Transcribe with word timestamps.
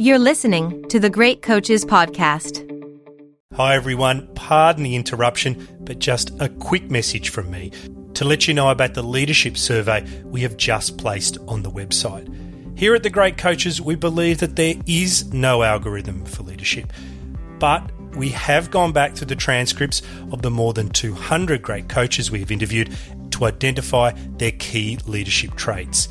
You're 0.00 0.18
listening 0.18 0.88
to 0.88 0.98
the 0.98 1.10
Great 1.10 1.42
Coaches 1.42 1.84
Podcast. 1.84 2.66
Hi, 3.54 3.74
everyone. 3.74 4.32
Pardon 4.34 4.82
the 4.82 4.96
interruption, 4.96 5.68
but 5.82 5.98
just 5.98 6.30
a 6.40 6.48
quick 6.48 6.90
message 6.90 7.28
from 7.28 7.50
me 7.50 7.70
to 8.14 8.24
let 8.24 8.48
you 8.48 8.54
know 8.54 8.70
about 8.70 8.94
the 8.94 9.02
leadership 9.02 9.58
survey 9.58 10.02
we 10.24 10.40
have 10.40 10.56
just 10.56 10.96
placed 10.96 11.36
on 11.48 11.62
the 11.62 11.70
website. 11.70 12.26
Here 12.78 12.94
at 12.94 13.02
the 13.02 13.10
Great 13.10 13.36
Coaches, 13.36 13.78
we 13.78 13.94
believe 13.94 14.38
that 14.38 14.56
there 14.56 14.76
is 14.86 15.34
no 15.34 15.62
algorithm 15.62 16.24
for 16.24 16.44
leadership, 16.44 16.90
but 17.58 17.86
we 18.16 18.30
have 18.30 18.70
gone 18.70 18.92
back 18.92 19.14
through 19.16 19.26
the 19.26 19.36
transcripts 19.36 20.00
of 20.32 20.40
the 20.40 20.50
more 20.50 20.72
than 20.72 20.88
200 20.88 21.60
great 21.60 21.90
coaches 21.90 22.30
we 22.30 22.40
have 22.40 22.50
interviewed 22.50 22.96
to 23.32 23.44
identify 23.44 24.12
their 24.38 24.52
key 24.52 24.98
leadership 25.04 25.56
traits. 25.56 26.08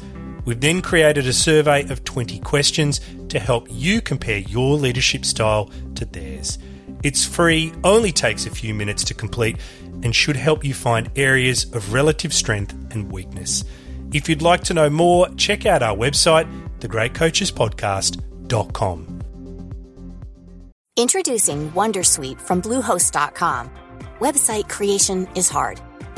We've 0.50 0.60
then 0.60 0.82
created 0.82 1.26
a 1.28 1.34
survey 1.34 1.88
of 1.92 2.04
20 2.06 2.40
questions 2.40 3.02
to 3.28 3.38
help 3.38 3.68
you 3.70 4.02
compare 4.02 4.40
your 4.40 4.78
leadership 4.78 5.24
style 5.24 5.70
to 5.94 6.06
theirs. 6.06 6.58
It's 7.04 7.24
free, 7.24 7.72
only 7.84 8.12
takes 8.12 8.48
a 8.48 8.50
few 8.50 8.74
minutes 8.74 9.04
to 9.04 9.14
complete, 9.14 9.58
and 10.02 10.16
should 10.16 10.36
help 10.36 10.64
you 10.64 10.74
find 10.74 11.12
areas 11.16 11.72
of 11.76 11.94
relative 11.94 12.34
strength 12.34 12.74
and 12.90 13.12
weakness. 13.12 13.64
If 14.12 14.28
you'd 14.28 14.42
like 14.42 14.64
to 14.64 14.74
know 14.74 14.90
more, 14.90 15.30
check 15.36 15.68
out 15.68 15.84
our 15.84 15.96
website, 15.96 16.50
thegreatcoachespodcast.com. 16.80 19.20
Introducing 20.98 21.72
Wondersuite 21.74 22.42
from 22.42 22.64
Bluehost.com. 22.64 23.70
Website 24.18 24.68
creation 24.68 25.28
is 25.36 25.48
hard. 25.48 25.80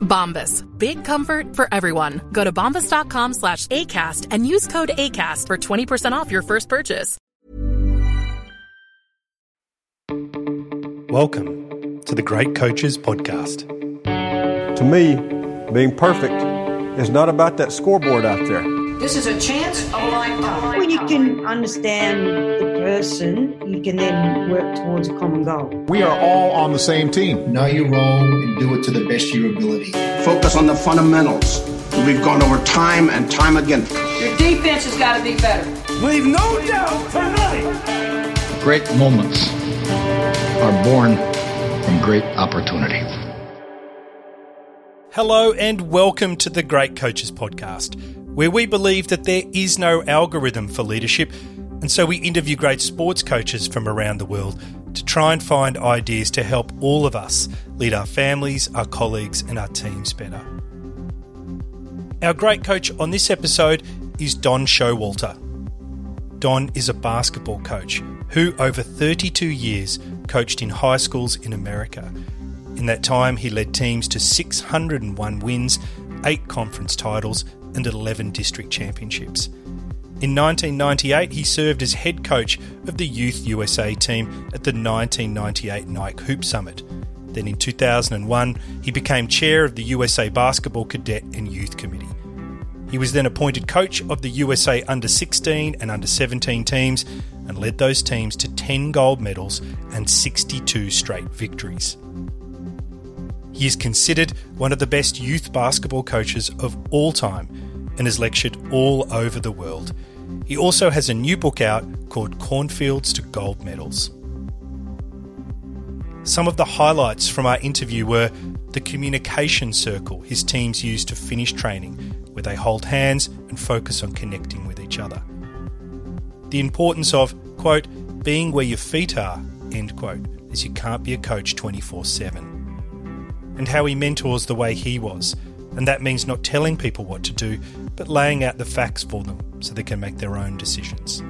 Bombas. 0.00 0.66
Big 0.78 1.04
comfort 1.04 1.56
for 1.56 1.68
everyone. 1.72 2.20
Go 2.32 2.44
to 2.44 2.52
bombas.com 2.52 3.34
slash 3.34 3.66
ACAST 3.68 4.26
and 4.30 4.46
use 4.46 4.66
code 4.66 4.90
ACAST 4.96 5.46
for 5.46 5.56
20% 5.56 6.12
off 6.12 6.30
your 6.30 6.42
first 6.42 6.68
purchase. 6.68 7.16
Welcome 11.08 12.02
to 12.02 12.14
the 12.14 12.22
Great 12.22 12.54
Coaches 12.54 12.96
Podcast. 12.96 13.66
To 14.76 14.84
me, 14.84 15.16
being 15.72 15.94
perfect 15.96 16.40
is 16.98 17.10
not 17.10 17.28
about 17.28 17.56
that 17.56 17.72
scoreboard 17.72 18.24
out 18.24 18.46
there. 18.46 18.62
This 18.98 19.16
is 19.16 19.26
a 19.26 19.38
chance 19.40 19.84
of 19.86 19.94
a 19.94 20.08
lifetime. 20.08 20.78
When 20.78 20.90
you 20.90 20.98
can 21.06 21.46
understand 21.46 22.26
the 22.59 22.59
person, 22.80 23.60
you 23.70 23.82
can 23.82 23.96
then 23.96 24.50
work 24.50 24.74
towards 24.76 25.08
a 25.08 25.18
common 25.18 25.44
goal. 25.44 25.68
We 25.88 26.02
are 26.02 26.18
all 26.18 26.52
on 26.52 26.72
the 26.72 26.78
same 26.78 27.10
team. 27.10 27.52
Know 27.52 27.66
your 27.66 27.90
role 27.90 28.24
and 28.24 28.58
do 28.58 28.74
it 28.74 28.82
to 28.84 28.90
the 28.90 29.06
best 29.06 29.28
of 29.28 29.34
your 29.34 29.54
ability. 29.54 29.92
Focus 30.24 30.56
on 30.56 30.66
the 30.66 30.74
fundamentals 30.74 31.62
that 31.90 32.06
we've 32.06 32.22
gone 32.22 32.42
over 32.42 32.62
time 32.64 33.10
and 33.10 33.30
time 33.30 33.58
again. 33.58 33.80
Your 34.18 34.34
defense 34.38 34.84
has 34.84 34.96
got 34.96 35.18
to 35.18 35.22
be 35.22 35.36
better. 35.36 35.68
Leave 35.96 36.24
no 36.24 36.66
doubt 36.66 37.10
tonight. 37.10 38.60
Great 38.62 38.84
moments 38.96 39.50
are 40.62 40.84
born 40.84 41.16
from 41.84 42.00
great 42.02 42.24
opportunity. 42.36 43.00
Hello, 45.12 45.52
and 45.52 45.90
welcome 45.90 46.34
to 46.36 46.48
the 46.48 46.62
Great 46.62 46.96
Coaches 46.96 47.30
Podcast, 47.30 48.00
where 48.34 48.50
we 48.50 48.64
believe 48.64 49.08
that 49.08 49.24
there 49.24 49.42
is 49.52 49.78
no 49.78 50.02
algorithm 50.04 50.68
for 50.68 50.82
leadership, 50.82 51.32
and 51.80 51.90
so 51.90 52.04
we 52.04 52.16
interview 52.16 52.56
great 52.56 52.80
sports 52.80 53.22
coaches 53.22 53.66
from 53.66 53.88
around 53.88 54.18
the 54.18 54.26
world 54.26 54.60
to 54.94 55.04
try 55.04 55.32
and 55.32 55.42
find 55.42 55.76
ideas 55.78 56.30
to 56.32 56.42
help 56.42 56.72
all 56.80 57.06
of 57.06 57.16
us 57.16 57.48
lead 57.76 57.94
our 57.94 58.06
families, 58.06 58.72
our 58.74 58.86
colleagues, 58.86 59.42
and 59.42 59.58
our 59.58 59.68
teams 59.68 60.12
better. 60.12 60.44
Our 62.22 62.34
great 62.34 62.64
coach 62.64 62.90
on 62.98 63.10
this 63.10 63.30
episode 63.30 63.82
is 64.18 64.34
Don 64.34 64.66
Showalter. 64.66 65.38
Don 66.38 66.70
is 66.74 66.88
a 66.88 66.94
basketball 66.94 67.60
coach 67.60 68.02
who, 68.28 68.54
over 68.58 68.82
32 68.82 69.46
years, 69.46 69.98
coached 70.28 70.62
in 70.62 70.68
high 70.68 70.98
schools 70.98 71.36
in 71.36 71.52
America. 71.52 72.12
In 72.76 72.86
that 72.86 73.02
time, 73.02 73.36
he 73.36 73.50
led 73.50 73.74
teams 73.74 74.06
to 74.08 74.20
601 74.20 75.38
wins, 75.40 75.78
8 76.24 76.46
conference 76.48 76.94
titles, 76.94 77.44
and 77.74 77.86
11 77.86 78.30
district 78.32 78.70
championships. 78.70 79.48
In 80.20 80.34
1998, 80.34 81.32
he 81.32 81.42
served 81.42 81.82
as 81.82 81.94
head 81.94 82.22
coach 82.22 82.58
of 82.86 82.98
the 82.98 83.06
Youth 83.06 83.46
USA 83.46 83.94
team 83.94 84.28
at 84.52 84.64
the 84.64 84.70
1998 84.70 85.88
Nike 85.88 86.24
Hoop 86.24 86.44
Summit. 86.44 86.82
Then 87.28 87.48
in 87.48 87.56
2001, 87.56 88.56
he 88.82 88.90
became 88.90 89.28
chair 89.28 89.64
of 89.64 89.76
the 89.76 89.82
USA 89.84 90.28
Basketball 90.28 90.84
Cadet 90.84 91.22
and 91.22 91.50
Youth 91.50 91.78
Committee. 91.78 92.06
He 92.90 92.98
was 92.98 93.12
then 93.12 93.24
appointed 93.24 93.66
coach 93.66 94.02
of 94.10 94.20
the 94.20 94.28
USA 94.28 94.82
Under 94.82 95.08
16 95.08 95.76
and 95.80 95.90
Under 95.90 96.06
17 96.06 96.64
teams 96.64 97.06
and 97.48 97.56
led 97.56 97.78
those 97.78 98.02
teams 98.02 98.36
to 98.36 98.54
10 98.56 98.92
gold 98.92 99.22
medals 99.22 99.60
and 99.92 100.10
62 100.10 100.90
straight 100.90 101.30
victories. 101.30 101.96
He 103.52 103.66
is 103.66 103.74
considered 103.74 104.32
one 104.58 104.70
of 104.70 104.80
the 104.80 104.86
best 104.86 105.18
youth 105.18 105.50
basketball 105.50 106.02
coaches 106.02 106.50
of 106.58 106.76
all 106.90 107.10
time 107.12 107.48
and 107.96 108.06
has 108.06 108.18
lectured 108.18 108.58
all 108.70 109.10
over 109.12 109.40
the 109.40 109.52
world. 109.52 109.94
He 110.46 110.56
also 110.56 110.90
has 110.90 111.08
a 111.08 111.14
new 111.14 111.36
book 111.36 111.60
out 111.60 111.84
called 112.08 112.38
Cornfields 112.38 113.12
to 113.14 113.22
Gold 113.22 113.64
Medals. 113.64 114.10
Some 116.24 116.46
of 116.46 116.56
the 116.56 116.64
highlights 116.64 117.28
from 117.28 117.46
our 117.46 117.58
interview 117.60 118.04
were 118.04 118.30
the 118.72 118.80
communication 118.80 119.72
circle 119.72 120.20
his 120.20 120.44
teams 120.44 120.84
use 120.84 121.04
to 121.06 121.16
finish 121.16 121.52
training, 121.52 121.94
where 122.32 122.42
they 122.42 122.54
hold 122.54 122.84
hands 122.84 123.26
and 123.26 123.58
focus 123.58 124.02
on 124.02 124.12
connecting 124.12 124.66
with 124.66 124.80
each 124.80 124.98
other. 124.98 125.22
The 126.50 126.60
importance 126.60 127.14
of, 127.14 127.34
quote, 127.56 127.86
being 128.22 128.52
where 128.52 128.64
your 128.64 128.78
feet 128.78 129.16
are, 129.16 129.42
end 129.72 129.96
quote, 129.96 130.20
as 130.52 130.64
you 130.64 130.70
can't 130.72 131.02
be 131.02 131.14
a 131.14 131.18
coach 131.18 131.56
24 131.56 132.04
7. 132.04 133.54
And 133.56 133.68
how 133.68 133.84
he 133.86 133.94
mentors 133.94 134.46
the 134.46 134.54
way 134.54 134.74
he 134.74 134.98
was, 134.98 135.34
and 135.76 135.86
that 135.88 136.02
means 136.02 136.26
not 136.26 136.42
telling 136.42 136.76
people 136.76 137.04
what 137.04 137.22
to 137.24 137.32
do, 137.32 137.58
but 137.96 138.08
laying 138.08 138.44
out 138.44 138.58
the 138.58 138.64
facts 138.64 139.02
for 139.02 139.22
them 139.22 139.38
so 139.60 139.74
they 139.74 139.82
can 139.82 140.00
make 140.00 140.18
their 140.18 140.36
own 140.36 140.56
decisions. 140.56 141.22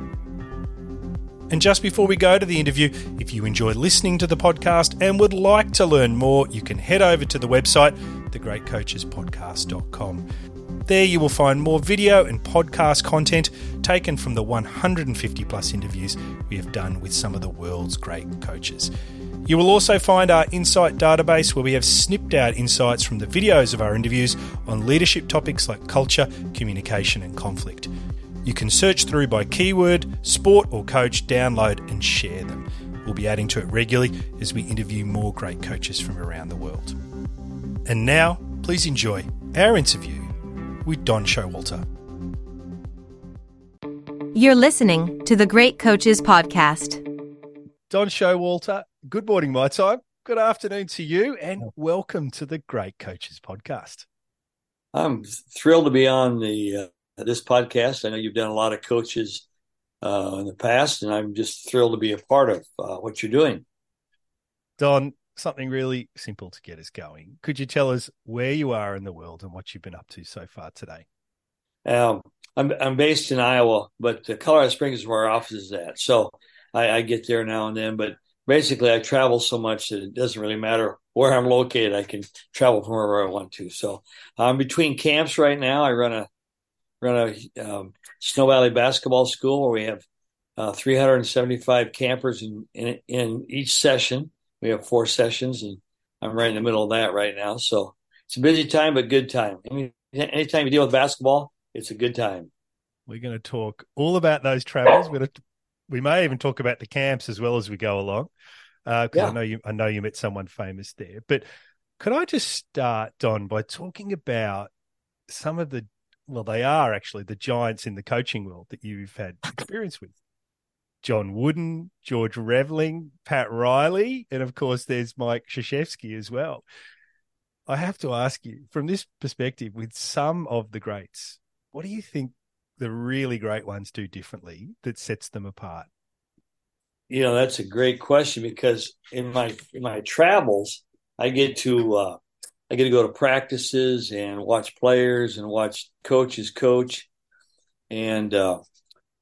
And 1.51 1.61
just 1.61 1.83
before 1.83 2.07
we 2.07 2.15
go 2.15 2.39
to 2.39 2.47
the 2.47 2.61
interview, 2.61 2.91
if 3.19 3.35
you 3.35 3.45
enjoy 3.45 3.73
listening 3.73 4.19
to 4.19 4.29
the 4.29 4.37
podcast 4.37 4.97
and 5.03 5.19
would 5.19 5.33
like 5.33 5.73
to 5.73 5.85
learn 5.85 6.15
more, 6.15 6.47
you 6.49 6.63
can 6.63 6.79
head 6.79 7.03
over 7.03 7.25
to 7.25 7.39
the 7.41 7.49
website, 7.49 7.99
thegreatcoachespodcast.com. 8.31 10.29
There 10.87 11.05
you 11.05 11.19
will 11.19 11.29
find 11.29 11.61
more 11.61 11.81
video 11.81 12.25
and 12.25 12.43
podcast 12.43 13.03
content 13.03 13.51
taken 13.83 14.17
from 14.17 14.35
the 14.35 14.43
150 14.43 15.45
plus 15.45 15.75
interviews 15.75 16.17
we 16.49 16.57
have 16.57 16.71
done 16.71 17.01
with 17.01 17.13
some 17.13 17.35
of 17.35 17.41
the 17.41 17.49
world's 17.49 17.97
great 17.97 18.41
coaches. 18.41 18.93
You 19.47 19.59
will 19.59 19.69
also 19.69 19.99
find 19.99 20.31
our 20.31 20.47
insight 20.53 20.97
database 20.97 21.55
where 21.55 21.65
we 21.65 21.73
have 21.73 21.85
snipped 21.85 22.35
out 22.35 22.57
insights 22.57 23.03
from 23.03 23.19
the 23.19 23.27
videos 23.27 23.75
of 23.75 23.81
our 23.81 23.95
interviews 23.95 24.37
on 24.67 24.87
leadership 24.87 25.29
topics 25.29 25.69
like 25.69 25.89
culture, 25.89 26.29
communication, 26.55 27.23
and 27.23 27.37
conflict. 27.37 27.89
You 28.45 28.55
can 28.55 28.71
search 28.71 29.05
through 29.05 29.27
by 29.27 29.45
keyword, 29.45 30.07
sport, 30.25 30.69
or 30.71 30.85
coach, 30.85 31.27
download, 31.27 31.79
and 31.91 32.03
share 32.03 32.45
them. 32.45 32.71
We'll 33.05 33.15
be 33.15 33.29
adding 33.29 33.49
to 33.49 33.61
it 33.61 33.67
regularly 33.67 34.19
as 34.41 34.55
we 34.55 34.63
interview 34.63 35.05
more 35.05 35.33
great 35.35 35.63
coaches 35.63 36.01
from 36.01 36.19
around 36.19 36.49
the 36.49 36.57
world. 36.57 36.91
And 37.87 38.07
now, 38.07 38.39
please 38.63 38.87
enjoy 38.87 39.25
our 39.57 39.77
interview 39.77 40.23
with 40.87 41.05
Don 41.05 41.25
Showalter. 41.25 41.85
You're 44.35 44.55
listening 44.55 45.25
to 45.25 45.35
the 45.35 45.47
Great 45.47 45.79
Coaches 45.79 46.23
Podcast. 46.23 47.05
Don 47.89 48.09
Showalter, 48.09 48.85
good 49.09 49.27
morning, 49.27 49.53
my 49.53 49.69
time. 49.69 50.01
Good 50.25 50.39
afternoon 50.39 50.87
to 50.89 51.03
you, 51.03 51.35
and 51.37 51.63
welcome 51.75 52.31
to 52.33 52.45
the 52.45 52.59
Great 52.59 52.99
Coaches 52.99 53.41
Podcast. 53.41 54.05
I'm 54.93 55.25
thrilled 55.25 55.87
to 55.87 55.91
be 55.91 56.07
on 56.07 56.39
the 56.39 56.91
uh, 57.19 57.25
this 57.25 57.43
podcast. 57.43 58.05
I 58.05 58.11
know 58.11 58.17
you've 58.17 58.35
done 58.35 58.51
a 58.51 58.55
lot 58.55 58.75
of 58.75 58.83
coaches 58.83 59.49
uh, 60.03 60.37
in 60.41 60.47
the 60.47 60.55
past, 60.55 61.03
and 61.03 61.13
I'm 61.13 61.35
just 61.35 61.71
thrilled 61.71 61.93
to 61.93 61.99
be 61.99 62.13
a 62.13 62.19
part 62.19 62.51
of 62.51 62.67
uh, 62.79 62.97
what 62.97 63.23
you're 63.23 63.33
doing. 63.33 63.65
Don, 64.79 65.15
something 65.37 65.71
really 65.71 66.11
simple 66.17 66.51
to 66.51 66.61
get 66.61 66.79
us 66.79 66.91
going. 66.91 67.39
Could 67.43 67.59
you 67.59 67.67
tell 67.67 67.91
us 67.91 68.11
where 68.25 68.53
you 68.53 68.73
are 68.73 68.97
in 68.97 69.05
the 69.05 69.13
world 69.13 69.43
and 69.43 69.53
what 69.53 69.73
you've 69.73 69.83
been 69.83 69.95
up 69.95 70.09
to 70.11 70.25
so 70.25 70.47
far 70.47 70.71
today? 70.75 71.07
Um, 71.87 72.21
I'm 72.55 72.73
I'm 72.79 72.97
based 72.97 73.33
in 73.33 73.41
Iowa, 73.41 73.89
but 73.99 74.29
Colorado 74.41 74.69
Springs 74.69 75.01
is 75.01 75.07
where 75.07 75.21
our 75.21 75.31
office 75.31 75.53
is 75.53 75.73
at. 75.73 75.99
So 75.99 76.31
I, 76.75 76.91
I 76.91 77.03
get 77.03 77.27
there 77.27 77.47
now 77.47 77.69
and 77.69 77.77
then, 77.77 77.97
but 77.97 78.17
basically 78.51 78.93
I 78.93 78.99
travel 78.99 79.39
so 79.39 79.59
much 79.59 79.91
that 79.91 80.03
it 80.03 80.13
doesn't 80.13 80.43
really 80.43 80.57
matter 80.57 80.99
where 81.13 81.33
I'm 81.33 81.47
located. 81.47 81.95
I 81.95 82.03
can 82.03 82.23
travel 82.53 82.83
from 82.83 82.95
wherever 82.95 83.29
I 83.29 83.31
want 83.31 83.53
to. 83.53 83.71
So 83.71 84.03
I'm 84.37 84.59
between 84.59 84.99
camps 84.99 85.39
right 85.39 85.59
now. 85.59 85.85
I 85.85 85.93
run 85.93 86.13
a 86.13 86.29
run 87.01 87.35
a 87.57 87.63
um, 87.63 87.93
Snow 88.19 88.49
Valley 88.49 88.71
basketball 88.71 89.25
school 89.25 89.63
where 89.63 89.71
we 89.71 89.85
have 89.85 90.05
uh, 90.57 90.73
375 90.73 91.93
campers 91.93 92.43
in, 92.43 92.67
in 92.75 92.99
in 93.07 93.47
each 93.49 93.73
session. 93.73 94.33
We 94.61 94.71
have 94.71 94.85
four 94.85 95.07
sessions, 95.07 95.63
and 95.63 95.79
I'm 96.21 96.33
right 96.33 96.51
in 96.51 96.57
the 96.57 96.61
middle 96.61 96.83
of 96.83 96.91
that 96.91 97.15
right 97.15 97.37
now. 97.37 97.57
So 97.57 97.95
it's 98.27 98.37
a 98.37 98.41
busy 98.41 98.67
time, 98.67 98.95
but 98.95 99.09
good 99.09 99.31
time. 99.31 99.59
Mean, 99.71 99.93
anytime 100.13 100.67
you 100.67 100.73
deal 100.73 100.83
with 100.83 100.93
basketball, 100.93 101.53
it's 101.73 101.93
a 101.93 101.95
good 101.95 102.17
time. 102.17 102.51
We're 103.07 103.21
going 103.21 103.41
to 103.41 103.51
talk 103.51 103.85
all 103.95 104.17
about 104.17 104.43
those 104.43 104.65
travels. 104.65 105.09
We're 105.09 105.19
going 105.19 105.31
to, 105.35 105.43
we 105.91 106.01
may 106.01 106.25
even 106.25 106.39
talk 106.39 106.61
about 106.61 106.79
the 106.79 106.87
camps 106.87 107.29
as 107.29 107.41
well 107.41 107.57
as 107.57 107.69
we 107.69 107.77
go 107.77 107.99
along. 107.99 108.29
Because 108.85 109.09
uh, 109.09 109.09
yeah. 109.15 109.29
I 109.29 109.33
know 109.33 109.41
you, 109.43 109.61
I 109.65 109.73
know 109.73 109.87
you 109.89 110.01
met 110.01 110.17
someone 110.17 110.47
famous 110.47 110.95
there. 110.95 111.19
But 111.27 111.45
could 111.99 112.15
I 112.15 112.25
just 112.25 112.49
start, 112.49 113.13
Don, 113.19 113.47
by 113.47 113.61
talking 113.63 114.13
about 114.13 114.71
some 115.29 115.59
of 115.59 115.69
the, 115.69 115.87
well, 116.27 116.45
they 116.45 116.63
are 116.63 116.95
actually 116.95 117.25
the 117.25 117.37
giants 117.37 117.87
in 117.87 117.95
the 117.95 118.03
coaching 118.03 118.47
world 118.47 118.69
that 118.71 118.83
you've 118.83 119.17
had 119.17 119.37
experience 119.45 120.01
with. 120.01 120.13
John 121.03 121.35
Wooden, 121.35 121.91
George 122.03 122.37
Raveling, 122.37 123.11
Pat 123.25 123.51
Riley, 123.51 124.27
and 124.31 124.43
of 124.43 124.55
course 124.55 124.85
there's 124.85 125.17
Mike 125.17 125.45
Krzyzewski 125.51 126.17
as 126.17 126.31
well. 126.31 126.65
I 127.67 127.77
have 127.77 127.99
to 127.99 128.13
ask 128.13 128.45
you, 128.45 128.65
from 128.71 128.87
this 128.87 129.07
perspective, 129.21 129.75
with 129.75 129.93
some 129.95 130.47
of 130.49 130.73
the 130.73 130.81
greats, 130.81 131.39
what 131.71 131.85
do 131.85 131.89
you 131.89 132.03
think 132.03 132.33
the 132.81 132.91
really 132.91 133.39
great 133.39 133.67
ones 133.67 133.93
do 133.93 134.09
differently 134.09 134.71
that 134.83 134.99
sets 134.99 135.29
them 135.29 135.47
apart? 135.47 135.87
You 137.09 137.23
know, 137.23 137.35
that's 137.35 137.59
a 137.59 137.65
great 137.65 138.01
question 138.01 138.43
because 138.43 138.95
in 139.13 139.33
my 139.33 139.55
in 139.73 139.83
my 139.83 140.01
travels, 140.01 140.83
I 141.19 141.29
get 141.29 141.59
to 141.59 141.95
uh, 141.95 142.17
I 142.71 142.75
get 142.75 142.85
to 142.85 142.91
go 142.91 143.03
to 143.03 143.13
practices 143.13 144.11
and 144.11 144.41
watch 144.41 144.77
players 144.77 145.37
and 145.37 145.47
watch 145.47 145.91
coaches 146.03 146.51
coach, 146.51 147.09
and 147.91 148.33
uh, 148.33 148.61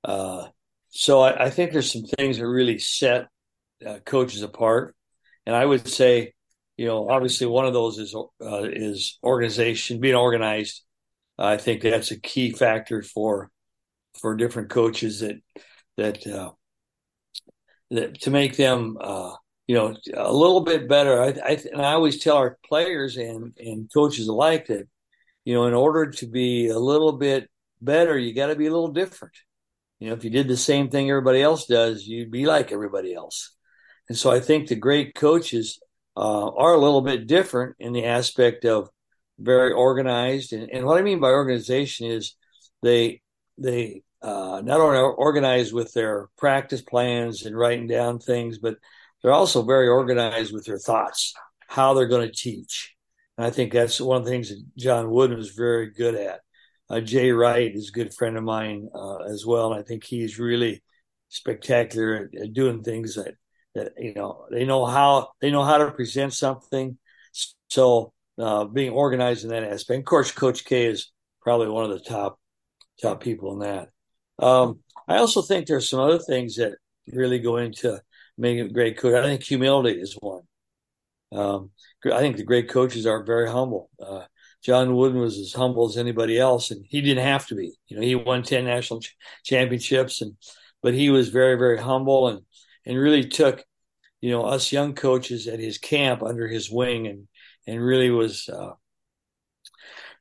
uh, 0.04 0.49
so 0.90 1.20
I, 1.20 1.46
I, 1.46 1.50
think 1.50 1.72
there's 1.72 1.93
some 1.93 2.04
things 2.04 2.38
that 2.38 2.46
really 2.46 2.78
set 2.78 3.28
uh, 3.84 3.99
coaches 4.04 4.43
apart. 4.43 4.94
And 5.46 5.56
I 5.56 5.64
would 5.64 5.88
say, 5.88 6.34
you 6.76 6.87
know, 6.87 7.08
obviously 7.08 7.46
one 7.46 7.66
of 7.66 7.72
those 7.72 7.99
is 7.99 8.14
uh, 8.14 8.64
is 8.64 9.19
organization, 9.25 9.99
being 9.99 10.14
organized, 10.14 10.82
I 11.38 11.56
think 11.56 11.82
that's 11.82 12.11
a 12.11 12.20
key 12.20 12.50
factor 12.52 13.02
for 13.02 13.50
for 14.20 14.35
different 14.35 14.70
coaches 14.70 15.20
that 15.20 15.37
that 15.96 16.26
uh, 16.26 16.50
that 17.90 18.20
to 18.23 18.31
make 18.31 18.56
them 18.56 18.96
uh, 19.00 19.35
you 19.67 19.75
know 19.75 19.96
a 20.14 20.32
little 20.32 20.61
bit 20.61 20.88
better. 20.88 21.23
I, 21.23 21.29
I 21.29 21.58
and 21.73 21.82
I 21.82 21.93
always 21.93 22.23
tell 22.23 22.37
our 22.37 22.58
players 22.64 23.17
and 23.17 23.56
and 23.58 23.90
coaches 23.93 24.29
alike 24.29 24.67
that 24.67 24.88
you 25.44 25.55
know 25.55 25.67
in 25.67 25.75
order 25.75 26.11
to 26.11 26.26
be 26.26 26.69
a 26.69 26.79
little 26.79 27.12
bit 27.12 27.49
better, 27.81 28.19
you 28.19 28.35
got 28.35 28.49
to 28.49 28.56
be 28.56 28.67
a 28.67 28.73
little 28.73 28.93
different. 28.93 29.35
You 30.00 30.08
know, 30.08 30.17
if 30.17 30.25
you 30.25 30.31
did 30.31 30.49
the 30.49 30.56
same 30.56 30.90
thing 30.90 31.11
everybody 31.11 31.43
else 31.43 31.67
does, 31.67 32.06
you'd 32.06 32.31
be 32.31 32.46
like 32.46 32.73
everybody 32.73 33.14
else. 33.14 33.55
And 34.08 34.17
so 34.17 34.31
I 34.31 34.40
think 34.40 34.69
the 34.69 34.76
great 34.76 35.14
coaches 35.14 35.81
uh, 36.17 36.49
are 36.49 36.75
a 36.75 36.81
little 36.81 37.00
bit 37.00 37.26
different 37.26 37.76
in 37.79 37.93
the 37.93 38.05
aspect 38.05 38.64
of 38.64 38.90
very 39.38 39.73
organized. 39.73 40.52
And, 40.52 40.70
and 40.70 40.85
what 40.85 40.99
I 40.99 41.02
mean 41.02 41.20
by 41.20 41.29
organization 41.29 42.11
is 42.11 42.35
they 42.82 43.23
they 43.56 44.02
uh, 44.23 44.61
not 44.64 44.81
only 44.81 44.99
are 44.99 45.12
organized 45.12 45.73
with 45.73 45.93
their 45.93 46.29
practice 46.37 46.82
plans 46.82 47.44
and 47.44 47.56
writing 47.56 47.87
down 47.87 48.19
things, 48.19 48.58
but 48.58 48.76
they're 49.23 49.32
also 49.32 49.62
very 49.62 49.88
organized 49.88 50.52
with 50.52 50.64
their 50.64 50.79
thoughts, 50.79 51.35
how 51.67 51.94
they're 51.94 52.06
going 52.06 52.29
to 52.29 52.35
teach. 52.35 52.94
And 53.37 53.46
I 53.46 53.50
think 53.50 53.73
that's 53.73 54.00
one 54.00 54.19
of 54.19 54.25
the 54.25 54.31
things 54.31 54.49
that 54.49 54.62
John 54.76 55.11
Wooden 55.11 55.37
was 55.37 55.50
very 55.50 55.90
good 55.90 56.14
at. 56.14 56.40
Uh, 56.90 57.00
Jay 57.00 57.31
Wright 57.31 57.75
is 57.75 57.88
a 57.88 57.93
good 57.93 58.14
friend 58.14 58.37
of 58.37 58.44
mine 58.44 58.88
uh, 58.94 59.19
as 59.25 59.44
well, 59.44 59.73
and 59.73 59.81
I 59.81 59.85
think 59.85 60.05
he's 60.05 60.38
really 60.38 60.82
spectacular 61.29 62.31
at, 62.32 62.40
at, 62.40 62.52
doing 62.55 62.82
things 62.82 63.17
that 63.17 63.35
that 63.75 63.93
you 63.99 64.14
know 64.14 64.46
they 64.50 64.64
know 64.64 64.87
how 64.87 65.29
they 65.43 65.50
know 65.50 65.64
how 65.64 65.79
to 65.79 65.90
present 65.90 66.32
something. 66.32 66.96
So 67.69 68.14
uh, 68.38 68.64
being 68.64 68.90
organized 68.90 69.44
in 69.44 69.50
that 69.50 69.64
aspect. 69.64 69.99
Of 69.99 70.05
course, 70.05 70.31
Coach 70.31 70.64
K 70.64 70.87
is 70.87 71.11
probably 71.40 71.69
one 71.69 71.85
of 71.85 71.90
the 71.90 72.05
top 72.05 72.38
top 73.00 73.20
people 73.20 73.52
in 73.52 73.58
that. 73.61 73.88
Um, 74.38 74.81
I 75.06 75.17
also 75.19 75.43
think 75.43 75.67
there's 75.67 75.88
some 75.88 76.00
other 76.00 76.19
things 76.19 76.56
that 76.56 76.75
really 77.06 77.38
go 77.38 77.56
into 77.56 78.00
making 78.37 78.67
a 78.67 78.73
great 78.73 78.99
coach. 78.99 79.14
I 79.14 79.23
think 79.23 79.43
humility 79.43 80.00
is 80.00 80.17
one. 80.20 80.43
Um, 81.32 81.70
I 82.05 82.20
think 82.20 82.37
the 82.37 82.44
great 82.44 82.69
coaches 82.69 83.06
are 83.06 83.25
very 83.25 83.50
humble. 83.50 83.90
Uh, 84.00 84.25
John 84.62 84.94
Wooden 84.94 85.20
was 85.20 85.38
as 85.38 85.52
humble 85.52 85.88
as 85.88 85.96
anybody 85.96 86.38
else, 86.38 86.70
and 86.70 86.85
he 86.88 87.00
didn't 87.00 87.25
have 87.25 87.46
to 87.49 87.55
be. 87.55 87.75
You 87.87 87.96
know, 87.96 88.02
he 88.02 88.14
won 88.14 88.43
ten 88.43 88.64
national 88.64 89.00
ch- 89.00 89.17
championships, 89.44 90.20
and 90.20 90.37
but 90.82 90.94
he 90.94 91.11
was 91.11 91.29
very, 91.29 91.56
very 91.56 91.79
humble 91.79 92.29
and 92.29 92.40
and 92.87 92.99
really 92.99 93.25
took, 93.25 93.64
you 94.20 94.31
know, 94.31 94.44
us 94.44 94.73
young 94.73 94.94
coaches 94.94 95.46
at 95.46 95.61
his 95.61 95.79
camp 95.79 96.23
under 96.23 96.49
his 96.49 96.70
wing 96.70 97.06
and 97.06 97.27
and 97.69 97.85
really 97.85 98.11
was 98.11 98.49
uh, 98.49 98.73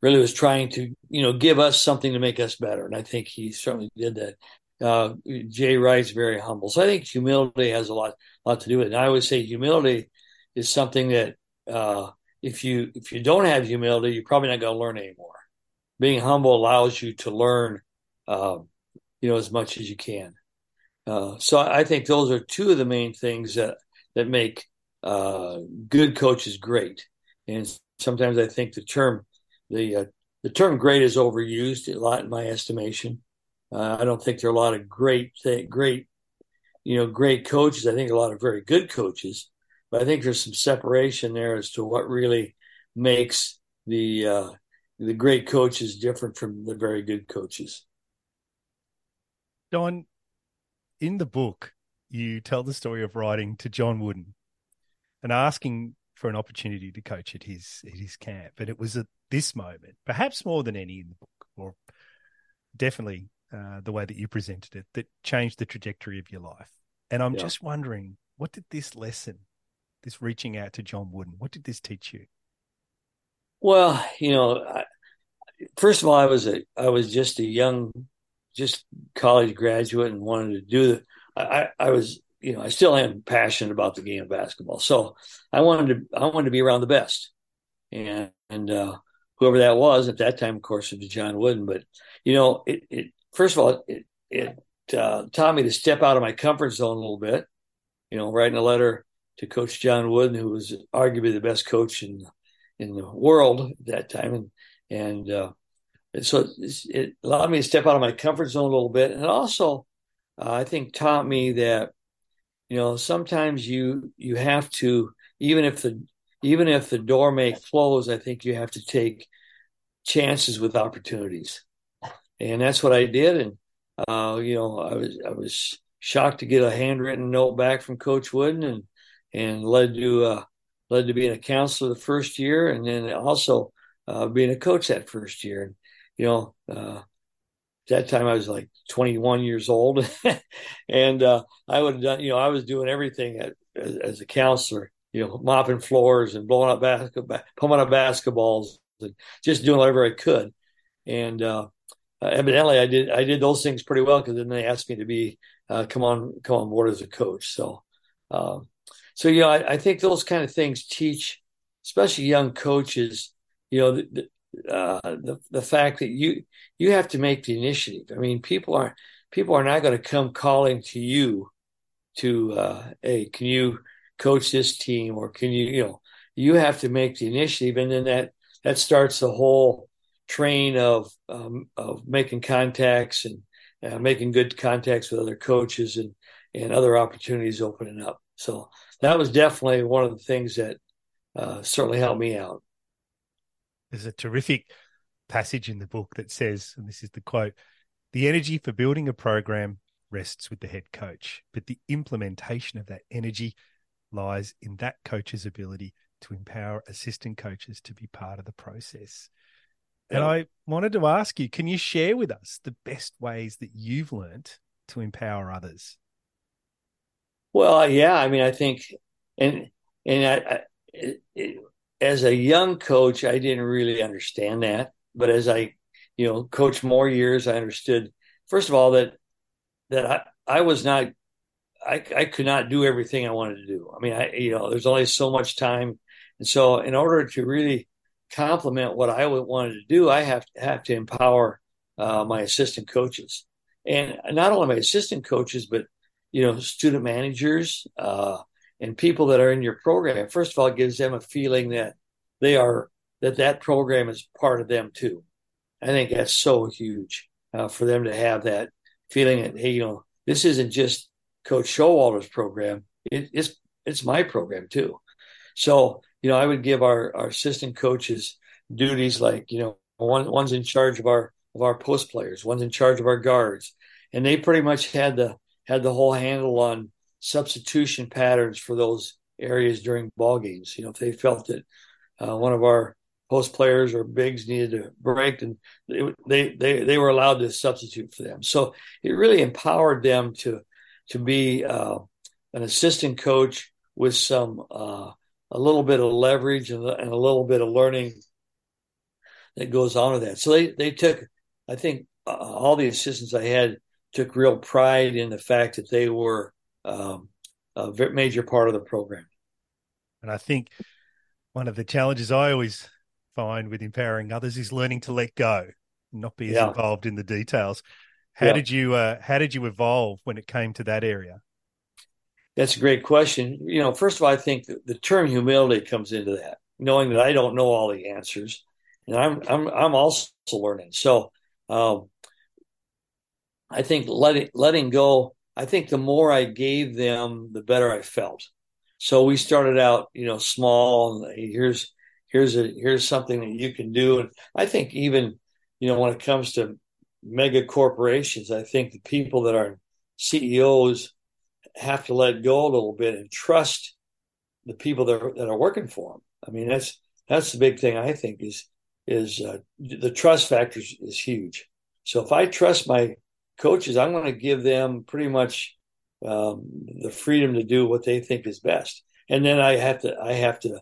really 0.02 0.20
was 0.20 0.34
trying 0.34 0.70
to 0.70 0.94
you 1.10 1.22
know 1.22 1.34
give 1.34 1.60
us 1.60 1.82
something 1.82 2.14
to 2.14 2.20
make 2.20 2.40
us 2.40 2.56
better. 2.58 2.86
And 2.86 2.96
I 2.96 3.02
think 3.02 3.28
he 3.28 3.52
certainly 3.52 3.90
did 3.96 4.16
that. 4.16 4.36
Uh, 4.80 5.16
Jay 5.48 5.78
Wright's 5.78 6.12
very 6.12 6.40
humble, 6.40 6.70
so 6.70 6.84
I 6.84 6.86
think 6.86 7.06
humility 7.06 7.72
has 7.72 7.90
a 7.90 7.96
lot 7.96 8.14
lot 8.46 8.60
to 8.62 8.70
do 8.70 8.78
with 8.78 8.88
it. 8.88 8.94
And 8.94 9.02
I 9.02 9.08
always 9.08 9.28
say 9.28 9.42
humility 9.42 10.12
is 10.56 10.70
something 10.70 11.10
that 11.10 11.36
uh, 11.68 12.12
if 12.44 12.64
you 12.64 12.92
if 12.94 13.12
you 13.12 13.24
don't 13.24 13.46
have 13.46 13.66
humility, 13.66 14.14
you're 14.14 14.24
probably 14.24 14.50
not 14.50 14.60
going 14.60 14.76
to 14.76 14.80
learn 14.80 14.98
anymore. 14.98 15.34
Being 16.00 16.20
humble 16.20 16.56
allows 16.56 17.02
you 17.02 17.14
to 17.14 17.32
learn, 17.32 17.82
uh, 18.28 18.60
you 19.22 19.30
know, 19.30 19.38
as 19.38 19.52
much 19.52 19.80
as 19.80 19.90
you 19.90 19.96
can. 19.96 20.36
Uh, 21.07 21.38
so 21.40 21.57
I 21.57 21.83
think 21.83 22.06
those 22.06 22.30
are 22.30 22.40
two 22.40 22.69
of 22.69 22.78
the 22.78 22.86
main 22.86 23.14
things 23.14 23.56
that 23.56 23.78
that 24.14 24.28
make 24.28 24.66
uh, 25.02 25.60
good 25.88 26.16
coaches 26.16 26.57
great. 26.57 27.07
And 27.47 27.68
sometimes 27.99 28.37
I 28.37 28.47
think 28.47 28.73
the 28.73 28.83
term 28.83 29.25
the 29.69 29.95
uh, 29.95 30.06
the 30.44 30.49
term 30.49 30.77
great 30.77 31.01
is 31.01 31.18
overused 31.18 31.94
a 31.94 31.99
lot 31.99 32.21
in 32.21 32.30
my 32.30 32.47
estimation. 32.47 33.21
Uh, 33.71 33.97
I 33.99 34.06
don't 34.06 34.23
think 34.23 34.39
there 34.39 34.49
are 34.49 34.54
a 34.54 34.57
lot 34.57 34.73
of 34.73 34.87
great 34.87 35.33
great 35.69 36.07
you 36.83 36.97
know 36.97 37.07
great 37.07 37.45
coaches. 37.47 37.87
I 37.87 37.94
think 37.94 38.11
a 38.11 38.16
lot 38.16 38.33
of 38.33 38.42
very 38.42 38.61
good 38.61 38.89
coaches, 38.89 39.49
but 39.92 40.01
I 40.01 40.06
think 40.06 40.23
there's 40.23 40.42
some 40.42 40.54
separation 40.54 41.33
there 41.33 41.56
as 41.56 41.71
to 41.71 41.83
what 41.83 42.09
really 42.09 42.56
makes 42.95 43.59
the 43.85 44.27
uh, 44.27 44.49
the 44.99 45.13
great 45.13 45.47
coaches 45.47 45.99
different 45.99 46.37
from 46.37 46.66
the 46.66 46.75
very 46.75 47.01
good 47.01 47.27
coaches. 47.27 47.85
Don, 49.71 50.06
in 51.01 51.18
the 51.18 51.25
book, 51.25 51.73
you 52.09 52.39
tell 52.39 52.63
the 52.63 52.73
story 52.73 53.04
of 53.04 53.16
writing 53.16 53.57
to 53.57 53.69
John 53.69 53.99
Wooden 53.99 54.33
and 55.21 55.31
asking 55.31 55.95
for 56.18 56.30
an 56.30 56.36
opportunity 56.36 56.92
to 56.92 57.02
coach 57.02 57.36
at 57.36 57.44
his 57.44 57.81
at 57.86 57.94
his 57.94 58.18
camp. 58.18 58.54
And 58.57 58.69
it 58.69 58.80
was 58.80 58.97
at 58.97 59.06
this 59.30 59.56
moment, 59.56 59.95
perhaps 60.06 60.45
more 60.45 60.64
than 60.64 60.76
any 60.76 61.00
in 61.00 61.09
the 61.09 61.16
book, 61.16 61.47
or 61.56 61.76
definitely 62.76 63.30
uh, 63.54 63.81
the 63.83 63.92
way 63.92 64.04
that 64.04 64.18
you 64.18 64.28
presented 64.28 64.76
it, 64.76 64.86
that 64.94 65.07
changed 65.24 65.59
the 65.59 65.66
trajectory 65.66 66.19
of 66.19 66.31
your 66.31 66.42
life. 66.42 66.71
And 67.12 67.21
I'm 67.21 67.36
yeah. 67.36 67.42
just 67.42 67.62
wondering, 67.62 68.18
what 68.36 68.52
did 68.52 68.66
this 68.71 68.95
lesson, 68.95 69.40
this 70.04 70.21
reaching 70.21 70.57
out 70.57 70.74
to 70.74 70.83
John 70.83 71.09
Wooden, 71.12 71.36
what 71.38 71.52
did 71.52 71.64
this 71.64 71.80
teach 71.80 72.14
you? 72.14 72.26
Well, 73.62 74.04
you 74.19 74.31
know, 74.31 74.64
I, 74.64 74.83
first 75.78 76.02
of 76.02 76.07
all, 76.07 76.16
I 76.16 76.26
was 76.26 76.47
a 76.47 76.64
I 76.76 76.90
was 76.90 77.14
just 77.14 77.40
a 77.40 77.45
young, 77.45 77.92
just 78.56 78.86
college 79.16 79.54
graduate 79.54 80.12
and 80.12 80.21
wanted 80.21 80.54
to 80.54 80.62
do 80.62 80.88
the. 80.88 81.04
I, 81.36 81.69
I 81.78 81.92
was 81.92 82.19
you 82.40 82.54
know, 82.54 82.62
I 82.62 82.70
still 82.70 82.96
am 82.96 83.22
passionate 83.22 83.72
about 83.72 83.96
the 83.96 84.02
game 84.02 84.22
of 84.22 84.30
basketball. 84.30 84.80
So 84.80 85.16
I 85.52 85.62
wanted 85.62 86.10
to, 86.12 86.18
I 86.18 86.26
wanted 86.26 86.46
to 86.46 86.52
be 86.52 86.62
around 86.62 86.82
the 86.82 86.88
best, 86.88 87.32
and 87.92 88.32
and 88.50 88.70
uh, 88.70 88.98
whoever 89.36 89.60
that 89.60 89.78
was 89.78 90.08
at 90.08 90.18
that 90.18 90.38
time, 90.38 90.56
of 90.58 90.62
course, 90.62 90.92
it 90.92 91.00
was 91.00 91.10
John 91.10 91.38
Wooden. 91.38 91.66
But 91.66 91.84
you 92.24 92.34
know, 92.34 92.64
it, 92.66 92.84
it 92.90 93.08
first 93.34 93.56
of 93.56 93.64
all, 93.64 93.84
it 93.88 94.06
it 94.30 94.58
uh, 94.96 95.26
taught 95.32 95.56
me 95.56 95.64
to 95.64 95.72
step 95.72 96.04
out 96.04 96.18
of 96.18 96.24
my 96.24 96.32
comfort 96.32 96.72
zone 96.72 96.98
a 96.98 97.00
little 97.00 97.20
bit. 97.20 97.46
You 98.12 98.18
know, 98.18 98.32
writing 98.32 98.58
a 98.58 98.62
letter 98.62 99.06
to 99.38 99.48
Coach 99.48 99.80
John 99.80 100.10
Wooden, 100.10 100.36
who 100.36 100.50
was 100.50 100.76
arguably 100.94 101.34
the 101.34 101.42
best 101.42 101.68
coach 101.68 102.04
in 102.04 102.26
in 102.80 102.96
the 102.96 103.10
world 103.10 103.62
at 103.62 103.86
that 103.88 104.10
time, 104.10 104.34
and 104.34 104.52
and 104.90 105.32
uh, 105.32 105.52
so 106.22 106.48
it 106.60 107.14
allowed 107.24 107.52
me 107.52 107.58
to 107.58 107.64
step 107.64 107.86
out 107.86 107.96
of 107.96 108.02
my 108.02 108.12
comfort 108.12 108.50
zone 108.50 108.64
a 108.64 108.74
little 108.76 108.90
bit, 108.90 109.12
and 109.12 109.26
also 109.26 109.86
uh, 110.38 110.52
I 110.52 110.64
think 110.64 110.94
taught 110.94 111.28
me 111.28 111.54
that 111.54 111.92
you 112.69 112.78
know 112.78 112.95
sometimes 112.97 113.68
you 113.68 114.12
you 114.18 114.36
have 114.36 114.69
to 114.71 115.12
even 115.40 115.66
if 115.66 115.81
the 115.81 116.02
even 116.44 116.68
if 116.68 116.90
the 116.90 117.00
door 117.00 117.31
may 117.31 117.54
close, 117.54 118.09
I 118.09 118.18
think 118.18 118.45
you 118.45 118.56
have 118.56 118.71
to 118.71 118.86
take 118.86 119.28
chances 120.06 120.59
with 120.59 120.76
opportunities, 120.76 121.64
and 122.40 122.62
that's 122.62 122.83
what 122.83 122.94
I 122.94 123.06
did. 123.06 123.38
And 123.38 123.57
uh, 124.07 124.38
you 124.38 124.56
know, 124.56 124.80
I 124.80 124.95
was 124.95 125.19
I 125.26 125.31
was 125.31 125.80
shocked 126.00 126.40
to 126.40 126.45
get 126.45 126.64
a 126.64 126.71
handwritten 126.71 127.31
note 127.31 127.57
back 127.57 127.81
from 127.81 127.97
Coach 127.97 128.33
Wooden, 128.33 128.64
and 128.64 128.83
and 129.33 129.64
led 129.64 129.95
to 129.95 130.26
uh, 130.26 130.44
led 130.90 131.07
to 131.07 131.14
being 131.14 131.33
a 131.33 131.38
counselor 131.38 131.94
the 131.94 132.00
first 132.00 132.40
year, 132.40 132.69
and 132.69 132.86
then 132.86 133.12
also 133.14 133.71
uh, 134.07 134.28
being 134.28 134.52
a 134.52 134.56
coach 134.56 134.88
that 134.88 135.09
first 135.09 135.44
year. 135.44 135.64
And 135.64 135.76
you 136.18 136.26
know, 136.26 136.56
uh, 136.69 137.02
that 137.90 138.10
time 138.10 138.28
I 138.28 138.34
was 138.34 138.48
like 138.48 138.70
21 138.90 139.42
years 139.42 139.70
old, 139.70 140.08
and 140.90 141.24
uh, 141.24 141.44
I 141.68 141.82
would 141.82 141.96
have 141.96 142.04
done. 142.04 142.20
You 142.20 142.32
know, 142.32 142.38
I 142.38 142.50
was 142.50 142.66
doing 142.66 142.90
everything 142.90 143.40
at, 143.40 143.54
as, 143.76 143.96
as, 143.98 144.22
a 144.22 144.26
counselor. 144.26 144.92
You 145.14 145.26
know, 145.26 145.40
mopping 145.42 145.80
floors 145.80 146.36
and 146.36 146.48
blowing 146.48 146.70
up 146.70 146.82
basketball, 146.82 147.42
pumping 147.56 147.80
up 147.80 147.90
basketballs, 147.90 148.78
and 149.00 149.16
just 149.44 149.64
doing 149.64 149.80
whatever 149.80 150.06
I 150.06 150.12
could. 150.12 150.54
And 151.06 151.42
uh, 151.42 151.68
evidently, 152.22 152.80
I 152.80 152.88
did. 152.88 153.10
I 153.10 153.24
did 153.24 153.40
those 153.40 153.64
things 153.64 153.84
pretty 153.84 154.02
well 154.02 154.20
because 154.20 154.36
then 154.36 154.50
they 154.50 154.66
asked 154.66 154.90
me 154.90 154.98
to 154.98 155.06
be 155.06 155.40
uh, 155.70 155.86
come 155.88 156.04
on 156.04 156.34
come 156.44 156.58
on 156.58 156.70
board 156.70 156.90
as 156.90 157.02
a 157.02 157.08
coach. 157.08 157.54
So. 157.54 157.84
Um, 158.30 158.68
so 159.18 159.30
you 159.30 159.42
know, 159.42 159.50
I, 159.50 159.72
I, 159.72 159.78
think 159.78 160.00
those 160.00 160.24
kind 160.24 160.44
of 160.44 160.54
things 160.54 160.86
teach, 160.86 161.42
especially 161.86 162.26
young 162.26 162.52
coaches, 162.52 163.34
you 163.72 163.80
know, 163.80 163.92
the, 163.94 164.28
uh, 164.69 164.99
the 165.04 165.37
the 165.51 165.61
fact 165.61 165.99
that 165.99 166.09
you 166.09 166.44
you 166.77 166.92
have 166.92 167.07
to 167.09 167.18
make 167.18 167.44
the 167.44 167.57
initiative. 167.57 168.16
I 168.16 168.19
mean, 168.19 168.42
people 168.42 168.75
are 168.75 168.95
people 169.31 169.56
are 169.56 169.63
not 169.63 169.81
going 169.81 169.97
to 169.97 170.09
come 170.09 170.33
calling 170.33 170.81
to 170.87 170.99
you 170.99 171.49
to 172.18 172.54
uh, 172.54 172.92
hey, 173.01 173.25
can 173.25 173.47
you 173.47 173.80
coach 174.18 174.51
this 174.51 174.77
team 174.77 175.18
or 175.18 175.30
can 175.30 175.51
you 175.51 175.66
you 175.68 175.83
know 175.83 176.01
you 176.35 176.56
have 176.56 176.81
to 176.81 176.89
make 176.89 177.18
the 177.18 177.27
initiative, 177.27 177.77
and 177.77 177.92
then 177.92 178.04
that 178.06 178.31
that 178.63 178.77
starts 178.77 179.19
the 179.19 179.31
whole 179.31 179.89
train 180.27 180.77
of 180.77 181.11
um, 181.30 181.69
of 181.77 182.07
making 182.07 182.42
contacts 182.42 183.25
and 183.25 183.42
uh, 183.83 183.99
making 183.99 184.31
good 184.31 184.57
contacts 184.57 185.11
with 185.11 185.21
other 185.21 185.35
coaches 185.35 185.97
and 185.97 186.13
and 186.54 186.73
other 186.73 186.97
opportunities 186.97 187.61
opening 187.61 188.01
up. 188.01 188.21
So 188.35 188.69
that 189.01 189.18
was 189.18 189.31
definitely 189.31 189.83
one 189.83 190.04
of 190.04 190.11
the 190.11 190.23
things 190.23 190.56
that 190.56 190.77
uh, 191.35 191.61
certainly 191.61 191.99
helped 191.99 192.19
me 192.19 192.37
out. 192.37 192.63
There's 193.92 194.06
a 194.06 194.12
terrific 194.12 194.66
passage 195.30 195.70
in 195.70 195.80
the 195.80 195.88
book 195.88 196.16
that 196.16 196.32
says, 196.32 196.74
and 196.78 196.88
this 196.88 197.04
is 197.04 197.10
the 197.12 197.22
quote 197.22 197.54
the 198.14 198.28
energy 198.28 198.58
for 198.58 198.72
building 198.72 199.10
a 199.10 199.14
program 199.14 199.80
rests 200.10 200.50
with 200.50 200.62
the 200.62 200.68
head 200.68 200.92
coach, 200.94 201.44
but 201.54 201.66
the 201.66 201.78
implementation 201.90 202.80
of 202.80 202.88
that 202.88 203.02
energy 203.12 203.54
lies 204.12 204.54
in 204.62 204.78
that 204.78 204.96
coach's 205.04 205.46
ability 205.46 205.94
to 206.22 206.34
empower 206.34 206.84
assistant 206.88 207.38
coaches 207.38 207.82
to 207.82 207.94
be 207.94 208.08
part 208.08 208.40
of 208.40 208.46
the 208.46 208.54
process. 208.54 209.30
And 210.10 210.24
I 210.24 210.46
wanted 210.66 210.94
to 210.94 211.06
ask 211.06 211.38
you, 211.40 211.50
can 211.50 211.68
you 211.68 211.78
share 211.78 212.16
with 212.16 212.32
us 212.32 212.62
the 212.64 212.76
best 212.86 213.14
ways 213.20 213.58
that 213.58 213.72
you've 213.74 214.14
learned 214.14 214.50
to 214.90 215.02
empower 215.02 215.52
others? 215.52 215.98
Well, 217.52 217.90
yeah, 217.90 218.16
I 218.16 218.30
mean, 218.30 218.42
I 218.42 218.52
think, 218.52 218.86
and 219.38 219.70
and 220.06 220.26
I, 220.26 220.36
I 220.36 220.60
it, 220.94 221.24
it, 221.36 221.58
as 221.99 222.23
a 222.23 222.33
young 222.35 222.77
coach, 222.77 223.23
I 223.23 223.39
didn't 223.39 223.63
really 223.63 224.01
understand 224.01 224.63
that, 224.63 224.94
but 225.16 225.30
as 225.30 225.47
I, 225.47 225.75
you 226.16 226.27
know, 226.27 226.44
coached 226.44 226.83
more 226.83 227.07
years, 227.09 227.47
I 227.47 227.57
understood. 227.57 228.11
First 228.47 228.69
of 228.69 228.75
all, 228.75 228.92
that 228.92 229.13
that 229.89 230.06
I 230.06 230.57
I 230.59 230.61
was 230.61 230.85
not, 230.85 231.07
I 231.85 232.04
I 232.16 232.25
could 232.25 232.45
not 232.45 232.69
do 232.69 232.85
everything 232.85 233.25
I 233.27 233.31
wanted 233.31 233.57
to 233.57 233.68
do. 233.68 233.92
I 233.95 233.99
mean, 233.99 234.13
I 234.13 234.31
you 234.33 234.51
know, 234.51 234.69
there's 234.69 234.85
only 234.85 235.06
so 235.06 235.31
much 235.31 235.56
time, 235.57 235.99
and 236.39 236.47
so 236.47 236.80
in 236.80 236.95
order 236.95 237.25
to 237.27 237.45
really 237.45 237.87
complement 238.31 238.95
what 238.95 239.09
I 239.09 239.25
wanted 239.27 239.73
to 239.73 239.85
do, 239.87 240.09
I 240.09 240.21
have 240.21 240.45
to 240.45 240.61
have 240.61 240.83
to 240.83 240.94
empower 240.95 241.59
uh, 241.97 242.23
my 242.25 242.42
assistant 242.42 242.87
coaches, 242.87 243.45
and 243.85 244.19
not 244.31 244.51
only 244.51 244.68
my 244.68 244.75
assistant 244.75 245.25
coaches, 245.25 245.66
but 245.66 245.85
you 246.31 246.44
know, 246.44 246.59
student 246.59 247.04
managers 247.04 247.87
uh, 247.97 248.37
and 248.80 248.98
people 248.98 249.28
that 249.28 249.40
are 249.40 249.52
in 249.52 249.62
your 249.62 249.80
program. 249.84 250.30
First 250.30 250.54
of 250.54 250.60
all, 250.60 250.72
gives 250.72 250.98
them 250.98 251.14
a 251.14 251.22
feeling 251.22 251.69
that 251.69 251.96
they 252.42 252.57
are 252.57 252.90
that 253.22 253.38
that 253.38 253.62
program 253.62 254.10
is 254.10 254.28
part 254.40 254.62
of 254.62 254.68
them 254.68 254.92
too. 254.94 255.24
I 255.81 255.88
think 255.88 256.10
that's 256.10 256.34
so 256.34 256.66
huge 256.66 257.30
uh, 257.54 257.68
for 257.68 257.86
them 257.86 258.04
to 258.06 258.16
have 258.16 258.44
that 258.44 258.69
feeling 259.10 259.44
that 259.44 259.57
hey, 259.57 259.72
you 259.72 259.81
know, 259.81 260.04
this 260.26 260.46
isn't 260.46 260.72
just 260.72 261.10
Coach 261.46 261.66
Showalter's 261.66 262.28
program; 262.28 262.86
it, 263.12 263.30
it's 263.34 263.56
it's 263.86 264.04
my 264.04 264.24
program 264.24 264.68
too. 264.69 265.00
So 265.56 266.02
you 266.22 266.30
know, 266.30 266.38
I 266.38 266.46
would 266.46 266.64
give 266.64 266.84
our 266.84 267.16
our 267.16 267.28
assistant 267.28 267.76
coaches 267.76 268.38
duties 268.74 269.22
like 269.22 269.52
you 269.52 269.60
know, 269.60 269.78
one 269.98 270.30
one's 270.30 270.52
in 270.52 270.64
charge 270.64 271.00
of 271.00 271.07
our 271.07 271.34
of 271.56 271.62
our 271.62 271.78
post 271.78 272.12
players, 272.12 272.46
one's 272.46 272.62
in 272.62 272.69
charge 272.69 273.00
of 273.00 273.07
our 273.07 273.18
guards, 273.18 273.74
and 274.14 274.26
they 274.26 274.38
pretty 274.38 274.62
much 274.62 274.92
had 274.92 275.16
the 275.16 275.38
had 275.66 275.84
the 275.84 275.94
whole 275.94 276.14
handle 276.14 276.60
on 276.60 276.92
substitution 277.19 278.07
patterns 278.07 278.59
for 278.59 278.76
those 278.76 279.16
areas 279.40 279.81
during 279.81 280.12
ball 280.18 280.40
games. 280.40 280.78
You 280.78 280.86
know, 280.86 280.92
if 280.92 280.97
they 280.97 281.12
felt 281.12 281.47
that 281.47 281.66
uh, 282.19 282.36
one 282.36 282.54
of 282.54 282.64
our 282.64 282.95
post 283.30 283.54
players 283.54 283.94
or 283.94 284.04
bigs 284.04 284.47
needed 284.47 284.71
to 284.71 284.92
break, 285.00 285.42
and 285.42 285.57
they 285.88 286.56
they 286.57 286.83
they 286.83 286.97
were 286.97 287.09
allowed 287.09 287.40
to 287.40 287.52
substitute 287.52 288.14
for 288.14 288.24
them. 288.24 288.44
So 288.44 288.74
it 289.04 289.12
really 289.12 289.42
empowered 289.42 290.04
them 290.04 290.33
to 290.40 290.62
to 291.09 291.19
be 291.19 291.66
uh, 291.66 292.00
an 292.54 292.64
assistant 292.64 293.18
coach 293.18 293.71
with 293.95 294.16
some 294.16 294.64
uh, 294.71 295.12
a 295.52 295.59
little 295.59 295.83
bit 295.83 296.00
of 296.00 296.12
leverage 296.12 296.71
and, 296.71 296.86
and, 296.86 297.12
a 297.12 297.16
little 297.16 297.45
bit 297.45 297.62
of 297.62 297.69
learning 297.69 298.14
that 299.56 299.71
goes 299.71 299.95
on 299.95 300.14
with 300.14 300.21
that. 300.24 300.38
So 300.38 300.52
they 300.52 300.71
they 300.71 300.92
took, 300.92 301.24
I 301.68 301.76
think, 301.76 302.07
uh, 302.26 302.31
all 302.31 302.76
the 302.76 302.88
assistants 302.88 303.33
I 303.33 303.44
had 303.44 303.78
took 304.14 304.36
real 304.36 304.57
pride 304.57 305.16
in 305.16 305.30
the 305.30 305.38
fact 305.38 305.76
that 305.76 305.90
they 305.90 306.09
were 306.09 306.54
um, 306.88 307.30
a 307.76 307.92
major 308.12 308.44
part 308.44 308.68
of 308.68 308.74
the 308.74 308.80
program. 308.80 309.28
And 310.22 310.32
I 310.32 310.38
think 310.38 310.70
one 311.54 311.68
of 311.68 311.76
the 311.76 311.84
challenges 311.84 312.32
I 312.32 312.52
always 312.52 312.90
find 313.36 313.70
with 313.70 313.82
empowering 313.82 314.32
others 314.32 314.58
is 314.58 314.72
learning 314.72 315.02
to 315.02 315.12
let 315.12 315.36
go, 315.36 315.68
not 316.12 316.36
be 316.38 316.50
as 316.50 316.56
yeah. 316.56 316.70
involved 316.70 317.06
in 317.06 317.16
the 317.16 317.24
details. 317.24 317.84
How 318.34 318.48
yeah. 318.48 318.54
did 318.54 318.70
you 318.70 318.94
uh, 318.96 319.22
How 319.22 319.38
did 319.38 319.54
you 319.54 319.66
evolve 319.66 320.20
when 320.24 320.38
it 320.38 320.48
came 320.48 320.74
to 320.74 320.84
that 320.86 321.04
area? 321.04 321.42
That's 322.56 322.76
a 322.76 322.80
great 322.80 323.04
question. 323.04 323.60
You 323.62 323.82
know, 323.82 323.94
first 323.94 324.18
of 324.18 324.24
all, 324.24 324.30
I 324.30 324.38
think 324.38 324.66
the 324.66 324.98
term 324.98 325.28
humility 325.28 325.86
comes 325.86 326.12
into 326.12 326.38
that, 326.38 326.58
knowing 326.80 327.10
that 327.12 327.20
I 327.20 327.32
don't 327.32 327.56
know 327.56 327.68
all 327.68 327.90
the 327.90 328.10
answers, 328.10 328.64
and 329.08 329.16
I'm 329.16 329.42
I'm 329.48 329.68
I'm 329.68 329.96
also 329.96 330.30
learning. 330.52 330.90
So, 330.92 331.32
um, 331.70 332.10
I 333.70 333.84
think 333.84 334.08
letting 334.08 334.50
letting 334.54 334.90
go. 334.90 335.36
I 335.57 335.66
think 335.66 335.90
the 335.90 335.97
more 335.97 336.31
I 336.31 336.44
gave 336.44 336.95
them, 336.95 337.49
the 337.52 337.64
better 337.64 337.92
I 337.92 338.04
felt. 338.04 338.47
So 338.99 339.23
we 339.23 339.37
started 339.37 339.80
out, 339.80 340.09
you 340.14 340.28
know, 340.28 340.37
small. 340.37 341.26
And 341.26 341.33
here's 341.35 341.92
here's 342.28 342.56
a 342.56 342.68
here's 342.68 343.07
something 343.07 343.40
that 343.40 343.49
you 343.49 343.73
can 343.73 343.92
do. 343.92 344.19
And 344.19 344.30
I 344.56 344.68
think 344.68 344.94
even, 344.94 345.40
you 345.80 345.87
know, 345.87 345.99
when 345.99 346.14
it 346.14 346.23
comes 346.23 346.54
to 346.54 346.78
mega 347.23 347.66
corporations, 347.66 348.52
I 348.52 348.61
think 348.61 348.92
the 348.92 348.99
people 348.99 349.44
that 349.44 349.56
are 349.56 349.80
CEOs 350.18 351.14
have 351.76 352.06
to 352.06 352.14
let 352.14 352.44
go 352.44 352.66
a 352.66 352.73
little 352.73 352.94
bit 352.94 353.16
and 353.16 353.31
trust 353.31 353.95
the 354.68 354.76
people 354.76 355.06
that 355.06 355.23
are, 355.23 355.33
that 355.33 355.47
are 355.47 355.57
working 355.57 355.87
for 355.87 356.14
them. 356.14 356.21
I 356.47 356.52
mean, 356.52 356.68
that's 356.68 356.99
that's 357.28 357.52
the 357.52 357.57
big 357.57 357.80
thing. 357.80 357.97
I 357.97 358.14
think 358.14 358.44
is 358.44 358.68
is 359.07 359.42
uh, 359.42 359.57
the 359.80 360.11
trust 360.11 360.49
factor 360.49 360.80
is, 360.80 360.95
is 361.02 361.19
huge. 361.19 361.68
So 362.04 362.23
if 362.23 362.31
I 362.31 362.45
trust 362.45 362.87
my 362.87 363.16
coaches, 363.57 363.97
I'm 363.97 364.11
going 364.11 364.26
to 364.26 364.31
give 364.31 364.64
them 364.64 365.04
pretty 365.04 365.28
much 365.28 365.76
um, 366.26 366.64
the 367.02 367.11
freedom 367.11 367.54
to 367.56 367.64
do 367.64 367.87
what 367.87 368.06
they 368.06 368.19
think 368.19 368.47
is 368.47 368.59
best, 368.59 369.04
and 369.30 369.45
then 369.45 369.59
I 369.59 369.76
have 369.76 370.02
to 370.02 370.18
I 370.19 370.33
have 370.33 370.59
to 370.61 370.80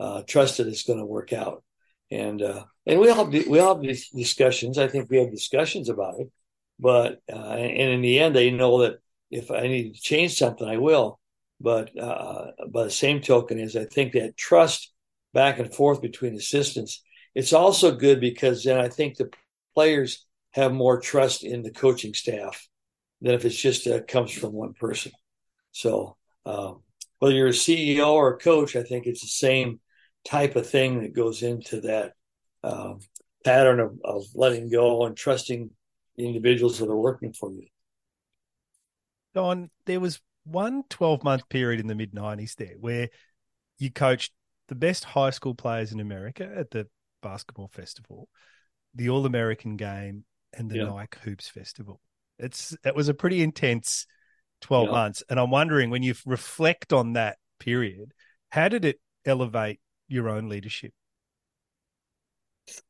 uh, 0.00 0.22
trust 0.26 0.58
that 0.58 0.66
it's 0.66 0.84
going 0.84 0.98
to 0.98 1.04
work 1.04 1.32
out. 1.32 1.62
And 2.10 2.40
uh, 2.40 2.64
and 2.86 3.00
we 3.00 3.10
all 3.10 3.26
we 3.26 3.58
all 3.58 3.74
have 3.74 3.82
these 3.82 4.08
discussions. 4.10 4.78
I 4.78 4.88
think 4.88 5.10
we 5.10 5.18
have 5.18 5.30
discussions 5.30 5.88
about 5.88 6.20
it, 6.20 6.30
but 6.78 7.20
uh, 7.30 7.36
and 7.36 7.92
in 7.92 8.00
the 8.00 8.18
end, 8.18 8.34
they 8.34 8.50
know 8.50 8.82
that 8.82 8.98
if 9.30 9.50
I 9.50 9.66
need 9.66 9.94
to 9.94 10.00
change 10.00 10.38
something, 10.38 10.66
I 10.66 10.78
will. 10.78 11.20
But 11.60 11.98
uh, 11.98 12.52
by 12.72 12.84
the 12.84 12.90
same 12.90 13.20
token, 13.20 13.58
is 13.58 13.76
I 13.76 13.84
think 13.84 14.12
that 14.12 14.36
trust 14.36 14.92
back 15.34 15.58
and 15.58 15.74
forth 15.74 16.00
between 16.00 16.34
assistants. 16.34 17.02
It's 17.34 17.52
also 17.52 17.94
good 17.94 18.20
because 18.20 18.64
then 18.64 18.78
I 18.78 18.88
think 18.88 19.16
the 19.16 19.30
players 19.74 20.24
have 20.52 20.72
more 20.72 21.00
trust 21.00 21.44
in 21.44 21.62
the 21.62 21.70
coaching 21.70 22.14
staff 22.14 22.68
than 23.20 23.34
if 23.34 23.44
it's 23.44 23.56
just 23.56 23.86
uh, 23.86 24.00
comes 24.06 24.32
from 24.32 24.52
one 24.52 24.74
person. 24.74 25.12
So 25.72 26.16
um, 26.46 26.82
whether 27.18 27.34
you're 27.34 27.48
a 27.48 27.50
CEO 27.50 28.12
or 28.12 28.34
a 28.34 28.38
coach, 28.38 28.76
I 28.76 28.82
think 28.82 29.06
it's 29.06 29.20
the 29.20 29.28
same 29.28 29.80
type 30.24 30.56
of 30.56 30.68
thing 30.68 31.02
that 31.02 31.14
goes 31.14 31.42
into 31.42 31.80
that 31.82 32.12
um, 32.62 33.00
pattern 33.44 33.80
of, 33.80 33.98
of 34.04 34.24
letting 34.34 34.70
go 34.70 35.04
and 35.04 35.16
trusting 35.16 35.70
the 36.16 36.26
individuals 36.26 36.78
that 36.78 36.88
are 36.88 36.96
working 36.96 37.32
for 37.32 37.52
you. 37.52 37.66
Don, 39.34 39.70
there 39.86 40.00
was 40.00 40.20
one 40.44 40.82
12 40.88 41.22
month 41.22 41.48
period 41.48 41.80
in 41.80 41.86
the 41.86 41.94
mid 41.94 42.12
90s 42.12 42.56
there 42.56 42.74
where 42.80 43.08
you 43.78 43.90
coached 43.90 44.32
the 44.68 44.74
best 44.74 45.04
high 45.04 45.30
school 45.30 45.54
players 45.54 45.92
in 45.92 46.00
America 46.00 46.50
at 46.56 46.70
the 46.70 46.88
basketball 47.22 47.68
festival, 47.68 48.28
the 48.94 49.10
All 49.10 49.26
American 49.26 49.76
game, 49.76 50.24
and 50.52 50.70
the 50.70 50.78
yeah. 50.78 50.84
Nike 50.84 51.18
Hoops 51.22 51.48
Festival. 51.48 52.00
It's 52.38 52.76
it 52.84 52.94
was 52.94 53.08
a 53.08 53.14
pretty 53.14 53.42
intense 53.42 54.06
12 54.62 54.86
yeah. 54.86 54.92
months. 54.92 55.22
And 55.28 55.38
I'm 55.38 55.50
wondering 55.50 55.90
when 55.90 56.02
you 56.02 56.14
reflect 56.26 56.92
on 56.92 57.14
that 57.14 57.38
period, 57.58 58.12
how 58.50 58.68
did 58.68 58.84
it 58.84 59.00
elevate 59.24 59.80
your 60.08 60.28
own 60.28 60.48
leadership? 60.48 60.92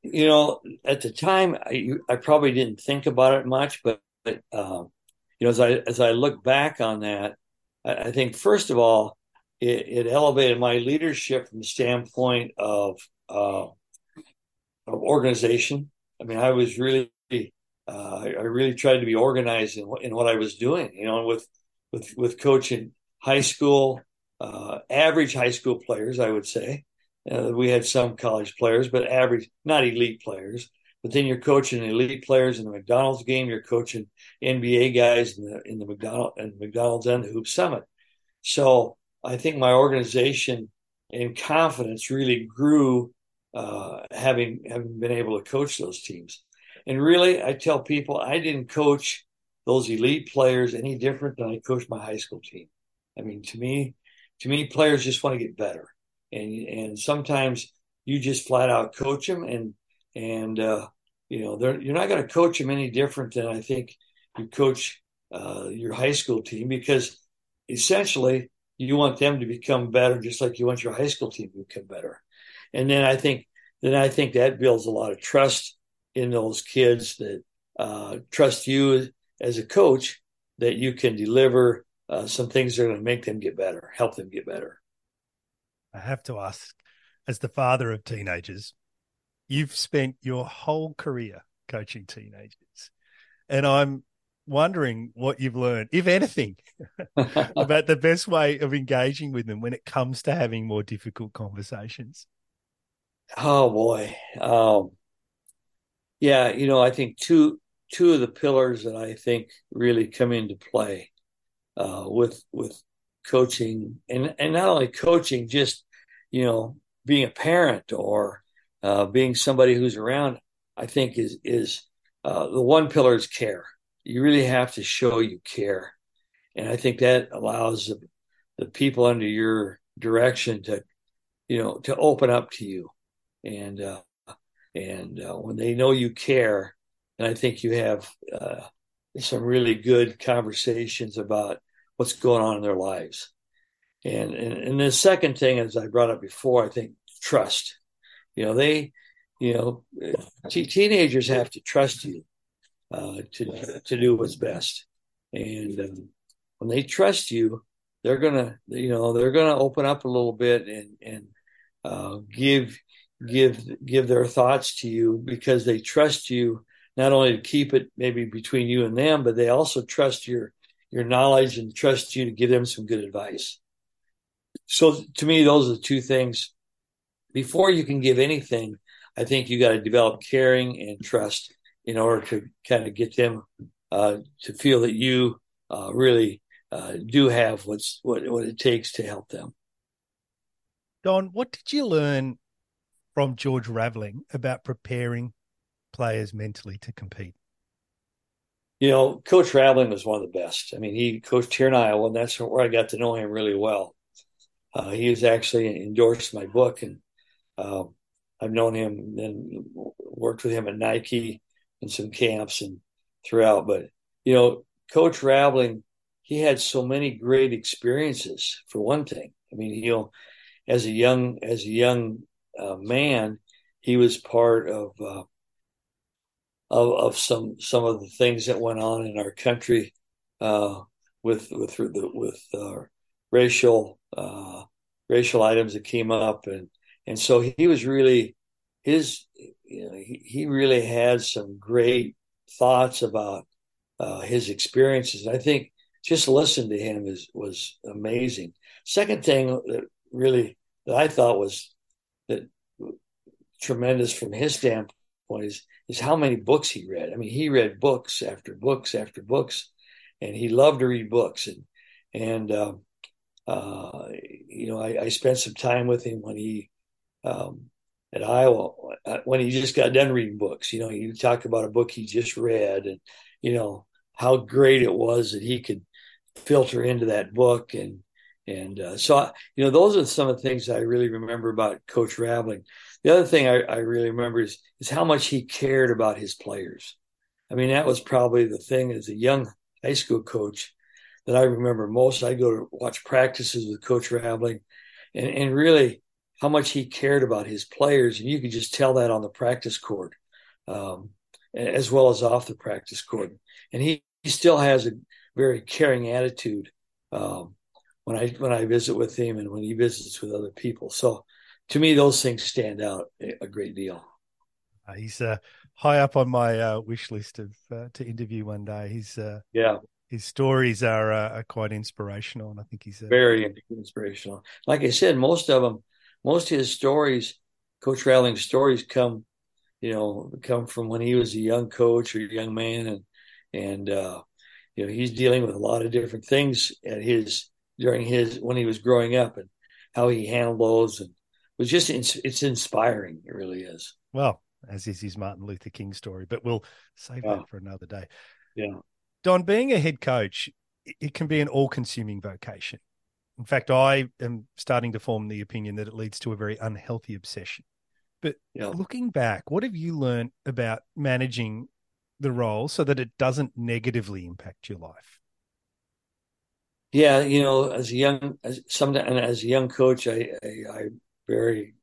You 0.03 0.27
know, 0.27 0.61
at 0.85 1.03
the 1.03 1.12
time, 1.12 1.57
I, 1.65 1.91
I 2.09 2.17
probably 2.17 2.53
didn't 2.53 2.81
think 2.81 3.07
about 3.07 3.35
it 3.35 3.47
much, 3.47 3.83
but, 3.83 4.00
but 4.25 4.41
um, 4.53 4.91
you 5.38 5.47
know, 5.47 5.50
as 5.50 5.61
I 5.61 5.71
as 5.71 6.00
I 6.00 6.11
look 6.11 6.43
back 6.43 6.81
on 6.81 7.00
that, 7.00 7.37
I, 7.85 7.95
I 7.95 8.12
think 8.12 8.35
first 8.35 8.71
of 8.71 8.79
all, 8.79 9.17
it, 9.61 9.88
it, 9.88 10.07
elevated 10.09 10.59
my 10.59 10.79
leadership 10.79 11.49
from 11.49 11.59
the 11.59 11.65
standpoint 11.65 12.53
of 12.59 13.00
uh, 13.29 13.67
of 13.67 14.95
organization. 14.95 15.91
I 16.21 16.25
mean, 16.25 16.38
I 16.38 16.50
was 16.50 16.79
really 16.79 17.12
uh, 17.88 18.23
I 18.25 18.42
really 18.42 18.75
tried 18.75 18.99
to 18.99 19.07
be 19.07 19.14
organized 19.14 19.78
in, 19.78 19.90
in 20.02 20.14
what 20.14 20.28
I 20.28 20.37
was 20.37 20.57
doing. 20.57 20.90
You 20.95 21.07
know, 21.07 21.25
with 21.25 21.47
with 21.92 22.14
with 22.16 22.40
coaching 22.40 22.92
high 23.18 23.40
school, 23.40 24.00
uh, 24.40 24.80
average 24.90 25.35
high 25.35 25.50
school 25.50 25.80
players, 25.85 26.18
I 26.18 26.30
would 26.30 26.47
say. 26.47 26.85
Uh, 27.30 27.50
we 27.52 27.68
had 27.68 27.85
some 27.85 28.16
college 28.16 28.57
players, 28.57 28.88
but 28.88 29.07
average, 29.07 29.50
not 29.64 29.85
elite 29.85 30.23
players. 30.23 30.71
But 31.02 31.12
then 31.12 31.26
you're 31.26 31.38
coaching 31.38 31.85
elite 31.85 32.25
players 32.25 32.59
in 32.59 32.64
the 32.64 32.73
McDonald's 32.73 33.23
game. 33.23 33.49
You're 33.49 33.62
coaching 33.62 34.09
NBA 34.42 34.95
guys 34.95 35.38
in 35.38 35.45
the 35.45 35.62
in 35.64 35.78
the 35.78 35.87
McDonald 35.87 36.33
and 36.37 36.59
McDonald's 36.59 37.07
and 37.07 37.25
the 37.25 37.28
Hoop 37.33 37.47
Summit. 37.47 37.85
So 38.42 38.97
I 39.25 39.37
think 39.37 39.57
my 39.57 39.73
organization 39.73 40.71
and 41.12 41.37
confidence 41.37 42.11
really 42.11 42.49
grew 42.54 43.12
uh, 43.54 44.00
having 44.11 44.64
having 44.68 44.99
been 44.99 45.12
able 45.12 45.38
to 45.38 45.50
coach 45.50 45.78
those 45.78 46.02
teams. 46.02 46.42
And 46.88 47.02
really, 47.02 47.42
I 47.42 47.52
tell 47.52 47.80
people 47.80 48.18
I 48.18 48.38
didn't 48.38 48.71
coach 48.71 49.26
those 49.66 49.90
elite 49.90 50.33
players 50.33 50.75
any 50.75 50.97
different 50.97 51.37
than 51.37 51.50
I 51.50 51.61
coached 51.64 51.90
my 51.90 52.02
high 52.04 52.16
school 52.16 52.40
team. 52.42 52.68
I 53.18 53.23
mean, 53.23 53.42
to 53.42 53.59
me, 53.59 53.95
to 54.40 54.49
me, 54.49 54.68
players 54.68 55.04
just 55.04 55.23
want 55.23 55.38
to 55.38 55.45
get 55.45 55.57
better, 55.57 55.87
and 56.33 56.50
and 56.66 56.99
sometimes 56.99 57.73
you 58.07 58.18
just 58.18 58.49
flat 58.49 58.71
out 58.71 58.97
coach 58.97 59.26
them, 59.26 59.45
and 59.45 59.75
and 60.16 60.59
uh, 60.59 60.88
you 61.28 61.40
know 61.40 61.59
you're 61.78 61.95
not 61.95 62.09
going 62.09 62.23
to 62.23 62.35
coach 62.35 62.59
them 62.59 62.71
any 62.71 62.90
different 62.90 63.35
than 63.35 63.47
I 63.47 63.61
think 63.61 63.95
you 64.38 64.49
coach 64.49 65.02
uh, 65.30 65.66
your 65.71 65.92
high 65.92 66.12
school 66.12 66.42
team 66.42 66.68
because 66.68 67.18
essentially 67.68 68.50
you 68.78 68.97
want 68.97 69.18
them 69.18 69.40
to 69.40 69.47
become 69.47 69.90
better, 69.90 70.21
just 70.21 70.40
like 70.40 70.59
you 70.59 70.66
want 70.66 70.83
your 70.83 70.95
high 70.95 71.09
school 71.09 71.30
team 71.30 71.50
to 71.50 71.64
become 71.68 71.87
better. 71.87 72.23
And 72.73 72.88
then 72.88 73.04
I 73.04 73.16
think 73.16 73.47
then 73.83 73.95
I 73.95 74.09
think 74.09 74.33
that 74.33 74.59
builds 74.59 74.87
a 74.87 74.90
lot 74.90 75.12
of 75.12 75.21
trust 75.21 75.77
in 76.19 76.31
those 76.31 76.63
kids 76.63 77.17
that 77.17 77.43
uh, 77.79 78.19
trust 78.31 78.67
you 78.67 79.09
as 79.41 79.59
a 79.59 79.65
coach 79.65 80.21
that 80.59 80.77
you 80.77 80.93
can 80.93 81.17
deliver 81.17 81.87
uh, 82.09 82.27
some 82.27 82.49
things 82.49 82.77
that 82.77 82.85
are 82.85 82.87
going 82.87 82.99
to 82.99 83.03
make 83.03 83.25
them 83.25 83.39
get 83.39 83.57
better, 83.57 83.93
help 83.97 84.17
them 84.17 84.29
get 84.29 84.47
better. 84.47 84.81
I 85.95 86.01
have 86.01 86.23
to 86.25 86.39
ask, 86.39 86.75
as 87.27 87.39
the 87.39 87.49
father 87.49 87.93
of 87.93 88.05
teenagers, 88.05 88.75
you've 89.47 89.75
spent 89.75 90.17
your 90.21 90.45
whole 90.45 90.95
career 90.95 91.45
coaching 91.69 92.07
teenagers, 92.07 92.91
and 93.49 93.67
I'm 93.67 94.03
wondering 94.47 95.11
what 95.15 95.41
you've 95.41 95.57
learned, 95.57 95.91
if 95.93 96.07
anything, 96.07 96.57
about 97.17 97.87
the 97.87 97.97
best 97.97 98.27
way 98.27 98.59
of 98.59 98.75
engaging 98.75 99.33
with 99.33 99.47
them 99.47 99.61
when 99.61 99.75
it 99.75 99.85
comes 99.85 100.23
to 100.23 100.35
having 100.35 100.67
more 100.67 100.83
difficult 100.83 101.33
conversations. 101.33 102.26
Oh 103.37 103.71
boy, 103.71 104.17
um, 104.41 104.91
yeah, 106.21 106.50
you 106.50 106.67
know, 106.67 106.83
I 106.83 106.91
think 106.91 107.17
two 107.17 107.61
two 107.93 108.15
of 108.15 108.21
the 108.21 108.28
pillars 108.28 108.85
that 108.85 108.97
I 108.97 109.15
think 109.15 109.49
really 109.73 110.09
come 110.09 110.33
into 110.33 110.57
play 110.57 111.11
uh, 111.76 112.04
with 112.07 112.43
with 112.52 112.81
coaching 113.26 114.00
and 114.09 114.35
and 114.39 114.52
not 114.52 114.69
only 114.69 114.89
coaching, 114.89 115.49
just 115.49 115.85
you 116.31 116.45
know, 116.45 116.76
being 117.04 117.25
a 117.25 117.31
parent 117.31 117.93
or 117.93 118.43
uh, 118.83 119.07
being 119.07 119.35
somebody 119.35 119.75
who's 119.75 119.97
around. 119.97 120.39
I 120.76 120.87
think 120.87 121.19
is 121.19 121.39
is 121.45 121.83
uh, 122.25 122.49
the 122.49 122.63
one 122.63 122.89
pillar 122.89 123.15
is 123.15 123.26
care 123.26 123.65
you 124.09 124.23
really 124.23 124.47
have 124.47 124.73
to 124.73 124.83
show 124.83 125.19
you 125.19 125.39
care. 125.45 125.93
And 126.57 126.67
I 126.67 126.76
think 126.76 127.00
that 127.00 127.28
allows 127.31 127.87
the, 127.87 128.00
the 128.57 128.65
people 128.65 129.04
under 129.04 129.26
your 129.26 129.81
direction 129.99 130.63
to, 130.63 130.83
you 131.47 131.63
know, 131.63 131.78
to 131.81 131.95
open 131.95 132.31
up 132.31 132.50
to 132.52 132.65
you. 132.65 132.89
And, 133.45 133.78
uh, 133.78 134.00
and 134.78 135.21
uh, 135.21 135.34
when 135.34 135.56
they 135.56 135.75
know 135.75 135.91
you 135.91 136.10
care, 136.10 136.75
and 137.19 137.26
I 137.26 137.34
think 137.34 137.64
you 137.64 137.75
have 137.75 138.08
uh, 138.32 138.60
some 139.19 139.43
really 139.43 139.75
good 139.75 140.19
conversations 140.21 141.19
about 141.19 141.58
what's 141.97 142.12
going 142.12 142.43
on 142.43 142.56
in 142.56 142.62
their 142.62 142.76
lives. 142.76 143.32
And, 144.04 144.34
and, 144.34 144.52
and 144.52 144.80
the 144.80 144.93
second 144.93 145.36
thing, 145.36 145.58
as 145.58 145.76
I 145.76 145.88
brought 145.88 146.10
up 146.10 146.21
before, 146.21 146.64
I 146.64 146.69
think 146.69 146.93
trust. 147.21 147.78
You 148.36 148.47
know, 148.47 148.54
they, 148.54 148.93
you 149.41 149.54
know, 149.54 149.84
t- 150.49 150.67
teenagers 150.67 151.26
have 151.26 151.50
to 151.50 151.60
trust 151.60 152.04
you 152.04 152.25
uh, 152.93 153.23
to 153.32 153.80
to 153.84 153.97
do 153.97 154.14
what's 154.14 154.36
best. 154.36 154.86
And 155.32 155.80
um, 155.80 156.08
when 156.58 156.71
they 156.71 156.84
trust 156.84 157.32
you, 157.32 157.64
they're 158.04 158.19
gonna 158.19 158.58
you 158.69 158.88
know 158.91 159.12
they're 159.12 159.32
gonna 159.32 159.58
open 159.58 159.84
up 159.84 160.04
a 160.04 160.08
little 160.08 160.32
bit 160.32 160.69
and 160.69 160.97
and 161.02 161.26
uh, 161.84 162.19
give 162.32 162.78
give 163.26 163.85
give 163.85 164.09
their 164.09 164.26
thoughts 164.26 164.81
to 164.81 164.89
you 164.89 165.21
because 165.25 165.65
they 165.65 165.81
trust 165.81 166.31
you 166.31 166.65
not 166.97 167.13
only 167.13 167.37
to 167.37 167.43
keep 167.43 167.75
it 167.75 167.91
maybe 167.97 168.25
between 168.25 168.69
you 168.69 168.85
and 168.85 168.97
them, 168.97 169.25
but 169.25 169.37
they 169.37 169.49
also 169.49 169.83
trust 169.83 170.28
your 170.28 170.52
your 170.91 171.04
knowledge 171.04 171.59
and 171.59 171.75
trust 171.75 172.17
you 172.17 172.25
to 172.26 172.31
give 172.31 172.50
them 172.50 172.65
some 172.65 172.87
good 172.87 173.04
advice. 173.04 173.59
So 174.67 175.02
to 175.17 175.26
me, 175.26 175.45
those 175.45 175.69
are 175.69 175.75
the 175.75 175.81
two 175.81 176.00
things. 176.00 176.54
Before 177.33 177.71
you 177.71 177.85
can 177.85 178.00
give 178.00 178.19
anything, 178.19 178.76
I 179.17 179.25
think 179.25 179.49
you 179.49 179.59
got 179.59 179.71
to 179.71 179.81
develop 179.81 180.23
caring 180.23 180.81
and 180.81 181.02
trust 181.02 181.54
in 181.85 181.99
order 181.99 182.25
to 182.26 182.49
kind 182.67 182.87
of 182.87 182.95
get 182.95 183.17
them 183.17 183.43
uh, 183.93 184.19
to 184.43 184.52
feel 184.52 184.81
that 184.83 184.95
you 184.95 185.41
uh, 185.71 185.91
really 185.93 186.41
uh, 186.71 186.95
do 187.04 187.28
have 187.28 187.67
what's 187.67 188.00
what 188.02 188.28
what 188.28 188.45
it 188.45 188.59
takes 188.59 188.93
to 188.93 189.02
help 189.02 189.28
them. 189.28 189.54
Don, 191.02 191.31
what 191.33 191.52
did 191.52 191.73
you 191.73 191.87
learn 191.87 192.39
from 193.19 193.35
George 193.35 193.67
Raveling 193.67 194.23
about 194.33 194.63
preparing 194.63 195.33
players 195.93 196.33
mentally 196.33 196.78
to 196.78 196.93
compete? 196.93 197.35
You 198.78 198.91
know, 198.91 199.21
Coach 199.25 199.54
Raveling 199.54 199.91
was 199.91 200.07
one 200.07 200.23
of 200.23 200.31
the 200.31 200.39
best. 200.39 200.73
I 200.73 200.78
mean, 200.78 200.95
he 200.95 201.19
coached 201.19 201.52
here 201.52 201.67
in 201.67 201.75
Iowa, 201.75 202.07
and 202.07 202.15
that's 202.15 202.39
where 202.39 202.65
I 202.65 202.69
got 202.69 202.91
to 202.91 202.97
know 202.97 203.17
him 203.17 203.28
really 203.33 203.57
well. 203.57 203.97
Uh, 204.73 204.91
he 204.91 205.11
was 205.11 205.25
actually 205.25 205.83
endorsed 205.83 206.33
my 206.33 206.47
book, 206.47 206.83
and 206.83 207.00
um, 207.57 207.97
I've 208.41 208.52
known 208.52 208.75
him 208.76 209.17
and 209.19 209.65
worked 209.99 210.45
with 210.45 210.52
him 210.52 210.69
at 210.69 210.78
Nike 210.78 211.43
in 211.83 211.89
some 211.89 212.13
camps 212.13 212.61
and 212.61 212.78
throughout. 213.26 213.67
But 213.67 213.87
you 214.25 214.35
know, 214.35 214.65
Coach 214.93 215.25
Raveling, 215.25 215.83
he 216.23 216.41
had 216.41 216.61
so 216.61 216.87
many 216.87 217.17
great 217.17 217.52
experiences. 217.52 218.63
For 218.69 218.81
one 218.81 219.07
thing, 219.07 219.33
I 219.52 219.57
mean, 219.57 219.85
know, 219.91 220.13
as 220.69 220.87
a 220.87 220.91
young 220.93 221.41
as 221.43 221.63
a 221.63 221.69
young 221.69 222.21
uh, 222.58 222.76
man, 222.76 223.38
he 223.80 223.97
was 223.97 224.18
part 224.18 224.68
of, 224.68 224.92
uh, 225.00 225.23
of 226.71 226.92
of 226.92 227.16
some 227.16 227.56
some 227.60 227.84
of 227.84 228.00
the 228.00 228.08
things 228.08 228.47
that 228.47 228.60
went 228.60 228.80
on 228.80 229.06
in 229.06 229.18
our 229.18 229.30
country 229.30 229.94
uh, 230.40 230.80
with 231.23 231.49
with 231.50 231.76
with 231.78 232.42
uh, 232.54 232.82
racial 233.30 233.99
uh, 234.16 234.64
racial 235.08 235.42
items 235.42 235.75
that 235.75 235.84
came 235.84 236.10
up, 236.10 236.47
and 236.47 236.68
and 237.06 237.18
so 237.18 237.40
he 237.40 237.66
was 237.66 237.86
really 237.86 238.36
his 238.82 239.26
you 239.64 239.88
know, 239.88 239.97
he, 239.97 240.23
he 240.25 240.47
really 240.47 240.84
had 240.84 241.23
some 241.23 241.58
great 241.58 242.16
thoughts 242.58 243.02
about 243.02 243.47
uh, 244.00 244.21
his 244.21 244.49
experiences. 244.49 245.26
I 245.26 245.38
think 245.38 245.73
just 246.04 246.28
listen 246.28 246.71
to 246.71 246.78
him 246.78 247.06
is 247.06 247.28
was 247.34 247.78
amazing. 247.84 248.52
Second 248.84 249.25
thing 249.25 249.49
that 249.49 249.84
really 250.12 250.56
that 250.86 250.97
I 250.97 251.08
thought 251.08 251.38
was 251.38 251.75
that 252.28 252.49
tremendous 253.60 254.12
from 254.12 254.32
his 254.32 254.54
standpoint 254.54 254.95
is 255.45 255.67
is 255.88 256.00
how 256.00 256.17
many 256.17 256.36
books 256.36 256.69
he 256.69 256.86
read. 256.88 257.10
I 257.12 257.17
mean, 257.17 257.30
he 257.30 257.49
read 257.49 257.80
books 257.80 258.23
after 258.23 258.54
books 258.54 258.95
after 258.95 259.23
books, 259.23 259.71
and 260.21 260.34
he 260.34 260.49
loved 260.49 260.80
to 260.80 260.86
read 260.86 261.10
books. 261.10 261.47
And 261.47 261.64
and 262.14 262.52
um, 262.52 262.80
uh, 263.47 264.08
you 264.49 264.69
know, 264.69 264.80
I, 264.80 265.04
I, 265.04 265.08
spent 265.08 265.38
some 265.38 265.54
time 265.54 265.86
with 265.86 266.04
him 266.04 266.21
when 266.21 266.36
he 266.36 266.71
um, 267.25 267.71
at 268.12 268.23
Iowa 268.23 268.71
uh, 269.06 269.19
when 269.25 269.41
he 269.41 269.50
just 269.50 269.75
got 269.75 269.93
done 269.93 270.12
reading 270.12 270.38
books. 270.38 270.73
You 270.73 270.80
know, 270.80 270.88
he 270.88 271.12
talked 271.12 271.47
about 271.47 271.64
a 271.64 271.71
book 271.71 271.91
he 271.91 272.06
just 272.06 272.36
read, 272.36 272.86
and 272.86 273.00
you 273.41 273.54
know 273.54 273.86
how 274.14 274.36
great 274.36 274.82
it 274.82 274.93
was 274.93 275.32
that 275.32 275.43
he 275.43 275.60
could 275.60 275.82
filter 276.36 276.82
into 276.82 277.06
that 277.06 277.34
book 277.34 277.75
and 277.75 278.00
and 278.49 278.80
uh, 278.80 278.97
so 278.97 279.30
you 279.56 279.65
know 279.65 279.71
those 279.71 279.97
are 279.97 280.06
some 280.06 280.28
of 280.28 280.37
the 280.37 280.43
things 280.43 280.71
I 280.71 280.78
really 280.78 281.11
remember 281.11 281.50
about 281.50 281.87
Coach 281.87 282.19
Raveling. 282.19 282.65
The 283.04 283.13
other 283.13 283.25
thing 283.25 283.47
I, 283.47 283.61
I 283.61 283.76
really 283.76 284.11
remember 284.11 284.41
is 284.41 284.58
is 284.80 284.89
how 284.89 285.04
much 285.04 285.26
he 285.26 285.43
cared 285.43 285.91
about 285.91 286.19
his 286.19 286.34
players. 286.34 286.97
I 287.50 287.54
mean, 287.54 287.71
that 287.71 287.87
was 287.87 288.00
probably 288.00 288.47
the 288.47 288.58
thing 288.58 288.93
as 288.93 289.08
a 289.08 289.15
young 289.15 289.50
high 289.84 289.93
school 289.93 290.23
coach 290.23 290.75
that 291.26 291.37
I 291.37 291.43
remember 291.43 291.87
most. 291.87 292.23
I 292.23 292.34
go 292.34 292.50
to 292.50 292.69
watch 292.73 293.04
practices 293.04 293.67
with 293.69 293.84
Coach 293.84 294.11
Raveling, 294.11 294.61
and, 295.15 295.26
and 295.26 295.54
really 295.54 296.02
how 296.41 296.49
much 296.49 296.71
he 296.71 296.87
cared 296.87 297.23
about 297.23 297.47
his 297.47 297.67
players, 297.67 298.19
and 298.19 298.28
you 298.28 298.41
could 298.41 298.50
just 298.50 298.73
tell 298.73 298.95
that 298.95 299.11
on 299.11 299.21
the 299.21 299.28
practice 299.28 299.76
court, 299.76 300.15
um, 300.67 301.11
as 301.54 301.91
well 301.91 302.08
as 302.08 302.23
off 302.23 302.47
the 302.47 302.54
practice 302.54 303.02
court. 303.02 303.32
And 303.73 303.82
he, 303.82 304.02
he 304.23 304.30
still 304.30 304.56
has 304.56 304.87
a 304.87 304.93
very 305.37 305.61
caring 305.61 306.08
attitude 306.11 306.71
um, 307.13 307.54
when 308.08 308.16
I 308.16 308.28
when 308.38 308.54
I 308.54 308.64
visit 308.64 308.94
with 308.94 309.14
him 309.14 309.36
and 309.36 309.50
when 309.50 309.62
he 309.62 309.75
visits 309.75 310.23
with 310.23 310.32
other 310.32 310.49
people. 310.49 310.88
So, 310.88 311.26
to 311.68 311.78
me, 311.78 311.92
those 311.92 312.23
things 312.23 312.42
stand 312.42 312.80
out 312.80 313.12
a 313.21 313.47
great 313.47 313.75
deal. 313.75 314.02
Uh, 314.88 314.94
he's 314.94 315.21
uh, 315.21 315.36
high 315.75 315.99
up 315.99 316.16
on 316.16 316.30
my 316.30 316.58
uh, 316.58 316.80
wish 316.80 317.10
list 317.10 317.38
of 317.38 317.54
uh, 317.71 317.88
to 317.92 318.06
interview 318.06 318.47
one 318.47 318.64
day. 318.64 318.88
He's 318.88 319.18
uh, 319.18 319.40
yeah, 319.52 319.76
his 320.08 320.25
stories 320.25 320.82
are, 320.82 321.12
uh, 321.12 321.28
are 321.28 321.42
quite 321.42 321.71
inspirational, 321.71 322.50
and 322.50 322.58
I 322.58 322.62
think 322.62 322.82
he's 322.82 323.00
very 323.00 323.54
inspirational. 323.71 324.42
Like 324.66 324.80
I 324.84 324.88
said, 324.88 325.18
most 325.18 325.50
of 325.50 325.60
them, 325.60 325.84
most 326.25 326.50
of 326.50 326.56
his 326.56 326.73
stories, 326.73 327.34
Coach 327.82 328.06
Raveling's 328.06 328.40
stories, 328.40 328.84
come, 328.84 329.26
you 329.82 329.92
know, 329.92 330.32
come 330.40 330.66
from 330.66 330.88
when 330.88 331.02
he 331.02 331.14
was 331.14 331.34
a 331.34 331.40
young 331.40 331.68
coach 331.68 332.16
or 332.16 332.21
a 332.21 332.23
young 332.23 332.54
man, 332.54 332.86
and 332.86 333.04
and 333.52 333.88
you 334.76 334.86
know 334.86 334.90
he's 334.90 335.10
dealing 335.10 335.44
with 335.44 335.54
a 335.54 335.58
lot 335.58 335.84
of 335.84 335.92
different 335.92 336.25
things 336.25 336.73
at 336.86 337.02
his 337.02 337.50
during 337.78 338.04
his 338.04 338.38
when 338.41 338.56
he 338.56 338.67
was 338.67 338.78
growing 338.78 339.17
up 339.17 339.36
and 339.36 339.49
how 339.95 340.08
he 340.08 340.26
handled 340.26 340.60
those 340.60 341.00
and 341.00 341.10
was 341.58 341.71
just 341.71 341.91
it's 341.91 342.43
inspiring. 342.43 343.23
It 343.25 343.34
really 343.34 343.62
is. 343.62 343.95
Well, 344.12 344.43
as 344.69 344.86
is 344.86 345.00
his 345.00 345.19
Martin 345.19 345.45
Luther 345.45 345.71
King 345.71 345.93
story, 345.93 346.26
but 346.28 346.45
we'll 346.45 346.64
save 346.97 347.25
oh. 347.25 347.36
that 347.36 347.49
for 347.49 347.56
another 347.56 347.86
day. 347.86 348.04
Yeah. 348.54 348.78
Don, 349.25 349.43
being 349.43 349.73
a 349.73 349.78
head 349.78 350.00
coach, 350.00 350.49
it 351.00 351.14
can 351.14 351.26
be 351.26 351.41
an 351.41 351.49
all 351.49 351.69
consuming 351.69 352.21
vocation. 352.21 352.78
In 353.38 353.45
fact, 353.45 353.71
I 353.71 354.08
am 354.21 354.47
starting 354.56 354.93
to 354.93 355.00
form 355.00 355.28
the 355.28 355.41
opinion 355.41 355.76
that 355.76 355.88
it 355.88 355.95
leads 355.95 356.19
to 356.21 356.32
a 356.32 356.36
very 356.36 356.56
unhealthy 356.60 357.14
obsession. 357.14 357.64
But 358.21 358.36
yeah. 358.52 358.69
looking 358.69 359.10
back, 359.10 359.50
what 359.50 359.62
have 359.62 359.76
you 359.76 359.97
learned 359.97 360.30
about 360.45 360.82
managing 360.97 361.69
the 362.19 362.32
role 362.32 362.67
so 362.67 362.82
that 362.82 362.99
it 362.99 363.10
doesn't 363.17 363.52
negatively 363.56 364.26
impact 364.26 364.69
your 364.69 364.78
life? 364.78 365.21
Yeah, 366.93 367.21
you 367.21 367.43
know, 367.43 367.71
as 367.71 367.91
a 367.93 367.97
young, 367.97 368.39
as 368.43 368.61
some, 368.69 368.97
and 368.97 369.19
as 369.19 369.43
a 369.43 369.47
young 369.47 369.69
coach, 369.69 370.07
I, 370.07 370.31
I, 370.43 370.49
I 370.73 370.83
very 371.27 371.75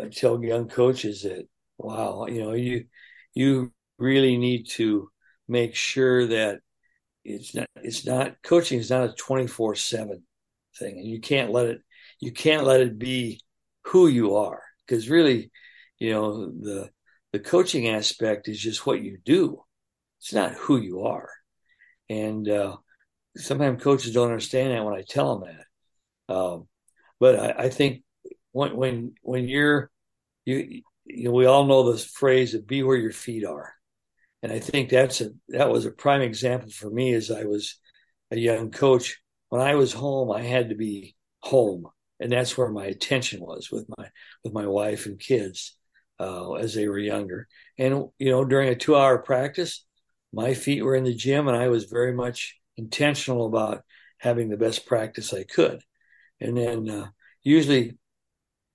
I 0.00 0.08
tell 0.08 0.42
young 0.44 0.68
coaches 0.68 1.22
that 1.22 1.48
wow, 1.78 2.26
you 2.26 2.42
know, 2.42 2.52
you 2.54 2.86
you 3.34 3.72
really 3.98 4.36
need 4.38 4.68
to 4.70 5.10
make 5.48 5.74
sure 5.76 6.26
that 6.28 6.60
it's 7.24 7.54
not 7.54 7.68
it's 7.76 8.06
not 8.06 8.42
coaching 8.44 8.80
is 8.80 8.90
not 8.90 9.10
a 9.10 9.14
24/7 9.14 10.24
thing 10.78 10.98
and 10.98 11.08
you 11.08 11.20
can't 11.20 11.52
let 11.52 11.66
it 11.66 11.80
you 12.20 12.32
can't 12.32 12.64
let 12.64 12.80
it 12.82 12.98
be 12.98 13.40
who 13.86 14.08
you 14.08 14.36
are 14.36 14.62
because 14.86 15.10
really, 15.10 15.50
you 15.98 16.12
know, 16.12 16.46
the 16.50 16.90
the 17.32 17.40
coaching 17.40 17.88
aspect 17.88 18.48
is 18.48 18.60
just 18.60 18.86
what 18.86 19.02
you 19.02 19.18
do. 19.24 19.62
It's 20.20 20.34
not 20.34 20.54
who 20.54 20.78
you 20.78 21.02
are. 21.04 21.30
And 22.08 22.48
uh, 22.48 22.76
sometimes 23.36 23.82
coaches 23.82 24.12
don't 24.12 24.28
understand 24.28 24.72
that 24.72 24.84
when 24.84 24.94
I 24.94 25.02
tell 25.02 25.38
them 25.38 25.50
that. 26.28 26.34
Um, 26.34 26.68
but 27.20 27.38
I, 27.38 27.64
I 27.64 27.68
think 27.68 28.02
when 28.52 28.76
when 28.76 29.14
when 29.22 29.48
you're 29.48 29.90
you 30.44 30.82
you 31.06 31.24
know, 31.24 31.32
we 31.32 31.46
all 31.46 31.66
know 31.66 31.90
this 31.90 32.04
phrase 32.04 32.54
of 32.54 32.66
be 32.66 32.82
where 32.82 32.96
your 32.96 33.12
feet 33.12 33.44
are. 33.44 33.74
And 34.42 34.52
I 34.52 34.58
think 34.58 34.90
that's 34.90 35.20
a 35.20 35.30
that 35.48 35.70
was 35.70 35.86
a 35.86 35.90
prime 35.90 36.22
example 36.22 36.70
for 36.70 36.90
me 36.90 37.14
as 37.14 37.30
I 37.30 37.44
was 37.44 37.78
a 38.30 38.38
young 38.38 38.70
coach. 38.70 39.20
When 39.48 39.60
I 39.60 39.74
was 39.74 39.92
home, 39.92 40.30
I 40.30 40.42
had 40.42 40.70
to 40.70 40.74
be 40.74 41.16
home. 41.40 41.86
And 42.20 42.30
that's 42.30 42.56
where 42.56 42.68
my 42.68 42.86
attention 42.86 43.40
was 43.40 43.70
with 43.70 43.86
my 43.96 44.08
with 44.42 44.52
my 44.52 44.66
wife 44.66 45.06
and 45.06 45.18
kids 45.18 45.76
uh, 46.20 46.52
as 46.54 46.74
they 46.74 46.88
were 46.88 46.98
younger. 46.98 47.48
And 47.78 48.08
you 48.18 48.30
know, 48.30 48.44
during 48.44 48.68
a 48.68 48.74
two 48.74 48.96
hour 48.96 49.18
practice, 49.18 49.84
my 50.32 50.54
feet 50.54 50.82
were 50.82 50.94
in 50.96 51.04
the 51.04 51.14
gym 51.14 51.48
and 51.48 51.56
I 51.56 51.68
was 51.68 51.84
very 51.84 52.12
much 52.12 52.56
intentional 52.76 53.46
about 53.46 53.82
having 54.18 54.48
the 54.48 54.56
best 54.56 54.86
practice 54.86 55.32
I 55.32 55.44
could. 55.44 55.80
And 56.40 56.56
then 56.56 56.88
uh, 56.88 57.08
usually, 57.42 57.98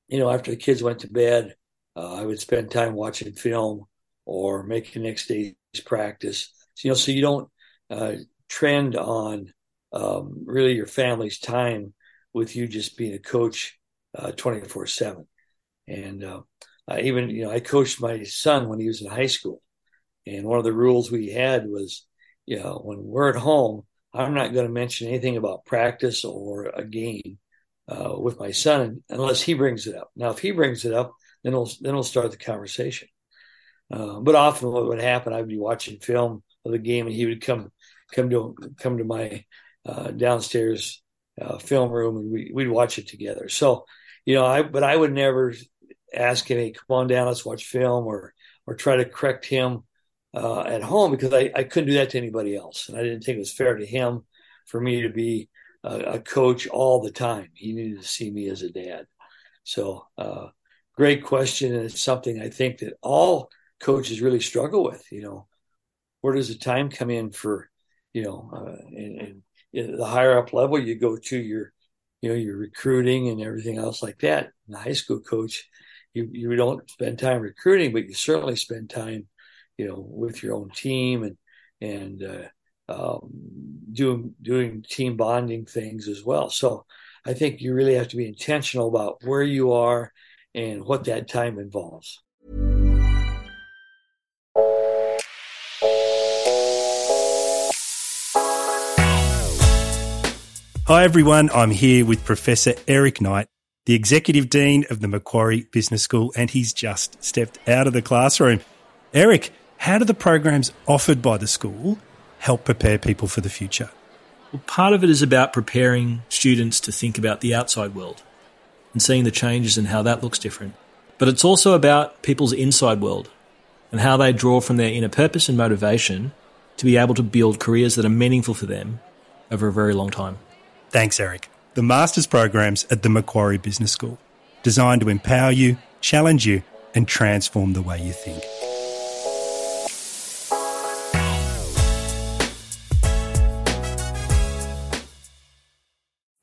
you 0.07 0.19
know, 0.19 0.29
after 0.29 0.51
the 0.51 0.57
kids 0.57 0.81
went 0.81 0.99
to 0.99 1.11
bed, 1.11 1.55
uh, 1.95 2.15
I 2.15 2.25
would 2.25 2.39
spend 2.39 2.71
time 2.71 2.93
watching 2.93 3.33
film 3.33 3.85
or 4.25 4.63
making 4.63 5.03
next 5.03 5.27
day's 5.27 5.55
practice. 5.85 6.51
So, 6.75 6.87
you 6.87 6.89
know, 6.91 6.95
so 6.95 7.11
you 7.11 7.21
don't 7.21 7.49
uh, 7.89 8.13
trend 8.47 8.95
on 8.95 9.53
um, 9.91 10.43
really 10.45 10.73
your 10.73 10.87
family's 10.87 11.39
time 11.39 11.93
with 12.33 12.55
you 12.55 12.67
just 12.67 12.97
being 12.97 13.13
a 13.13 13.19
coach 13.19 13.77
uh, 14.17 14.31
twenty 14.31 14.61
four 14.67 14.85
seven. 14.85 15.27
And 15.87 16.23
uh, 16.23 16.41
I 16.87 17.01
even, 17.01 17.29
you 17.29 17.43
know, 17.43 17.51
I 17.51 17.59
coached 17.59 17.99
my 17.99 18.23
son 18.23 18.69
when 18.69 18.79
he 18.79 18.87
was 18.87 19.01
in 19.01 19.09
high 19.09 19.27
school, 19.27 19.61
and 20.25 20.45
one 20.45 20.59
of 20.59 20.63
the 20.63 20.73
rules 20.73 21.11
we 21.11 21.31
had 21.31 21.67
was, 21.67 22.05
you 22.45 22.59
know, 22.59 22.81
when 22.83 22.99
we're 23.03 23.29
at 23.29 23.35
home, 23.35 23.83
I'm 24.13 24.33
not 24.33 24.53
going 24.53 24.65
to 24.65 24.71
mention 24.71 25.07
anything 25.07 25.37
about 25.37 25.65
practice 25.65 26.25
or 26.25 26.65
a 26.65 26.83
game 26.83 27.37
uh, 27.87 28.15
with 28.17 28.39
my 28.39 28.51
son 28.51 29.03
unless 29.09 29.41
he 29.41 29.53
brings 29.53 29.87
it 29.87 29.95
up. 29.95 30.09
Now, 30.15 30.29
if 30.29 30.39
he 30.39 30.51
brings 30.51 30.85
it 30.85 30.93
up, 30.93 31.13
then 31.43 31.53
we'll 31.53 31.71
then 31.81 31.93
we'll 31.93 32.03
start 32.03 32.31
the 32.31 32.37
conversation. 32.37 33.07
Uh, 33.91 34.19
but 34.19 34.35
often, 34.35 34.71
what 34.71 34.87
would 34.87 35.01
happen, 35.01 35.33
I'd 35.33 35.47
be 35.47 35.57
watching 35.57 35.99
film 35.99 36.43
of 36.65 36.71
the 36.71 36.79
game, 36.79 37.07
and 37.07 37.15
he 37.15 37.25
would 37.25 37.41
come 37.41 37.71
come 38.13 38.29
to 38.29 38.55
come 38.77 38.97
to 38.97 39.03
my 39.03 39.45
uh, 39.85 40.11
downstairs 40.11 41.01
uh, 41.41 41.57
film 41.57 41.91
room, 41.91 42.17
and 42.17 42.31
we, 42.31 42.51
we'd 42.53 42.67
watch 42.67 42.97
it 42.99 43.07
together. 43.07 43.49
So, 43.49 43.85
you 44.25 44.35
know, 44.35 44.45
I 44.45 44.61
but 44.63 44.83
I 44.83 44.95
would 44.95 45.13
never 45.13 45.53
ask 46.13 46.49
him, 46.49 46.57
"Hey, 46.57 46.71
come 46.71 46.97
on 46.97 47.07
down, 47.07 47.27
let's 47.27 47.45
watch 47.45 47.65
film," 47.65 48.05
or 48.05 48.33
or 48.67 48.75
try 48.75 48.97
to 48.97 49.05
correct 49.05 49.45
him 49.45 49.83
uh, 50.33 50.61
at 50.61 50.81
home 50.83 51.11
because 51.11 51.33
I, 51.33 51.51
I 51.55 51.63
couldn't 51.63 51.89
do 51.89 51.95
that 51.95 52.11
to 52.11 52.17
anybody 52.17 52.55
else, 52.55 52.89
and 52.89 52.97
I 52.97 53.03
didn't 53.03 53.21
think 53.21 53.37
it 53.37 53.39
was 53.39 53.53
fair 53.53 53.75
to 53.75 53.85
him 53.85 54.23
for 54.65 54.79
me 54.79 55.01
to 55.01 55.09
be 55.09 55.49
a, 55.83 55.99
a 55.99 56.19
coach 56.19 56.67
all 56.67 57.01
the 57.01 57.11
time. 57.11 57.49
He 57.53 57.73
needed 57.73 58.01
to 58.01 58.07
see 58.07 58.29
me 58.31 58.49
as 58.49 58.61
a 58.61 58.71
dad. 58.71 59.07
So, 59.63 60.07
uh, 60.17 60.47
great 60.95 61.23
question, 61.23 61.73
and 61.73 61.85
it's 61.85 62.01
something 62.01 62.41
I 62.41 62.49
think 62.49 62.79
that 62.79 62.97
all 63.01 63.49
coaches 63.79 64.21
really 64.21 64.39
struggle 64.39 64.83
with. 64.83 65.03
You 65.11 65.21
know, 65.21 65.47
where 66.21 66.35
does 66.35 66.49
the 66.49 66.55
time 66.55 66.89
come 66.89 67.09
in 67.09 67.31
for, 67.31 67.69
you 68.13 68.23
know, 68.23 68.49
uh, 68.53 68.85
and, 68.95 69.41
and 69.73 69.99
the 69.99 70.05
higher 70.05 70.37
up 70.37 70.53
level 70.53 70.79
you 70.79 70.95
go 70.95 71.17
to, 71.17 71.37
your, 71.37 71.71
you 72.21 72.29
know, 72.29 72.35
your 72.35 72.57
recruiting 72.57 73.29
and 73.29 73.41
everything 73.41 73.77
else 73.77 74.03
like 74.03 74.19
that. 74.19 74.51
The 74.67 74.77
high 74.77 74.93
school 74.93 75.21
coach, 75.21 75.67
you 76.13 76.27
you 76.31 76.55
don't 76.55 76.89
spend 76.89 77.19
time 77.19 77.41
recruiting, 77.41 77.93
but 77.93 78.07
you 78.07 78.13
certainly 78.13 78.55
spend 78.55 78.89
time, 78.89 79.27
you 79.79 79.87
know, 79.87 80.05
with 80.05 80.43
your 80.43 80.55
own 80.55 80.69
team 80.71 81.23
and 81.23 81.37
and 81.79 82.21
uh, 82.21 82.91
um, 82.91 83.29
doing 83.93 84.35
doing 84.41 84.83
team 84.87 85.15
bonding 85.15 85.65
things 85.65 86.09
as 86.09 86.21
well. 86.21 86.49
So 86.49 86.85
I 87.25 87.33
think 87.33 87.61
you 87.61 87.73
really 87.73 87.95
have 87.95 88.09
to 88.09 88.17
be 88.17 88.27
intentional 88.27 88.89
about 88.89 89.23
where 89.23 89.41
you 89.41 89.71
are 89.71 90.11
and 90.53 90.83
what 90.83 91.05
that 91.05 91.29
time 91.29 91.57
involves. 91.59 92.21
Hi, 100.87 101.03
everyone. 101.03 101.49
I'm 101.53 101.71
here 101.71 102.05
with 102.05 102.25
Professor 102.25 102.73
Eric 102.85 103.21
Knight, 103.21 103.47
the 103.85 103.93
Executive 103.93 104.49
Dean 104.49 104.85
of 104.89 104.99
the 104.99 105.07
Macquarie 105.07 105.67
Business 105.71 106.01
School, 106.01 106.33
and 106.35 106.49
he's 106.49 106.73
just 106.73 107.23
stepped 107.23 107.59
out 107.69 107.87
of 107.87 107.93
the 107.93 108.01
classroom. 108.01 108.59
Eric, 109.13 109.53
how 109.79 109.97
do 109.97 110.03
the 110.03 110.13
programs 110.13 110.73
offered 110.87 111.21
by 111.21 111.37
the 111.37 111.47
school 111.47 111.97
help 112.39 112.65
prepare 112.65 112.97
people 112.97 113.29
for 113.29 113.39
the 113.39 113.49
future? 113.49 113.89
Well, 114.51 114.61
part 114.67 114.91
of 114.91 115.05
it 115.05 115.09
is 115.09 115.21
about 115.21 115.53
preparing 115.53 116.21
students 116.27 116.81
to 116.81 116.91
think 116.91 117.17
about 117.17 117.39
the 117.39 117.55
outside 117.55 117.95
world 117.95 118.21
and 118.91 119.01
seeing 119.01 119.23
the 119.23 119.31
changes 119.31 119.77
and 119.77 119.87
how 119.87 120.01
that 120.01 120.21
looks 120.21 120.37
different. 120.37 120.75
But 121.17 121.29
it's 121.29 121.45
also 121.45 121.73
about 121.73 122.21
people's 122.23 122.51
inside 122.51 122.99
world 122.99 123.29
and 123.89 124.01
how 124.01 124.17
they 124.17 124.33
draw 124.33 124.59
from 124.59 124.75
their 124.75 124.91
inner 124.91 125.07
purpose 125.07 125.47
and 125.47 125.57
motivation 125.57 126.33
to 126.75 126.85
be 126.85 126.97
able 126.97 127.15
to 127.15 127.23
build 127.23 127.61
careers 127.61 127.95
that 127.95 128.05
are 128.05 128.09
meaningful 128.09 128.53
for 128.53 128.65
them 128.65 128.99
over 129.49 129.67
a 129.67 129.73
very 129.73 129.93
long 129.93 130.09
time. 130.09 130.39
Thanks, 130.89 131.21
Eric. 131.21 131.49
The 131.75 131.83
master's 131.83 132.27
programs 132.27 132.85
at 132.91 133.01
the 133.01 133.09
Macquarie 133.09 133.57
Business 133.57 133.93
School, 133.93 134.17
designed 134.61 135.01
to 135.01 135.09
empower 135.09 135.51
you, 135.51 135.77
challenge 136.01 136.45
you, 136.45 136.63
and 136.93 137.07
transform 137.07 137.71
the 137.71 137.81
way 137.81 138.01
you 138.01 138.11
think. 138.11 138.43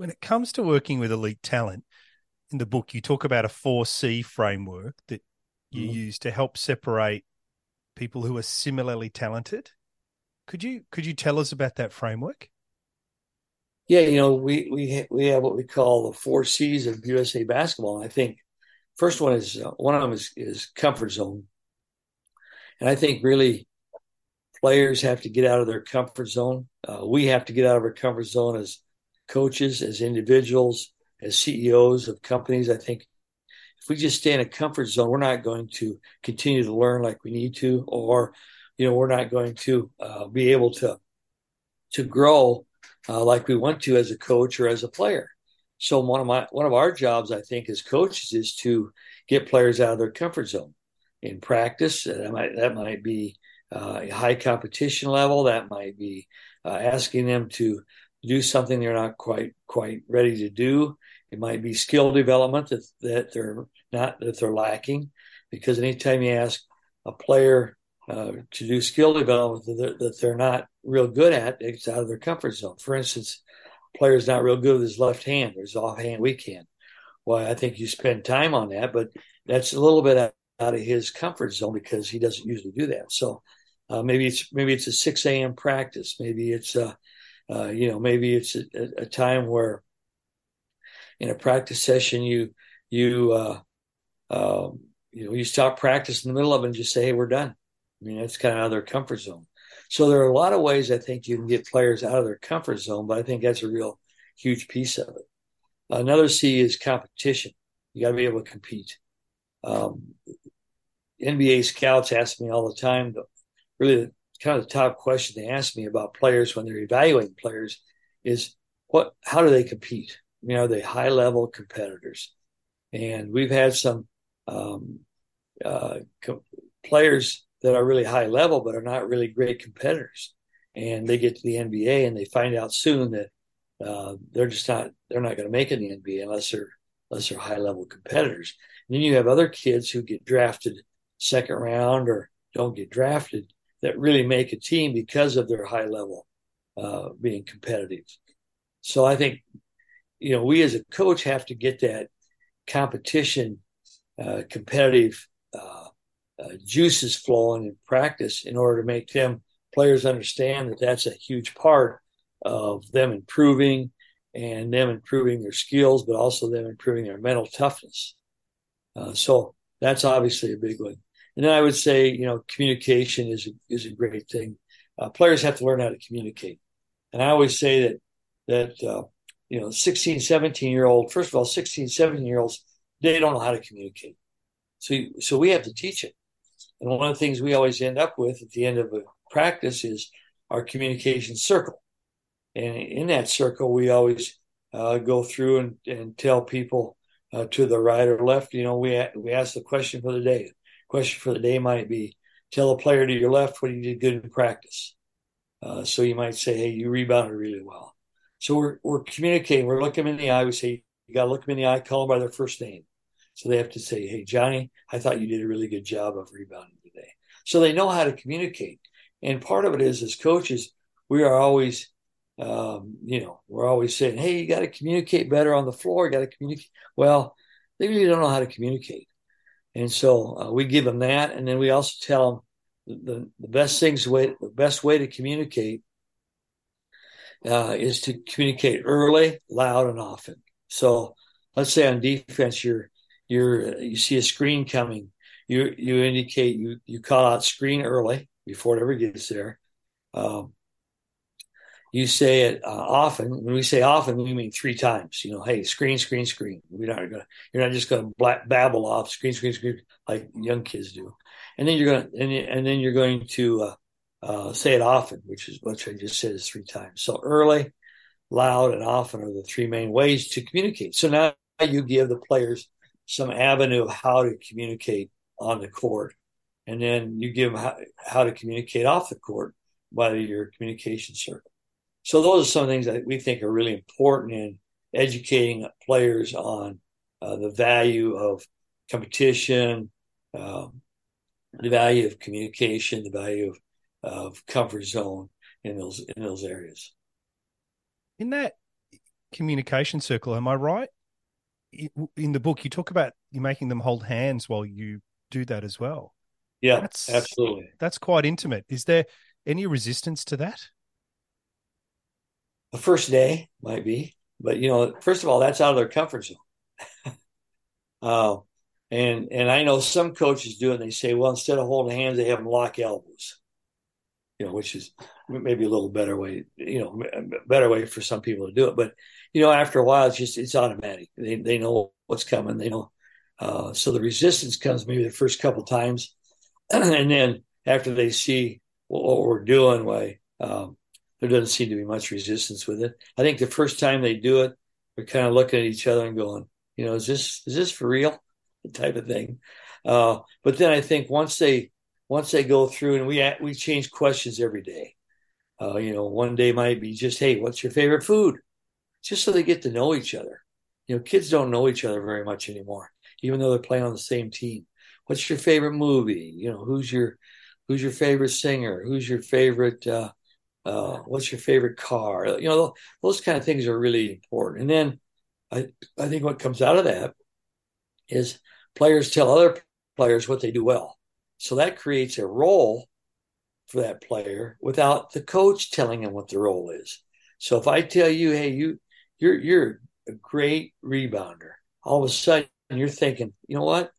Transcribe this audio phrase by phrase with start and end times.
[0.00, 1.84] When it comes to working with elite talent,
[2.50, 5.20] in the book you talk about a 4C framework that
[5.70, 5.94] you mm-hmm.
[5.94, 7.26] use to help separate
[7.96, 9.72] people who are similarly talented.
[10.46, 12.48] Could you could you tell us about that framework?
[13.88, 17.44] Yeah, you know, we we we have what we call the four C's of USA
[17.44, 17.96] basketball.
[17.96, 18.38] And I think
[18.96, 21.44] first one is uh, one of them is is comfort zone,
[22.80, 23.68] and I think really
[24.62, 26.68] players have to get out of their comfort zone.
[26.88, 28.78] Uh, we have to get out of our comfort zone as
[29.30, 32.68] coaches, as individuals, as CEOs of companies.
[32.68, 33.06] I think
[33.80, 37.02] if we just stay in a comfort zone, we're not going to continue to learn
[37.02, 38.34] like we need to, or
[38.76, 40.98] you know, we're not going to uh, be able to
[41.92, 42.66] to grow
[43.08, 45.30] uh, like we want to as a coach or as a player.
[45.78, 48.92] So one of my one of our jobs, I think, as coaches, is to
[49.28, 50.74] get players out of their comfort zone
[51.22, 52.04] in practice.
[52.04, 53.36] That might that might be
[53.72, 55.44] uh, a high competition level.
[55.44, 56.28] That might be
[56.64, 57.82] uh, asking them to
[58.22, 60.96] do something they're not quite quite ready to do.
[61.30, 65.10] It might be skill development that, that they're not that they're lacking,
[65.50, 66.60] because anytime you ask
[67.06, 67.76] a player
[68.08, 71.98] uh, to do skill development that they're, that they're, not real good at, it's out
[71.98, 72.76] of their comfort zone.
[72.78, 73.42] For instance,
[73.96, 76.66] player's not real good with his left hand or his offhand weak hand.
[77.24, 79.08] Well, I think you spend time on that, but
[79.46, 80.34] that's a little bit out,
[80.74, 83.10] of his comfort zone because he doesn't usually do that.
[83.12, 83.42] So
[83.88, 85.54] uh, maybe it's maybe it's a 6 a.m.
[85.54, 86.16] practice.
[86.20, 86.96] Maybe it's a
[87.50, 88.64] uh, you know maybe it's a,
[88.98, 89.82] a, time where
[91.18, 92.54] in a practice session you
[92.90, 93.60] you uh,
[94.30, 94.80] um,
[95.12, 97.26] you know you stop practice in the middle of it and just say hey we're
[97.26, 97.54] done.
[98.02, 99.46] I mean that's kind of out of their comfort zone.
[99.88, 102.24] So there are a lot of ways i think you can get players out of
[102.24, 103.98] their comfort zone but i think that's a real
[104.36, 105.22] huge piece of it.
[105.90, 107.52] Another c is competition.
[107.92, 108.96] You got to be able to compete.
[109.64, 110.14] Um,
[111.20, 113.14] nba scouts ask me all the time
[113.78, 114.10] really
[114.42, 117.80] kind of the top question they ask me about players when they're evaluating players
[118.24, 118.56] is
[118.88, 122.32] what how do they compete you know, are they high level competitors.
[122.92, 124.06] And we've had some
[124.46, 125.00] um,
[125.64, 126.44] uh, co-
[126.84, 130.34] players that are really high level, but are not really great competitors.
[130.74, 133.28] And they get to the NBA and they find out soon that
[133.84, 136.70] uh, they're just not they're not going to make it in the NBA unless they're
[137.10, 138.54] unless they're high level competitors.
[138.88, 140.74] And then you have other kids who get drafted
[141.18, 145.86] second round or don't get drafted that really make a team because of their high
[145.86, 146.26] level
[146.76, 148.04] uh, being competitive.
[148.82, 149.42] So I think
[150.20, 152.08] you know, we as a coach have to get that
[152.66, 153.58] competition,
[154.22, 155.26] uh, competitive
[155.58, 155.86] uh,
[156.38, 159.42] uh, juices flowing in practice in order to make them
[159.74, 162.00] players understand that that's a huge part
[162.44, 163.90] of them improving
[164.34, 168.14] and them improving their skills, but also them improving their mental toughness.
[168.94, 170.96] Uh, so that's obviously a big one.
[171.40, 174.58] And then I would say, you know, communication is a, is a great thing.
[174.98, 176.60] Uh, players have to learn how to communicate.
[177.14, 177.96] And I always say that
[178.48, 179.04] that uh,
[179.48, 182.62] you know 16 17 year old first of all 16 17 year olds
[183.00, 184.16] they don't know how to communicate
[184.80, 186.14] so so we have to teach it
[186.78, 189.00] and one of the things we always end up with at the end of a
[189.30, 190.10] practice is
[190.50, 191.80] our communication circle
[192.54, 194.38] and in that circle we always
[194.74, 196.96] uh, go through and, and tell people
[197.32, 200.20] uh, to the right or left you know we we ask the question for the
[200.20, 200.50] day
[200.90, 202.16] question for the day might be
[202.50, 204.96] tell a player to your left what you did good in practice
[205.62, 207.94] uh, so you might say hey you rebounded really well
[208.40, 209.66] so we're, we're communicating.
[209.66, 210.44] We're looking in the eye.
[210.44, 212.60] We say, you got to look them in the eye, call them by their first
[212.60, 212.84] name.
[213.34, 216.16] So they have to say, hey, Johnny, I thought you did a really good job
[216.16, 217.08] of rebounding today.
[217.44, 218.80] So they know how to communicate.
[219.22, 220.72] And part of it is, as coaches,
[221.10, 221.90] we are always,
[222.38, 226.06] um, you know, we're always saying, hey, you got to communicate better on the floor.
[226.06, 226.70] You got to communicate.
[226.96, 227.36] Well,
[227.78, 229.08] they really don't know how to communicate.
[229.74, 231.32] And so uh, we give them that.
[231.32, 232.44] And then we also tell
[232.86, 235.82] them the, the best things, way, the best way to communicate
[237.46, 240.36] uh, is to communicate early, loud, and often.
[240.68, 241.14] So
[241.56, 242.90] let's say on defense, you're
[243.28, 245.10] you're you see a screen coming,
[245.48, 249.58] you you indicate you you call out screen early before it ever gets there.
[250.12, 250.52] Um,
[251.92, 253.30] you say it uh, often.
[253.30, 255.24] When we say often, we mean three times.
[255.24, 256.62] You know, hey, screen, screen, screen.
[256.70, 257.26] We're not gonna.
[257.52, 258.10] You're not just gonna
[258.46, 261.14] babble off screen, screen, screen like young kids do.
[261.58, 263.74] And then you're gonna and, and then you're going to uh,
[264.22, 267.02] uh, say it often, which is what I just said is three times.
[267.02, 267.72] So early,
[268.30, 270.94] loud, and often are the three main ways to communicate.
[270.94, 272.68] So now you give the players
[273.06, 276.14] some avenue of how to communicate on the court,
[276.66, 279.54] and then you give them how, how to communicate off the court
[279.92, 281.49] by your communication circle.
[282.02, 284.58] So those are some things that we think are really important in
[284.94, 286.80] educating players on
[287.22, 288.42] uh, the value of
[288.90, 289.90] competition,
[290.34, 290.80] um,
[291.52, 293.52] the value of communication, the value
[294.02, 295.28] of, of comfort zone
[295.62, 296.92] in those in those areas.
[298.18, 298.54] In that
[299.32, 300.88] communication circle, am I right?
[302.16, 305.62] In the book, you talk about you making them hold hands while you do that
[305.62, 306.14] as well.
[306.60, 307.70] Yeah, that's, absolutely.
[307.78, 308.64] That's quite intimate.
[308.68, 309.06] Is there
[309.46, 310.60] any resistance to that?
[312.72, 315.88] The first day might be, but you know, first of all, that's out of their
[315.88, 316.36] comfort zone.
[318.02, 318.36] uh,
[318.90, 320.72] and and I know some coaches do.
[320.72, 323.38] And they say, well, instead of holding hands, they have them lock elbows.
[324.38, 324.92] You know, which is
[325.28, 326.44] maybe a little better way.
[326.56, 327.02] You know,
[327.46, 328.76] better way for some people to do it.
[328.76, 328.94] But
[329.34, 331.10] you know, after a while, it's just it's automatic.
[331.16, 332.56] They they know what's coming.
[332.56, 332.90] They know.
[333.38, 336.14] Uh, so the resistance comes maybe the first couple times,
[336.72, 340.76] and then after they see what we're doing, why um,
[341.20, 342.94] there doesn't seem to be much resistance with it.
[343.16, 344.54] I think the first time they do it,
[344.96, 347.70] they're kind of looking at each other and going, you know, is this is this
[347.70, 348.20] for real?
[348.72, 349.38] type of thing.
[349.84, 351.70] Uh, but then I think once they
[352.08, 354.94] once they go through and we we change questions every day.
[355.60, 358.36] Uh, you know, one day might be just, hey, what's your favorite food?
[359.02, 360.42] Just so they get to know each other.
[360.86, 362.90] You know, kids don't know each other very much anymore,
[363.22, 364.66] even though they're playing on the same team.
[365.06, 366.32] What's your favorite movie?
[366.36, 367.18] You know, who's your
[367.68, 368.82] who's your favorite singer?
[368.84, 369.86] Who's your favorite?
[369.86, 370.12] Uh,
[370.64, 372.38] uh, what's your favorite car?
[372.38, 374.62] You know, those kind of things are really important.
[374.62, 375.00] And then
[375.50, 375.68] I
[375.98, 377.14] I think what comes out of that
[378.08, 378.38] is
[378.74, 379.58] players tell other
[379.96, 380.98] players what they do well.
[381.38, 382.88] So that creates a role
[383.68, 387.02] for that player without the coach telling him what the role is.
[387.38, 388.78] So if I tell you, hey, you
[389.18, 391.52] you're you're a great rebounder,
[391.84, 393.92] all of a sudden you're thinking, you know what?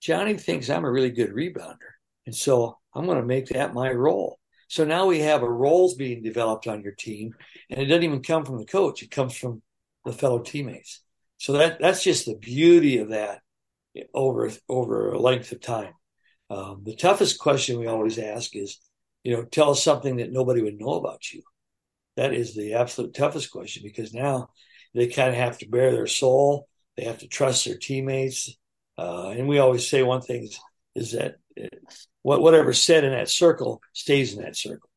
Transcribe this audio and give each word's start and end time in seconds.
Johnny 0.00 0.34
thinks 0.34 0.68
I'm 0.70 0.84
a 0.84 0.90
really 0.90 1.10
good 1.10 1.30
rebounder. 1.30 1.94
And 2.26 2.34
so 2.34 2.78
I'm 2.94 3.06
going 3.06 3.18
to 3.18 3.26
make 3.26 3.48
that 3.48 3.74
my 3.74 3.90
role. 3.90 4.38
So 4.74 4.84
now 4.84 5.06
we 5.06 5.20
have 5.20 5.44
a 5.44 5.48
roles 5.48 5.94
being 5.94 6.20
developed 6.20 6.66
on 6.66 6.82
your 6.82 6.94
team, 6.94 7.36
and 7.70 7.80
it 7.80 7.86
doesn't 7.86 8.02
even 8.02 8.24
come 8.24 8.44
from 8.44 8.58
the 8.58 8.64
coach; 8.64 9.04
it 9.04 9.10
comes 9.12 9.36
from 9.36 9.62
the 10.04 10.12
fellow 10.12 10.40
teammates. 10.40 11.00
So 11.36 11.52
that 11.52 11.78
that's 11.78 12.02
just 12.02 12.26
the 12.26 12.34
beauty 12.34 12.98
of 12.98 13.10
that 13.10 13.42
over 14.12 14.50
over 14.68 15.12
a 15.12 15.20
length 15.20 15.52
of 15.52 15.60
time. 15.60 15.92
Um, 16.50 16.82
the 16.84 16.96
toughest 16.96 17.38
question 17.38 17.78
we 17.78 17.86
always 17.86 18.18
ask 18.18 18.56
is, 18.56 18.80
you 19.22 19.36
know, 19.36 19.44
tell 19.44 19.70
us 19.70 19.80
something 19.80 20.16
that 20.16 20.32
nobody 20.32 20.60
would 20.60 20.80
know 20.80 20.94
about 20.94 21.32
you. 21.32 21.42
That 22.16 22.34
is 22.34 22.56
the 22.56 22.74
absolute 22.74 23.14
toughest 23.14 23.52
question 23.52 23.84
because 23.84 24.12
now 24.12 24.48
they 24.92 25.06
kind 25.06 25.28
of 25.28 25.36
have 25.36 25.56
to 25.58 25.68
bare 25.68 25.92
their 25.92 26.08
soul. 26.08 26.66
They 26.96 27.04
have 27.04 27.18
to 27.18 27.28
trust 27.28 27.64
their 27.64 27.78
teammates. 27.78 28.52
Uh, 28.98 29.28
and 29.28 29.46
we 29.46 29.60
always 29.60 29.88
say 29.88 30.02
one 30.02 30.22
thing 30.22 30.42
is, 30.42 30.58
is 30.96 31.12
that 31.12 31.36
what 32.22 32.40
whatever's 32.40 32.82
said 32.82 33.04
in 33.04 33.12
that 33.12 33.28
circle 33.28 33.80
stays 33.92 34.34
in 34.34 34.42
that 34.42 34.56
circle. 34.56 34.88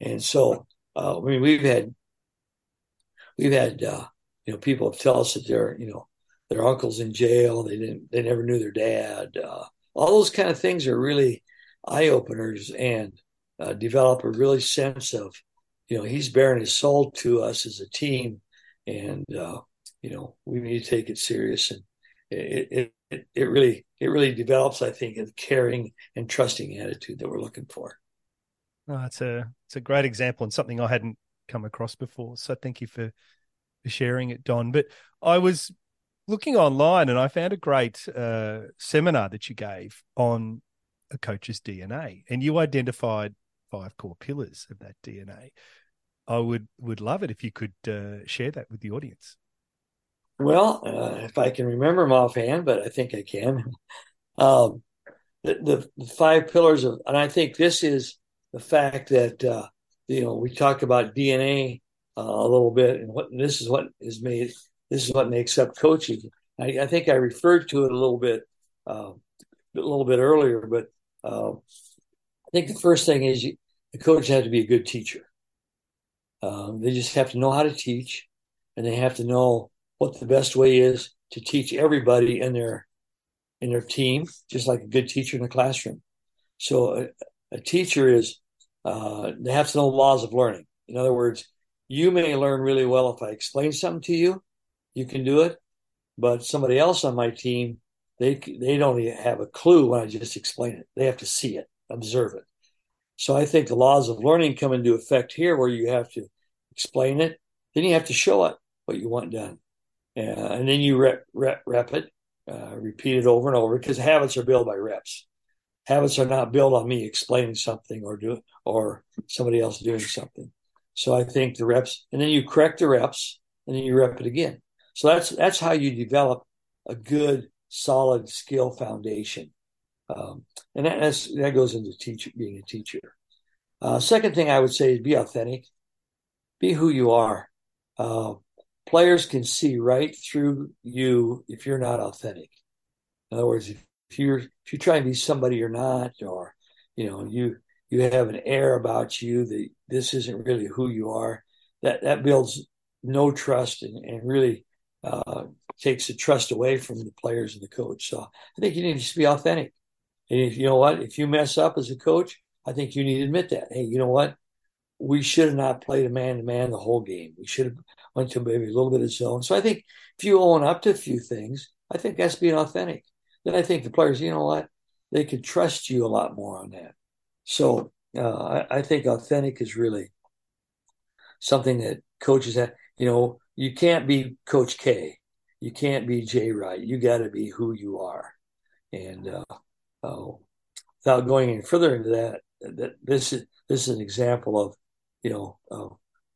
And 0.00 0.22
so, 0.22 0.66
uh, 0.96 1.18
I 1.18 1.22
mean, 1.22 1.40
we've 1.40 1.62
had 1.62 1.94
we've 3.38 3.52
had 3.52 3.82
uh, 3.82 4.06
you 4.46 4.52
know 4.52 4.58
people 4.58 4.90
tell 4.90 5.20
us 5.20 5.34
that 5.34 5.46
they're 5.46 5.76
you 5.78 5.86
know 5.86 6.08
their 6.50 6.66
uncle's 6.66 7.00
in 7.00 7.12
jail. 7.12 7.62
They 7.62 7.78
didn't. 7.78 8.10
They 8.10 8.22
never 8.22 8.42
knew 8.42 8.58
their 8.58 8.72
dad. 8.72 9.36
Uh, 9.36 9.64
all 9.94 10.18
those 10.18 10.30
kind 10.30 10.48
of 10.48 10.58
things 10.58 10.86
are 10.86 10.98
really 10.98 11.42
eye 11.86 12.08
openers 12.08 12.70
and 12.70 13.12
uh, 13.58 13.72
develop 13.72 14.24
a 14.24 14.30
really 14.30 14.60
sense 14.60 15.14
of, 15.14 15.34
you 15.88 15.98
know, 15.98 16.04
he's 16.04 16.28
bearing 16.28 16.60
his 16.60 16.72
soul 16.72 17.10
to 17.12 17.42
us 17.42 17.66
as 17.66 17.80
a 17.80 17.88
team, 17.90 18.40
and 18.86 19.24
uh, 19.34 19.60
you 20.02 20.10
know 20.10 20.36
we 20.44 20.60
need 20.60 20.84
to 20.84 20.90
take 20.90 21.10
it 21.10 21.18
serious. 21.18 21.70
And 21.70 21.82
it, 22.32 22.94
it 23.10 23.26
it 23.34 23.44
really 23.44 23.84
it 24.00 24.06
really 24.08 24.34
develops, 24.34 24.82
I 24.82 24.90
think, 24.90 25.16
a 25.16 25.26
caring 25.36 25.92
and 26.16 26.28
trusting 26.28 26.78
attitude 26.78 27.18
that 27.18 27.28
we're 27.28 27.40
looking 27.40 27.66
for. 27.66 27.98
It's 28.88 29.20
a 29.20 29.50
it's 29.66 29.76
a 29.76 29.80
great 29.80 30.04
example 30.04 30.44
and 30.44 30.52
something 30.52 30.80
I 30.80 30.88
hadn't 30.88 31.18
come 31.48 31.64
across 31.64 31.94
before. 31.94 32.36
So 32.36 32.54
thank 32.54 32.80
you 32.80 32.86
for 32.86 33.12
for 33.82 33.90
sharing 33.90 34.30
it, 34.30 34.44
Don. 34.44 34.72
But 34.72 34.86
I 35.20 35.38
was 35.38 35.70
looking 36.28 36.56
online 36.56 37.08
and 37.08 37.18
I 37.18 37.28
found 37.28 37.52
a 37.52 37.56
great 37.56 38.06
uh, 38.14 38.62
seminar 38.78 39.28
that 39.28 39.48
you 39.48 39.54
gave 39.54 40.02
on 40.16 40.62
a 41.10 41.18
coach's 41.18 41.60
DNA, 41.60 42.24
and 42.28 42.42
you 42.42 42.58
identified 42.58 43.34
five 43.70 43.96
core 43.96 44.16
pillars 44.18 44.66
of 44.70 44.78
that 44.80 44.96
DNA. 45.04 45.50
I 46.26 46.38
would 46.38 46.68
would 46.78 47.00
love 47.00 47.22
it 47.22 47.30
if 47.30 47.42
you 47.44 47.50
could 47.50 47.74
uh, 47.86 48.26
share 48.26 48.50
that 48.52 48.70
with 48.70 48.80
the 48.80 48.90
audience. 48.90 49.36
Well, 50.44 50.82
uh, 50.84 51.24
if 51.24 51.38
I 51.38 51.50
can 51.50 51.66
remember 51.66 52.02
them 52.02 52.12
offhand, 52.12 52.64
but 52.64 52.82
I 52.82 52.88
think 52.88 53.14
I 53.14 53.22
can. 53.22 53.64
Um, 54.38 54.82
the, 55.44 55.88
the, 55.96 56.06
five 56.06 56.52
pillars 56.52 56.84
of, 56.84 57.00
and 57.06 57.16
I 57.16 57.28
think 57.28 57.56
this 57.56 57.82
is 57.82 58.18
the 58.52 58.60
fact 58.60 59.10
that 59.10 59.44
uh, 59.44 59.68
you 60.08 60.22
know 60.22 60.36
we 60.36 60.54
talk 60.54 60.82
about 60.82 61.14
DNA 61.14 61.80
uh, 62.16 62.22
a 62.22 62.48
little 62.48 62.70
bit, 62.70 63.00
and 63.00 63.12
what 63.12 63.28
this 63.30 63.60
is 63.60 63.68
what 63.68 63.88
is 64.00 64.22
made 64.22 64.52
this 64.92 65.04
is 65.08 65.12
what 65.12 65.30
makes 65.30 65.56
up 65.56 65.74
coaching. 65.76 66.20
I, 66.60 66.80
I 66.80 66.86
think 66.86 67.08
I 67.08 67.14
referred 67.14 67.68
to 67.70 67.86
it 67.86 67.92
a 67.92 67.98
little 67.98 68.18
bit, 68.18 68.42
uh, 68.86 69.12
a 69.12 69.16
little 69.74 70.04
bit 70.04 70.18
earlier, 70.18 70.66
but 70.66 70.86
uh, 71.24 71.52
I 71.52 72.50
think 72.52 72.68
the 72.68 72.78
first 72.78 73.06
thing 73.06 73.24
is 73.24 73.42
you, 73.42 73.56
the 73.92 73.98
coach 73.98 74.28
has 74.28 74.44
to 74.44 74.50
be 74.50 74.60
a 74.60 74.66
good 74.66 74.84
teacher. 74.84 75.22
Um, 76.42 76.82
they 76.82 76.92
just 76.92 77.14
have 77.14 77.30
to 77.30 77.38
know 77.38 77.52
how 77.52 77.62
to 77.62 77.72
teach, 77.72 78.28
and 78.76 78.84
they 78.84 78.96
have 78.96 79.16
to 79.16 79.24
know 79.24 79.70
what 80.02 80.18
the 80.18 80.26
best 80.26 80.56
way 80.56 80.78
is 80.78 81.10
to 81.30 81.40
teach 81.40 81.72
everybody 81.72 82.40
in 82.40 82.52
their 82.52 82.88
in 83.60 83.70
their 83.70 83.86
team, 83.98 84.26
just 84.50 84.66
like 84.66 84.80
a 84.80 84.88
good 84.88 85.08
teacher 85.08 85.36
in 85.36 85.44
a 85.44 85.48
classroom. 85.48 86.02
So 86.58 86.76
a, 86.96 87.56
a 87.56 87.60
teacher 87.60 88.12
is 88.12 88.40
uh, 88.84 89.30
they 89.38 89.52
have 89.52 89.70
to 89.70 89.78
know 89.78 89.86
laws 89.86 90.24
of 90.24 90.32
learning. 90.32 90.66
In 90.88 90.96
other 90.96 91.12
words, 91.12 91.48
you 91.86 92.10
may 92.10 92.34
learn 92.34 92.62
really 92.62 92.84
well 92.84 93.14
if 93.14 93.22
I 93.22 93.28
explain 93.28 93.70
something 93.70 94.02
to 94.02 94.12
you, 94.12 94.42
you 94.94 95.06
can 95.06 95.22
do 95.22 95.42
it. 95.42 95.56
But 96.18 96.44
somebody 96.44 96.80
else 96.80 97.04
on 97.04 97.14
my 97.14 97.30
team, 97.30 97.78
they 98.18 98.34
they 98.34 98.78
don't 98.78 99.00
have 99.06 99.38
a 99.38 99.46
clue 99.46 99.86
when 99.90 100.00
I 100.00 100.06
just 100.06 100.36
explain 100.36 100.72
it. 100.72 100.88
They 100.96 101.06
have 101.06 101.18
to 101.18 101.26
see 101.26 101.56
it, 101.58 101.68
observe 101.88 102.34
it. 102.34 102.44
So 103.14 103.36
I 103.36 103.46
think 103.46 103.68
the 103.68 103.76
laws 103.76 104.08
of 104.08 104.18
learning 104.18 104.56
come 104.56 104.72
into 104.72 104.94
effect 104.94 105.32
here, 105.32 105.56
where 105.56 105.68
you 105.68 105.92
have 105.92 106.10
to 106.14 106.26
explain 106.72 107.20
it, 107.20 107.38
then 107.72 107.84
you 107.84 107.92
have 107.92 108.06
to 108.06 108.12
show 108.12 108.46
it 108.46 108.56
what 108.86 108.98
you 108.98 109.08
want 109.08 109.30
done, 109.30 109.58
and 110.16 110.68
then 110.68 110.80
you 110.80 110.96
rep 110.96 111.24
rep, 111.32 111.62
rep 111.66 111.92
it, 111.92 112.10
uh, 112.50 112.76
repeat 112.76 113.16
it 113.16 113.26
over 113.26 113.48
and 113.48 113.56
over 113.56 113.78
because 113.78 113.98
habits 113.98 114.36
are 114.36 114.44
built 114.44 114.66
by 114.66 114.74
reps. 114.74 115.26
Habits 115.86 116.18
are 116.18 116.26
not 116.26 116.52
built 116.52 116.74
on 116.74 116.86
me 116.86 117.04
explaining 117.04 117.54
something 117.54 118.02
or 118.04 118.16
do 118.16 118.40
or 118.64 119.04
somebody 119.26 119.60
else 119.60 119.80
doing 119.80 120.00
something. 120.00 120.50
So 120.94 121.14
I 121.14 121.24
think 121.24 121.56
the 121.56 121.66
reps, 121.66 122.06
and 122.12 122.20
then 122.20 122.28
you 122.28 122.46
correct 122.46 122.78
the 122.78 122.88
reps, 122.88 123.40
and 123.66 123.74
then 123.74 123.82
you 123.82 123.96
rep 123.96 124.20
it 124.20 124.26
again. 124.26 124.60
So 124.94 125.08
that's 125.08 125.30
that's 125.30 125.58
how 125.58 125.72
you 125.72 125.94
develop 125.94 126.42
a 126.86 126.94
good, 126.94 127.48
solid 127.68 128.28
skill 128.28 128.70
foundation, 128.70 129.52
um, 130.08 130.44
and 130.74 130.86
that, 130.86 131.00
that 131.36 131.54
goes 131.54 131.74
into 131.74 131.96
teacher 131.96 132.30
being 132.36 132.58
a 132.58 132.62
teacher. 132.62 133.14
Uh, 133.80 133.98
second 133.98 134.34
thing 134.34 134.50
I 134.50 134.60
would 134.60 134.74
say 134.74 134.94
is 134.94 135.00
be 135.00 135.14
authentic, 135.14 135.64
be 136.60 136.72
who 136.72 136.90
you 136.90 137.12
are. 137.12 137.48
Uh, 137.98 138.34
players 138.86 139.26
can 139.26 139.44
see 139.44 139.78
right 139.78 140.14
through 140.16 140.70
you 140.82 141.44
if 141.48 141.66
you're 141.66 141.78
not 141.78 142.00
authentic. 142.00 142.50
In 143.30 143.38
other 143.38 143.46
words, 143.46 143.68
if, 143.68 143.84
if 144.10 144.18
you're 144.18 144.38
if 144.38 144.72
you 144.72 144.78
try 144.78 144.96
and 144.96 145.06
be 145.06 145.14
somebody 145.14 145.56
you're 145.56 145.68
not, 145.68 146.12
or 146.22 146.54
you 146.96 147.08
know 147.08 147.24
you 147.24 147.56
you 147.90 148.02
have 148.02 148.28
an 148.28 148.40
air 148.44 148.74
about 148.74 149.20
you 149.22 149.44
that 149.46 149.68
this 149.88 150.14
isn't 150.14 150.46
really 150.46 150.66
who 150.66 150.88
you 150.88 151.10
are, 151.10 151.42
that 151.82 152.02
that 152.02 152.22
builds 152.22 152.66
no 153.02 153.30
trust 153.30 153.82
and, 153.82 154.04
and 154.04 154.26
really 154.26 154.64
uh, 155.04 155.44
takes 155.80 156.06
the 156.06 156.14
trust 156.14 156.52
away 156.52 156.78
from 156.78 156.98
the 156.98 157.12
players 157.20 157.54
and 157.54 157.62
the 157.62 157.68
coach. 157.68 158.08
So 158.08 158.20
I 158.22 158.60
think 158.60 158.76
you 158.76 158.82
need 158.82 159.00
to 159.00 159.18
be 159.18 159.26
authentic. 159.26 159.72
And 160.30 160.40
if 160.40 160.56
you 160.56 160.66
know 160.66 160.76
what, 160.76 161.02
if 161.02 161.18
you 161.18 161.26
mess 161.26 161.58
up 161.58 161.76
as 161.76 161.90
a 161.90 161.96
coach, 161.96 162.40
I 162.66 162.72
think 162.72 162.94
you 162.94 163.04
need 163.04 163.18
to 163.18 163.24
admit 163.24 163.50
that. 163.50 163.68
Hey, 163.70 163.82
you 163.82 163.98
know 163.98 164.08
what? 164.08 164.36
We 164.98 165.22
should 165.22 165.48
have 165.48 165.56
not 165.56 165.84
played 165.84 166.06
a 166.06 166.10
man 166.10 166.36
to 166.36 166.42
man 166.42 166.70
the 166.70 166.78
whole 166.78 167.00
game. 167.00 167.34
We 167.36 167.46
should 167.46 167.66
have 167.66 167.76
to 168.14 168.40
maybe 168.40 168.64
a 168.64 168.72
little 168.72 168.90
bit 168.90 169.00
of 169.00 169.12
zone. 169.12 169.42
So 169.42 169.56
I 169.56 169.60
think 169.60 169.84
if 170.18 170.24
you 170.24 170.40
own 170.40 170.64
up 170.64 170.82
to 170.82 170.90
a 170.90 170.94
few 170.94 171.18
things, 171.18 171.70
I 171.90 171.98
think 171.98 172.16
that's 172.16 172.36
being 172.36 172.54
authentic. 172.54 173.04
Then 173.44 173.54
I 173.54 173.62
think 173.62 173.84
the 173.84 173.90
players, 173.90 174.20
you 174.20 174.30
know 174.30 174.44
what, 174.44 174.68
they 175.10 175.24
could 175.24 175.44
trust 175.44 175.90
you 175.90 176.06
a 176.06 176.08
lot 176.08 176.34
more 176.34 176.58
on 176.58 176.70
that. 176.70 176.94
So 177.44 177.92
uh, 178.16 178.64
I, 178.70 178.78
I, 178.78 178.82
think 178.82 179.06
authentic 179.06 179.60
is 179.60 179.76
really 179.76 180.12
something 181.40 181.78
that 181.78 182.02
coaches 182.20 182.54
have. 182.54 182.72
You 182.98 183.06
know, 183.06 183.38
you 183.56 183.74
can't 183.74 184.06
be 184.06 184.36
Coach 184.46 184.78
K, 184.78 185.18
you 185.60 185.72
can't 185.72 186.06
be 186.06 186.22
Jay 186.22 186.50
Wright. 186.52 186.80
You 186.80 186.98
got 186.98 187.18
to 187.18 187.30
be 187.30 187.48
who 187.48 187.72
you 187.72 188.00
are. 188.00 188.32
And 188.92 189.28
uh, 189.28 189.44
uh, 190.02 190.32
without 190.98 191.26
going 191.26 191.50
any 191.50 191.62
further 191.62 191.96
into 191.96 192.10
that, 192.10 192.40
that 192.60 192.94
this 193.02 193.32
is 193.32 193.46
this 193.68 193.88
is 193.88 193.94
an 193.94 194.00
example 194.00 194.60
of 194.60 194.76
you 195.22 195.30
know 195.30 195.58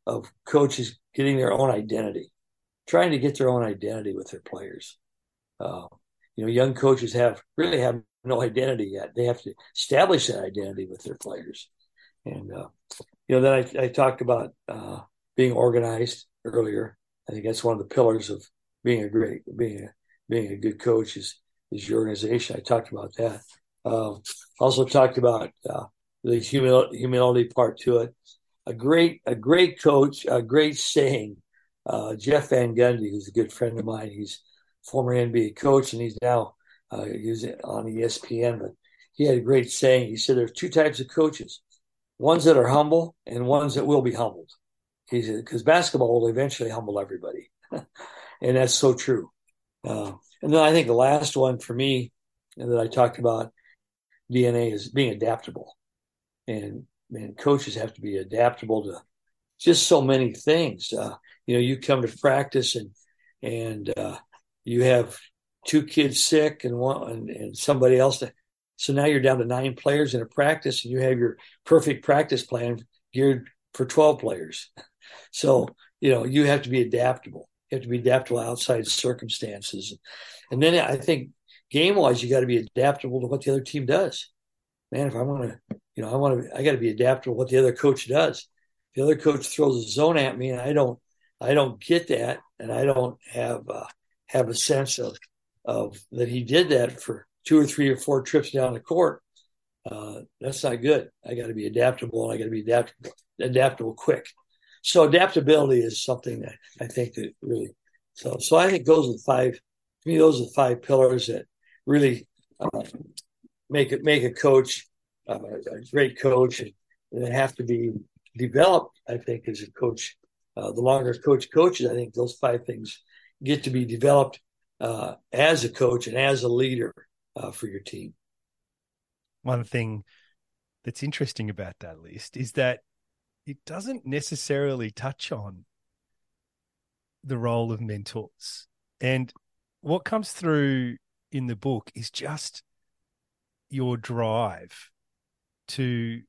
of, 0.07 0.31
coaches 0.47 0.99
getting 1.15 1.37
their 1.37 1.53
own 1.53 1.71
identity, 1.71 2.33
trying 2.87 3.11
to 3.11 3.19
get 3.19 3.39
their 3.39 3.49
own 3.49 3.63
identity 3.63 4.15
with 4.15 4.31
their 4.31 4.41
players. 4.41 4.99
Uh, 5.59 5.87
you 6.37 6.45
know, 6.45 6.51
young 6.51 6.75
coaches 6.75 7.13
have 7.15 7.41
really 7.57 7.81
have 7.81 8.01
no 8.25 8.43
identity 8.43 8.91
yet. 8.93 9.13
They 9.15 9.25
have 9.25 9.41
to 9.43 9.55
establish 9.75 10.27
that 10.27 10.45
identity 10.45 10.87
with 10.87 11.03
their 11.03 11.17
players. 11.17 11.69
And 12.25 12.53
uh, 12.53 12.69
you 13.29 13.37
know, 13.37 13.41
then 13.41 13.53
I, 13.53 13.85
I 13.85 13.89
talked 13.89 14.21
about 14.21 14.53
uh, 14.69 15.01
being 15.37 15.53
organized 15.53 16.27
earlier. 16.45 16.97
I 17.29 17.33
think 17.33 17.45
that's 17.45 17.65
one 17.65 17.73
of 17.73 17.79
the 17.79 17.95
pillars 17.95 18.31
of 18.31 18.45
being 18.85 19.03
a 19.03 19.09
great 19.09 19.43
being 19.57 19.85
a 19.85 19.89
being 20.29 20.53
a 20.53 20.57
good 20.57 20.79
coach 20.79 21.17
is 21.17 21.41
is 21.73 21.89
your 21.89 22.01
organization. 22.01 22.57
I 22.57 22.61
talked 22.61 22.93
about 22.93 23.15
that. 23.17 23.41
Um, 23.85 24.23
also 24.61 24.85
talked 24.85 25.19
about 25.19 25.51
uh, 25.69 25.85
the 26.25 26.39
humility 26.39 27.45
part 27.45 27.79
to 27.81 27.99
it. 27.99 28.15
A 28.67 28.75
great 28.75 29.23
a 29.27 29.35
great 29.35 29.81
coach, 29.83 30.27
a 30.29 30.43
great 30.43 30.77
saying. 30.77 31.37
Uh, 31.85 32.17
Jeff 32.17 32.49
Van 32.49 32.75
Gundy, 32.75 33.11
who's 33.11 33.29
a 33.29 33.33
good 33.33 33.53
friend 33.53 33.79
of 33.79 33.85
mine, 33.85 34.11
he's 34.11 34.41
former 34.83 35.15
NBA 35.15 35.57
coach 35.57 35.93
and 35.93 36.03
he's 36.03 36.19
now 36.21 36.55
uh, 36.91 37.05
he's 37.05 37.45
on 37.65 37.87
ESPN. 37.87 38.61
But 38.61 38.73
he 39.13 39.25
had 39.25 39.39
a 39.39 39.41
great 39.41 39.71
saying. 39.71 40.09
He 40.09 40.17
said 40.17 40.37
there 40.37 40.45
are 40.45 40.49
two 40.49 40.69
types 40.69 41.01
of 41.01 41.09
coaches: 41.09 41.61
ones 42.19 42.45
that 42.45 42.57
are 42.57 42.67
humble 42.67 43.15
and 43.27 43.47
ones 43.47 43.75
that 43.75 43.87
will 43.87 44.03
be 44.03 44.13
humbled. 44.13 44.51
He 45.11 45.23
said 45.23 45.37
because 45.37 45.63
basketball 45.63 46.21
will 46.21 46.29
eventually 46.29 46.71
humble 46.71 46.99
everybody, 46.99 47.51
and 47.71 48.57
that's 48.57 48.75
so 48.75 48.95
true. 48.95 49.31
Uh, 49.85 50.13
and 50.43 50.53
then 50.53 50.61
I 50.61 50.73
think 50.73 50.89
the 50.89 50.93
last 50.93 51.37
one 51.37 51.59
for 51.59 51.75
me 51.75 52.13
that 52.57 52.79
I 52.79 52.89
talked 52.89 53.19
about 53.19 53.53
DNA 54.33 54.73
is 54.73 54.89
being 54.89 55.13
adaptable, 55.13 55.77
and 56.49 56.87
man, 57.11 57.35
coaches 57.35 57.75
have 57.75 57.95
to 57.95 58.01
be 58.01 58.17
adaptable 58.17 58.85
to 58.85 58.99
just 59.59 59.87
so 59.87 60.01
many 60.01 60.33
things. 60.33 60.93
Uh, 60.93 61.15
you 61.47 61.55
know, 61.55 61.61
you 61.61 61.79
come 61.79 62.03
to 62.03 62.19
practice 62.19 62.77
and 62.77 62.91
and 63.43 63.93
uh, 63.97 64.17
you 64.65 64.83
have 64.85 65.17
two 65.67 65.85
kids 65.85 66.23
sick 66.23 66.65
and 66.65 66.77
one 66.77 67.11
and, 67.11 67.31
and 67.31 67.57
somebody 67.57 67.99
else. 67.99 68.19
To, 68.19 68.33
so 68.77 68.93
now 68.93 69.05
you're 69.05 69.21
down 69.21 69.39
to 69.39 69.45
nine 69.45 69.75
players 69.75 70.15
in 70.15 70.23
a 70.23 70.27
practice, 70.27 70.85
and 70.85 70.93
you 70.93 71.01
have 71.01 71.19
your 71.19 71.37
perfect 71.65 72.05
practice 72.05 72.45
plan 72.45 72.85
geared 73.13 73.49
for 73.75 73.87
twelve 73.87 74.21
players. 74.21 74.71
So 75.31 75.69
you 76.01 76.11
know 76.11 76.25
you 76.25 76.47
have 76.47 76.63
to 76.63 76.69
be 76.69 76.81
adaptable. 76.81 77.49
You 77.71 77.77
have 77.77 77.83
to 77.83 77.89
be 77.89 77.99
adaptable 77.99 78.41
outside 78.41 78.87
circumstances, 78.87 79.97
and 80.51 80.63
then 80.63 80.75
I 80.75 80.97
think 80.97 81.31
game 81.71 81.95
wise, 81.95 82.23
you 82.23 82.31
got 82.31 82.41
to 82.41 82.47
be 82.47 82.57
adaptable 82.57 83.21
to 83.21 83.27
what 83.27 83.43
the 83.43 83.53
other 83.53 83.61
team 83.61 83.87
does. 83.87 84.31
Man, 84.91 85.07
if 85.07 85.15
I 85.15 85.23
want 85.23 85.53
to, 85.71 85.77
you 85.97 86.03
know, 86.03 86.13
I 86.13 86.17
want 86.17 86.45
to, 86.45 86.57
I 86.57 86.63
got 86.63 86.73
to 86.73 86.79
be 86.79 86.91
adaptable 86.91 87.35
to 87.35 87.39
what 87.39 87.49
the 87.49 87.59
other 87.59 87.73
coach 87.73 88.07
does. 88.07 88.47
The 88.95 89.03
other 89.03 89.17
coach 89.17 89.49
throws 89.49 89.85
a 89.85 89.89
zone 89.89 90.17
at 90.19 90.39
me 90.39 90.51
and 90.51 90.61
I 90.61 90.73
don't, 90.73 90.99
I 91.41 91.55
don't 91.55 91.81
get 91.81 92.09
that, 92.09 92.41
and 92.59 92.73
I 92.73 92.85
don't 92.85 93.19
have 93.31 93.69
uh, 93.69 93.87
have 94.27 94.49
a 94.49 94.55
sense 94.55 94.99
of 94.99 95.17
of 95.65 95.99
that 96.13 96.29
he 96.29 96.43
did 96.45 96.71
that 96.71 97.01
for 97.01 97.27
two 97.45 97.59
or 97.59 97.67
three 97.67 97.89
or 97.89 97.97
four 97.97 98.23
trips 98.23 98.51
down 98.51 98.75
the 98.75 98.81
court. 98.81 99.23
Uh, 99.85 100.21
that's 100.41 100.65
not 100.65 100.83
good. 100.83 101.11
I 101.25 101.35
got 101.35 101.49
to 101.49 101.55
be 101.55 101.67
adaptable, 101.67 102.25
and 102.25 102.35
I 102.35 102.39
got 102.39 102.45
to 102.45 102.51
be 102.51 102.61
adaptable, 102.61 103.11
adaptable 103.41 103.95
quick. 103.95 104.27
So 104.83 105.05
adaptability 105.05 105.81
is 105.81 106.05
something 106.05 106.41
that 106.41 106.57
I 106.81 106.87
think 106.87 107.15
that 107.15 107.35
really. 107.43 107.75
So, 108.15 108.39
so 108.41 108.57
I 108.57 108.71
think 108.71 108.87
those 108.87 109.09
are 109.09 109.13
the 109.13 109.23
five. 109.27 109.53
To 110.03 110.09
me, 110.09 110.17
those 110.17 110.41
are 110.41 110.45
the 110.45 110.53
five 110.55 110.83
pillars 110.83 111.27
that 111.27 111.45
really 111.85 112.27
uh, 112.61 112.83
make 113.69 113.93
it 113.93 114.03
make 114.03 114.23
a 114.23 114.31
coach 114.31 114.87
uh, 115.29 115.39
a 115.39 115.91
great 115.91 116.21
coach, 116.21 116.61
and 116.61 116.73
they 117.13 117.31
have 117.31 117.55
to 117.57 117.65
be 117.65 117.93
developed. 118.37 119.01
I 119.09 119.19
think 119.19 119.49
as 119.49 119.63
a 119.63 119.71
coach, 119.71 120.17
uh, 120.57 120.73
the 120.73 120.81
longer 120.81 121.15
coach 121.15 121.49
coaches, 121.53 121.91
I 121.91 121.95
think 121.95 122.15
those 122.15 122.35
five 122.35 122.65
things 122.65 123.03
get 123.43 123.65
to 123.65 123.71
be 123.71 123.85
developed 123.85 124.41
uh, 124.81 125.15
as 125.33 125.65
a 125.65 125.69
coach 125.69 126.07
and 126.07 126.17
as 126.17 126.43
a 126.43 126.49
leader 126.49 126.95
uh, 127.35 127.51
for 127.51 127.67
your 127.67 127.81
team. 127.81 128.15
One 129.43 129.65
thing 129.65 130.05
that's 130.85 131.03
interesting 131.03 131.51
about 131.51 131.75
that 131.81 132.01
list 132.01 132.37
is 132.37 132.53
that 132.53 132.81
it 133.47 133.59
doesn't 133.65 134.07
necessarily 134.07 134.91
touch 134.91 135.31
on 135.31 135.65
the 137.23 137.39
role 137.39 137.73
of 137.73 137.81
mentors. 137.81 138.67
And 139.01 139.33
what 139.81 140.05
comes 140.05 140.33
through 140.33 140.97
in 141.31 141.47
the 141.47 141.57
book 141.57 141.91
is 141.95 142.11
just 142.11 142.63
your 143.69 143.97
drive 143.97 144.91
to 145.69 146.23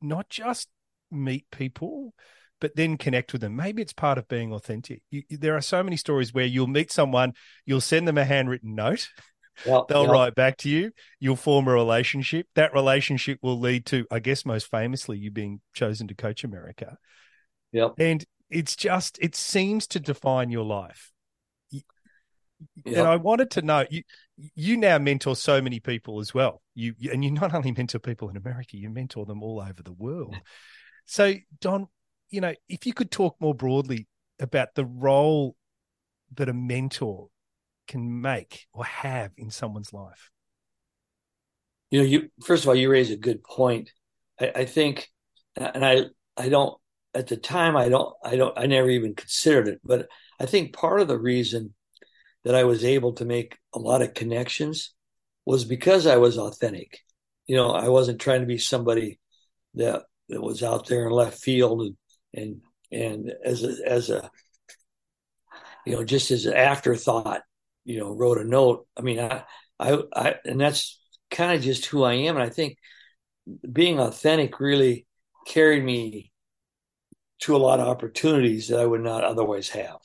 not 0.00 0.28
just 0.28 0.68
meet 1.10 1.46
people, 1.50 2.14
but 2.60 2.74
then 2.76 2.96
connect 2.96 3.32
with 3.32 3.40
them. 3.40 3.56
Maybe 3.56 3.82
it's 3.82 3.92
part 3.92 4.18
of 4.18 4.28
being 4.28 4.52
authentic. 4.52 5.02
You, 5.10 5.22
there 5.30 5.56
are 5.56 5.60
so 5.60 5.82
many 5.82 5.96
stories 5.96 6.34
where 6.34 6.44
you'll 6.44 6.66
meet 6.66 6.90
someone, 6.90 7.34
you'll 7.64 7.80
send 7.80 8.08
them 8.08 8.18
a 8.18 8.24
handwritten 8.24 8.74
note. 8.74 9.08
Yep, 9.64 9.84
They'll 9.88 10.02
yep. 10.02 10.12
write 10.12 10.34
back 10.34 10.56
to 10.58 10.68
you. 10.68 10.92
You'll 11.20 11.36
form 11.36 11.68
a 11.68 11.72
relationship. 11.72 12.46
That 12.54 12.74
relationship 12.74 13.38
will 13.42 13.58
lead 13.58 13.86
to, 13.86 14.06
I 14.10 14.18
guess, 14.18 14.44
most 14.44 14.70
famously, 14.70 15.18
you 15.18 15.30
being 15.30 15.60
chosen 15.74 16.08
to 16.08 16.14
coach 16.14 16.44
America. 16.44 16.96
Yep. 17.72 17.94
And 17.98 18.24
it's 18.50 18.76
just, 18.76 19.18
it 19.20 19.34
seems 19.34 19.86
to 19.88 20.00
define 20.00 20.50
your 20.50 20.64
life. 20.64 21.12
Yep. 21.70 21.82
And 22.86 23.06
I 23.06 23.16
wanted 23.16 23.50
to 23.52 23.62
know 23.62 23.84
you. 23.88 24.02
You 24.54 24.76
now 24.76 24.98
mentor 24.98 25.34
so 25.34 25.60
many 25.60 25.80
people 25.80 26.20
as 26.20 26.32
well. 26.32 26.62
You 26.74 26.94
and 27.12 27.24
you 27.24 27.30
not 27.30 27.54
only 27.54 27.72
mentor 27.72 27.98
people 27.98 28.28
in 28.28 28.36
America, 28.36 28.76
you 28.76 28.88
mentor 28.90 29.26
them 29.26 29.42
all 29.42 29.60
over 29.60 29.82
the 29.82 29.92
world. 29.92 30.36
So, 31.06 31.34
Don, 31.60 31.88
you 32.30 32.40
know, 32.40 32.54
if 32.68 32.86
you 32.86 32.92
could 32.92 33.10
talk 33.10 33.36
more 33.40 33.54
broadly 33.54 34.06
about 34.38 34.74
the 34.74 34.84
role 34.84 35.56
that 36.34 36.48
a 36.48 36.52
mentor 36.52 37.28
can 37.86 38.20
make 38.20 38.66
or 38.72 38.84
have 38.84 39.32
in 39.36 39.50
someone's 39.50 39.92
life. 39.92 40.30
You 41.90 42.00
know, 42.00 42.06
you 42.06 42.28
first 42.44 42.64
of 42.64 42.68
all, 42.68 42.74
you 42.74 42.90
raise 42.90 43.10
a 43.10 43.16
good 43.16 43.42
point. 43.42 43.90
I, 44.38 44.52
I 44.54 44.64
think, 44.66 45.08
and 45.56 45.84
I, 45.84 46.04
I 46.36 46.48
don't 46.50 46.78
at 47.14 47.26
the 47.26 47.36
time, 47.36 47.76
I 47.76 47.88
don't, 47.88 48.14
I 48.22 48.36
don't, 48.36 48.56
I 48.56 48.66
never 48.66 48.90
even 48.90 49.14
considered 49.14 49.68
it, 49.68 49.80
but 49.82 50.06
I 50.38 50.46
think 50.46 50.74
part 50.74 51.00
of 51.00 51.08
the 51.08 51.18
reason 51.18 51.74
that 52.48 52.54
I 52.54 52.64
was 52.64 52.82
able 52.82 53.12
to 53.12 53.26
make 53.26 53.58
a 53.74 53.78
lot 53.78 54.00
of 54.00 54.14
connections 54.14 54.94
was 55.44 55.66
because 55.66 56.06
I 56.06 56.16
was 56.16 56.38
authentic. 56.38 57.00
You 57.46 57.56
know, 57.56 57.72
I 57.72 57.90
wasn't 57.90 58.22
trying 58.22 58.40
to 58.40 58.46
be 58.46 58.56
somebody 58.56 59.20
that 59.74 60.04
that 60.30 60.40
was 60.40 60.62
out 60.62 60.86
there 60.86 61.04
in 61.04 61.12
left 61.12 61.42
field 61.42 61.82
and 61.82 61.96
and 62.32 62.62
and 62.90 63.34
as 63.44 63.64
a 63.64 63.76
as 63.86 64.08
a 64.08 64.30
you 65.84 65.94
know 65.94 66.04
just 66.04 66.30
as 66.30 66.46
an 66.46 66.54
afterthought, 66.54 67.42
you 67.84 67.98
know, 67.98 68.16
wrote 68.16 68.38
a 68.38 68.44
note. 68.44 68.86
I 68.96 69.02
mean, 69.02 69.20
I 69.20 69.44
I, 69.78 69.98
I 70.16 70.34
and 70.46 70.58
that's 70.58 70.98
kind 71.30 71.52
of 71.52 71.60
just 71.60 71.84
who 71.84 72.02
I 72.02 72.14
am, 72.14 72.36
and 72.36 72.46
I 72.46 72.48
think 72.48 72.78
being 73.70 74.00
authentic 74.00 74.58
really 74.58 75.06
carried 75.46 75.84
me 75.84 76.32
to 77.40 77.54
a 77.54 77.58
lot 77.58 77.78
of 77.78 77.88
opportunities 77.88 78.68
that 78.68 78.80
I 78.80 78.86
would 78.86 79.02
not 79.02 79.22
otherwise 79.22 79.68
have. 79.68 79.98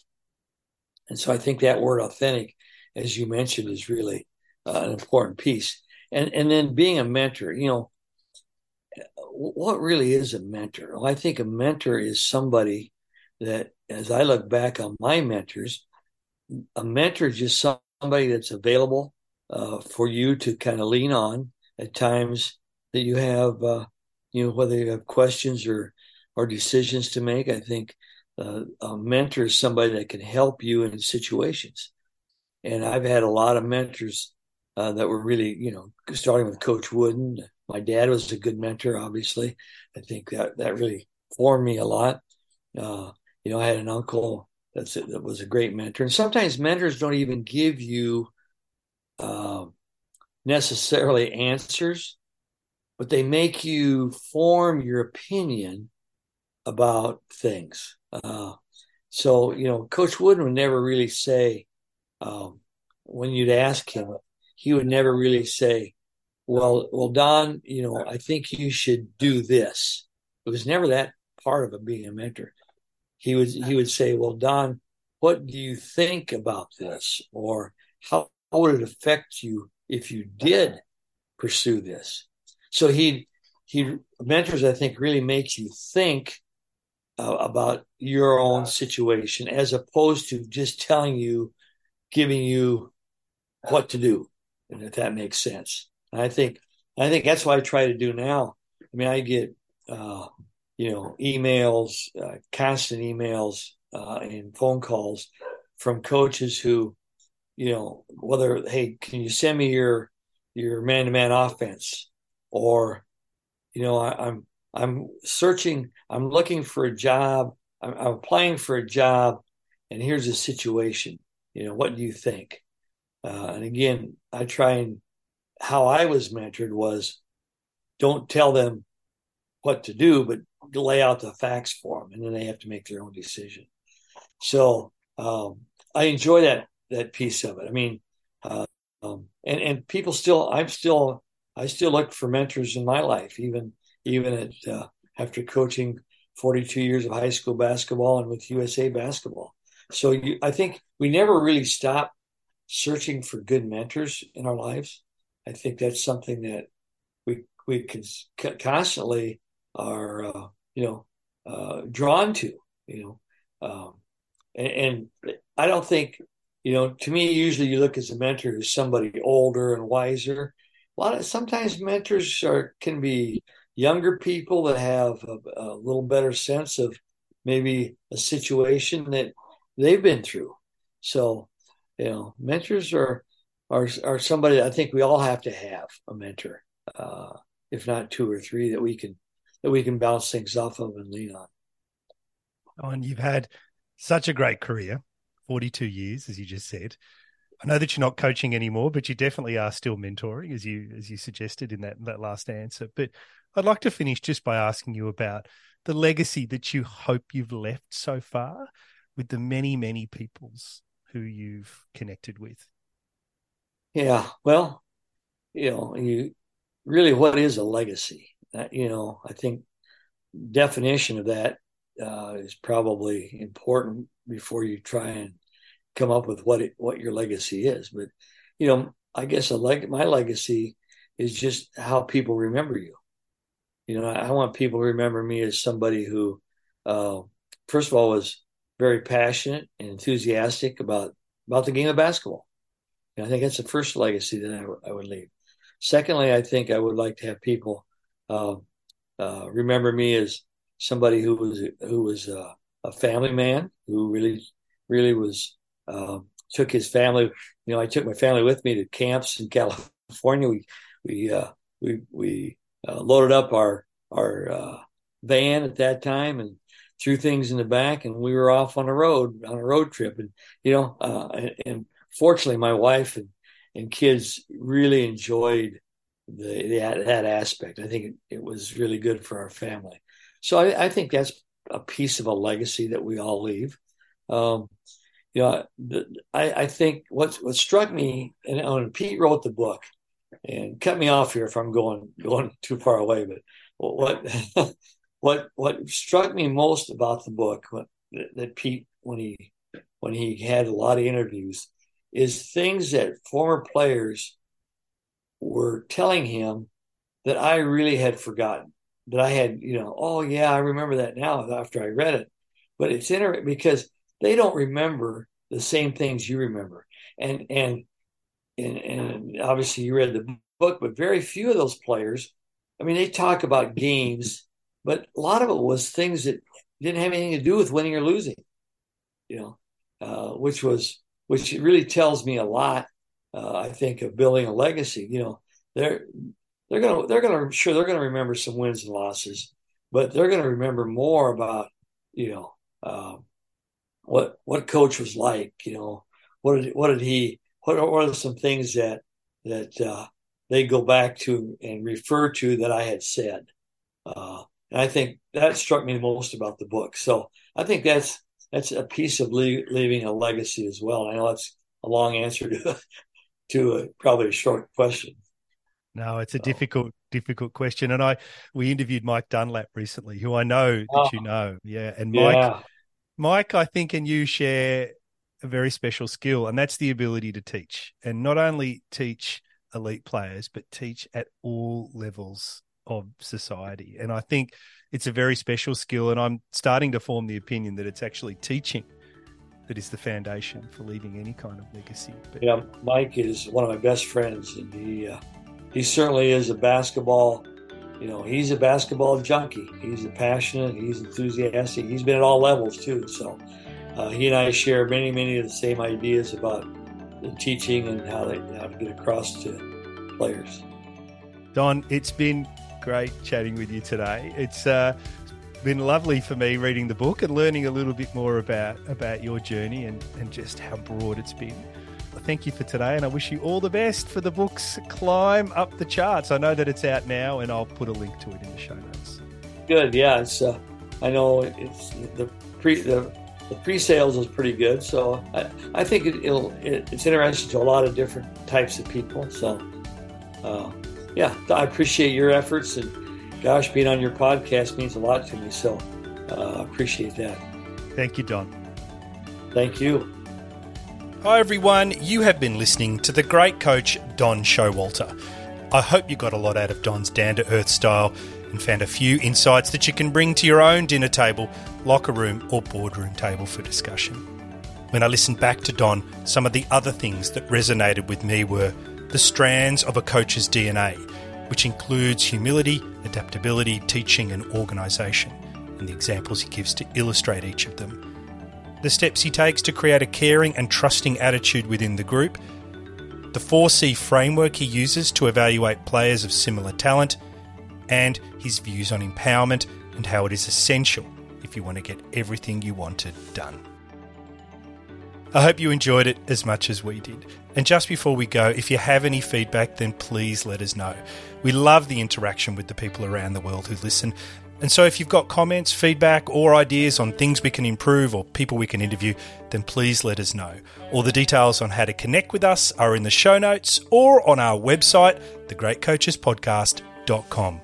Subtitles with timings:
[1.13, 2.55] And so I think that word authentic,
[2.95, 4.25] as you mentioned, is really
[4.65, 5.79] uh, an important piece.
[6.11, 7.91] And and then being a mentor, you know,
[9.29, 10.93] what really is a mentor?
[10.93, 12.93] Well, I think a mentor is somebody
[13.41, 15.85] that, as I look back on my mentors,
[16.75, 19.13] a mentor is just somebody that's available
[19.51, 22.57] uh, for you to kind of lean on at times
[22.93, 23.85] that you have, uh,
[24.31, 25.93] you know, whether you have questions or
[26.35, 27.49] or decisions to make.
[27.49, 27.95] I think
[28.37, 31.91] uh, a mentor is somebody that can help you in situations.
[32.63, 34.33] And I've had a lot of mentors
[34.75, 37.37] uh, that were really, you know, starting with Coach Wooden.
[37.69, 39.55] My dad was a good mentor, obviously.
[39.95, 41.07] I think that that really
[41.37, 42.21] formed me a lot.
[42.77, 43.11] Uh,
[43.43, 46.03] you know, I had an uncle that's that was a great mentor.
[46.03, 48.29] And sometimes mentors don't even give you
[49.19, 49.65] uh,
[50.45, 52.17] necessarily answers,
[52.97, 55.89] but they make you form your opinion
[56.65, 57.97] about things.
[58.13, 58.53] Uh,
[59.09, 61.65] so, you know, Coach Wooden would never really say,
[62.21, 62.59] um,
[63.03, 64.15] when you'd ask him,
[64.55, 65.93] he would never really say,
[66.47, 70.07] well, well, Don, you know, I think you should do this.
[70.45, 72.53] It was never that part of it being a mentor.
[73.17, 74.81] He would he would say, well, Don,
[75.19, 80.25] what do you think about this, or how, how would it affect you if you
[80.25, 80.79] did
[81.37, 82.27] pursue this?
[82.71, 83.27] So he
[83.65, 86.41] he mentors, I think, really makes you think
[87.19, 91.53] uh, about your own situation as opposed to just telling you,
[92.11, 92.91] giving you
[93.69, 94.29] what to do,
[94.69, 95.89] and if that makes sense.
[96.11, 96.59] And I think
[96.97, 98.55] I think that's what I try to do now.
[98.81, 99.55] I mean, I get
[99.89, 100.27] uh,
[100.77, 105.29] you know emails, uh, constant emails, uh, and phone calls
[105.77, 106.95] from coaches who,
[107.55, 110.11] you know, whether hey, can you send me your
[110.55, 112.09] your man to man offense,
[112.51, 113.03] or
[113.73, 118.75] you know, I, I'm I'm searching, I'm looking for a job, I'm, I'm applying for
[118.75, 119.41] a job,
[119.91, 121.19] and here's a situation.
[121.53, 122.61] You know, what do you think?
[123.23, 125.01] Uh, and again, I try and
[125.61, 127.21] how I was mentored was
[127.99, 128.83] don't tell them
[129.61, 130.39] what to do, but
[130.73, 133.65] lay out the facts for them, and then they have to make their own decision.
[134.41, 135.61] So um,
[135.95, 137.67] I enjoy that that piece of it.
[137.67, 138.01] I mean,
[138.43, 138.65] uh,
[139.01, 141.23] um, and and people still, I'm still,
[141.55, 143.73] I still look for mentors in my life, even
[144.05, 144.87] even at uh,
[145.17, 145.99] after coaching
[146.37, 149.53] 42 years of high school basketball and with USA basketball.
[149.91, 152.11] So you, I think we never really stop
[152.67, 155.03] searching for good mentors in our lives.
[155.47, 156.65] I think that's something that
[157.25, 157.87] we we
[158.59, 159.39] constantly
[159.75, 161.05] are uh, you know
[161.45, 162.53] uh, drawn to.
[162.87, 163.19] You
[163.61, 163.93] know, um,
[164.55, 164.67] and,
[165.25, 166.19] and I don't think
[166.63, 166.91] you know.
[167.01, 170.53] To me, usually you look as a mentor who's somebody older and wiser.
[170.97, 173.43] A lot of sometimes mentors are can be
[173.75, 176.97] younger people that have a, a little better sense of
[177.45, 179.33] maybe a situation that
[179.77, 180.53] they've been through.
[181.01, 181.49] So,
[181.97, 183.23] you know, mentors are
[183.69, 186.63] are are somebody I think we all have to have a mentor,
[186.95, 187.33] uh,
[187.71, 189.17] if not two or three that we can
[189.63, 191.47] that we can bounce things off of and lean on.
[192.81, 193.47] Oh, and you've had
[193.97, 195.01] such a great career,
[195.47, 196.95] forty two years, as you just said.
[197.63, 200.89] I know that you're not coaching anymore, but you definitely are still mentoring, as you
[200.97, 202.89] as you suggested in that that last answer.
[202.95, 203.11] But
[203.55, 205.47] I'd like to finish just by asking you about
[205.85, 208.67] the legacy that you hope you've left so far
[209.15, 210.81] with the many, many peoples
[211.11, 212.67] who you've connected with.
[213.93, 214.83] Yeah, well,
[215.53, 216.33] you know, you
[216.85, 218.29] really what is a legacy?
[218.71, 219.61] You know, I think
[220.51, 221.57] definition of that
[222.01, 225.33] uh, is probably important before you try and
[225.95, 227.89] come up with what it, what your legacy is.
[227.89, 228.07] But
[228.57, 230.75] you know, I guess a leg my legacy
[231.17, 232.95] is just how people remember you.
[233.87, 236.41] You know, I want people to remember me as somebody who,
[236.85, 237.21] uh,
[237.67, 238.41] first of all, was
[238.79, 241.15] very passionate and enthusiastic about
[241.47, 242.47] about the game of basketball.
[243.17, 245.29] And I think that's the first legacy that I, would leave.
[245.79, 247.85] Secondly, I think I would like to have people
[248.29, 248.55] uh,
[249.19, 250.41] uh, remember me as
[250.77, 252.53] somebody who was who was uh,
[252.83, 254.41] a family man who really
[254.87, 255.57] really was
[255.87, 257.31] um, took his family.
[257.65, 260.49] You know, I took my family with me to camps in California.
[260.49, 260.65] We
[261.03, 262.57] we uh, we we
[262.87, 264.77] uh, loaded up our our uh,
[265.23, 266.57] van at that time and
[267.01, 269.91] threw things in the back, and we were off on a road on a road
[269.91, 270.19] trip.
[270.19, 270.29] And
[270.63, 273.29] you know, uh, and, and, fortunately, my wife and,
[273.73, 275.79] and kids really enjoyed
[276.27, 277.79] the, the that aspect.
[277.79, 280.01] I think it, it, was really good for our family.
[280.41, 281.31] So I, I, think that's
[281.71, 283.77] a piece of a legacy that we all leave.
[284.29, 284.67] Um,
[285.33, 285.65] you know,
[286.33, 289.81] I, I think what what struck me, and when Pete wrote the book,
[290.47, 293.25] and cut me off here if I'm going going too far away.
[293.25, 293.39] But
[293.77, 294.25] what
[295.19, 297.65] what what struck me most about the book
[298.11, 299.51] that, that Pete when he
[299.99, 301.67] when he had a lot of interviews
[302.11, 304.37] is things that former players
[305.39, 306.67] were telling him
[307.25, 308.73] that I really had forgotten.
[309.07, 312.31] That I had, you know, oh yeah, I remember that now after I read it.
[312.79, 313.89] But it's interesting because
[314.21, 316.85] they don't remember the same things you remember.
[317.17, 317.83] And and
[318.57, 322.33] and, and obviously you read the book, but very few of those players.
[322.79, 324.47] I mean, they talk about games,
[324.83, 326.41] but a lot of it was things that
[326.81, 328.35] didn't have anything to do with winning or losing.
[329.29, 329.57] You know,
[330.01, 332.87] uh, which was which really tells me a lot.
[333.33, 335.07] Uh, I think of building a legacy.
[335.09, 335.39] You know,
[335.75, 336.05] they're
[336.69, 339.53] they're gonna they're gonna sure they're gonna remember some wins and losses,
[339.91, 341.69] but they're gonna remember more about
[342.13, 343.15] you know uh,
[344.03, 345.53] what what coach was like.
[345.65, 346.05] You know,
[346.41, 349.01] what did what did he what are, what are some things that
[349.45, 350.07] that uh,
[350.49, 353.45] they go back to and refer to that I had said.
[354.05, 356.97] Uh, and I think that struck me most about the book.
[356.97, 358.19] So I think that's
[358.51, 361.07] that's a piece of le- leaving a legacy as well.
[361.07, 362.79] I know that's a long answer to
[363.49, 365.15] to a, probably a short question.
[365.95, 366.43] No, it's a so.
[366.43, 367.91] difficult, difficult question.
[367.91, 368.17] And I
[368.53, 371.09] we interviewed Mike Dunlap recently, who I know that oh.
[371.13, 371.57] you know.
[371.63, 371.93] Yeah.
[371.97, 372.59] And Mike yeah.
[373.17, 374.89] Mike, I think and you share
[375.43, 377.93] a very special skill, and that's the ability to teach.
[378.03, 379.41] And not only teach
[379.75, 383.97] elite players, but teach at all levels of society.
[383.99, 384.53] And I think
[384.91, 386.11] it's a very special skill.
[386.11, 388.83] And I'm starting to form the opinion that it's actually teaching
[389.67, 392.13] that is the foundation for leaving any kind of legacy.
[392.31, 395.19] But, yeah, Mike is one of my best friends, and he uh,
[395.73, 397.45] he certainly is a basketball.
[397.99, 399.69] You know, he's a basketball junkie.
[399.79, 400.75] He's a passionate.
[400.75, 401.85] He's enthusiastic.
[401.85, 403.07] He's been at all levels too.
[403.07, 403.39] So
[403.95, 406.65] uh, he and I share many, many of the same ideas about
[407.21, 410.63] the teaching and how they how to get across to players.
[411.53, 412.47] Don, it's been
[412.81, 414.33] great chatting with you today.
[414.35, 414.97] It's uh,
[415.63, 419.23] been lovely for me reading the book and learning a little bit more about about
[419.23, 421.55] your journey and, and just how broad it's been.
[422.25, 425.51] Thank you for today, and I wish you all the best for the book's climb
[425.55, 426.31] up the charts.
[426.31, 428.57] I know that it's out now, and I'll put a link to it in the
[428.57, 429.21] show notes.
[429.67, 430.19] Good, yeah.
[430.19, 430.57] It's uh,
[431.01, 432.29] I know it's the
[432.61, 433.11] pre the
[433.49, 437.57] the pre-sales is pretty good, so I, I think it, will it, it's interesting to
[437.57, 439.29] a lot of different types of people.
[439.29, 439.61] So.
[440.43, 440.71] Uh,
[441.15, 442.91] yeah, I appreciate your efforts and
[443.41, 445.51] gosh, being on your podcast means a lot to me.
[445.51, 445.77] So
[446.29, 447.37] uh, I appreciate that.
[447.95, 448.53] Thank you, Don.
[449.53, 450.11] Thank you.
[451.21, 451.93] Hi, everyone.
[452.01, 455.21] You have been listening to the great coach, Don Showalter.
[455.71, 458.13] I hope you got a lot out of Don's down to earth style
[458.53, 461.49] and found a few insights that you can bring to your own dinner table,
[461.83, 464.15] locker room, or boardroom table for discussion.
[464.91, 468.43] When I listened back to Don, some of the other things that resonated with me
[468.43, 468.71] were
[469.09, 470.95] the strands of a coach's DNA,
[471.49, 475.31] which includes humility, adaptability, teaching, and organisation,
[475.79, 478.09] and the examples he gives to illustrate each of them.
[478.83, 482.37] The steps he takes to create a caring and trusting attitude within the group,
[483.33, 487.17] the 4C framework he uses to evaluate players of similar talent,
[487.89, 491.05] and his views on empowerment and how it is essential
[491.43, 493.59] if you want to get everything you wanted done.
[495.35, 497.25] I hope you enjoyed it as much as we did.
[497.55, 500.95] And just before we go, if you have any feedback, then please let us know.
[501.41, 504.13] We love the interaction with the people around the world who listen.
[504.61, 508.23] And so if you've got comments, feedback, or ideas on things we can improve or
[508.23, 509.15] people we can interview,
[509.49, 510.53] then please let us know.
[510.91, 514.29] All the details on how to connect with us are in the show notes or
[514.29, 517.61] on our website, thegreatcoachespodcast.com.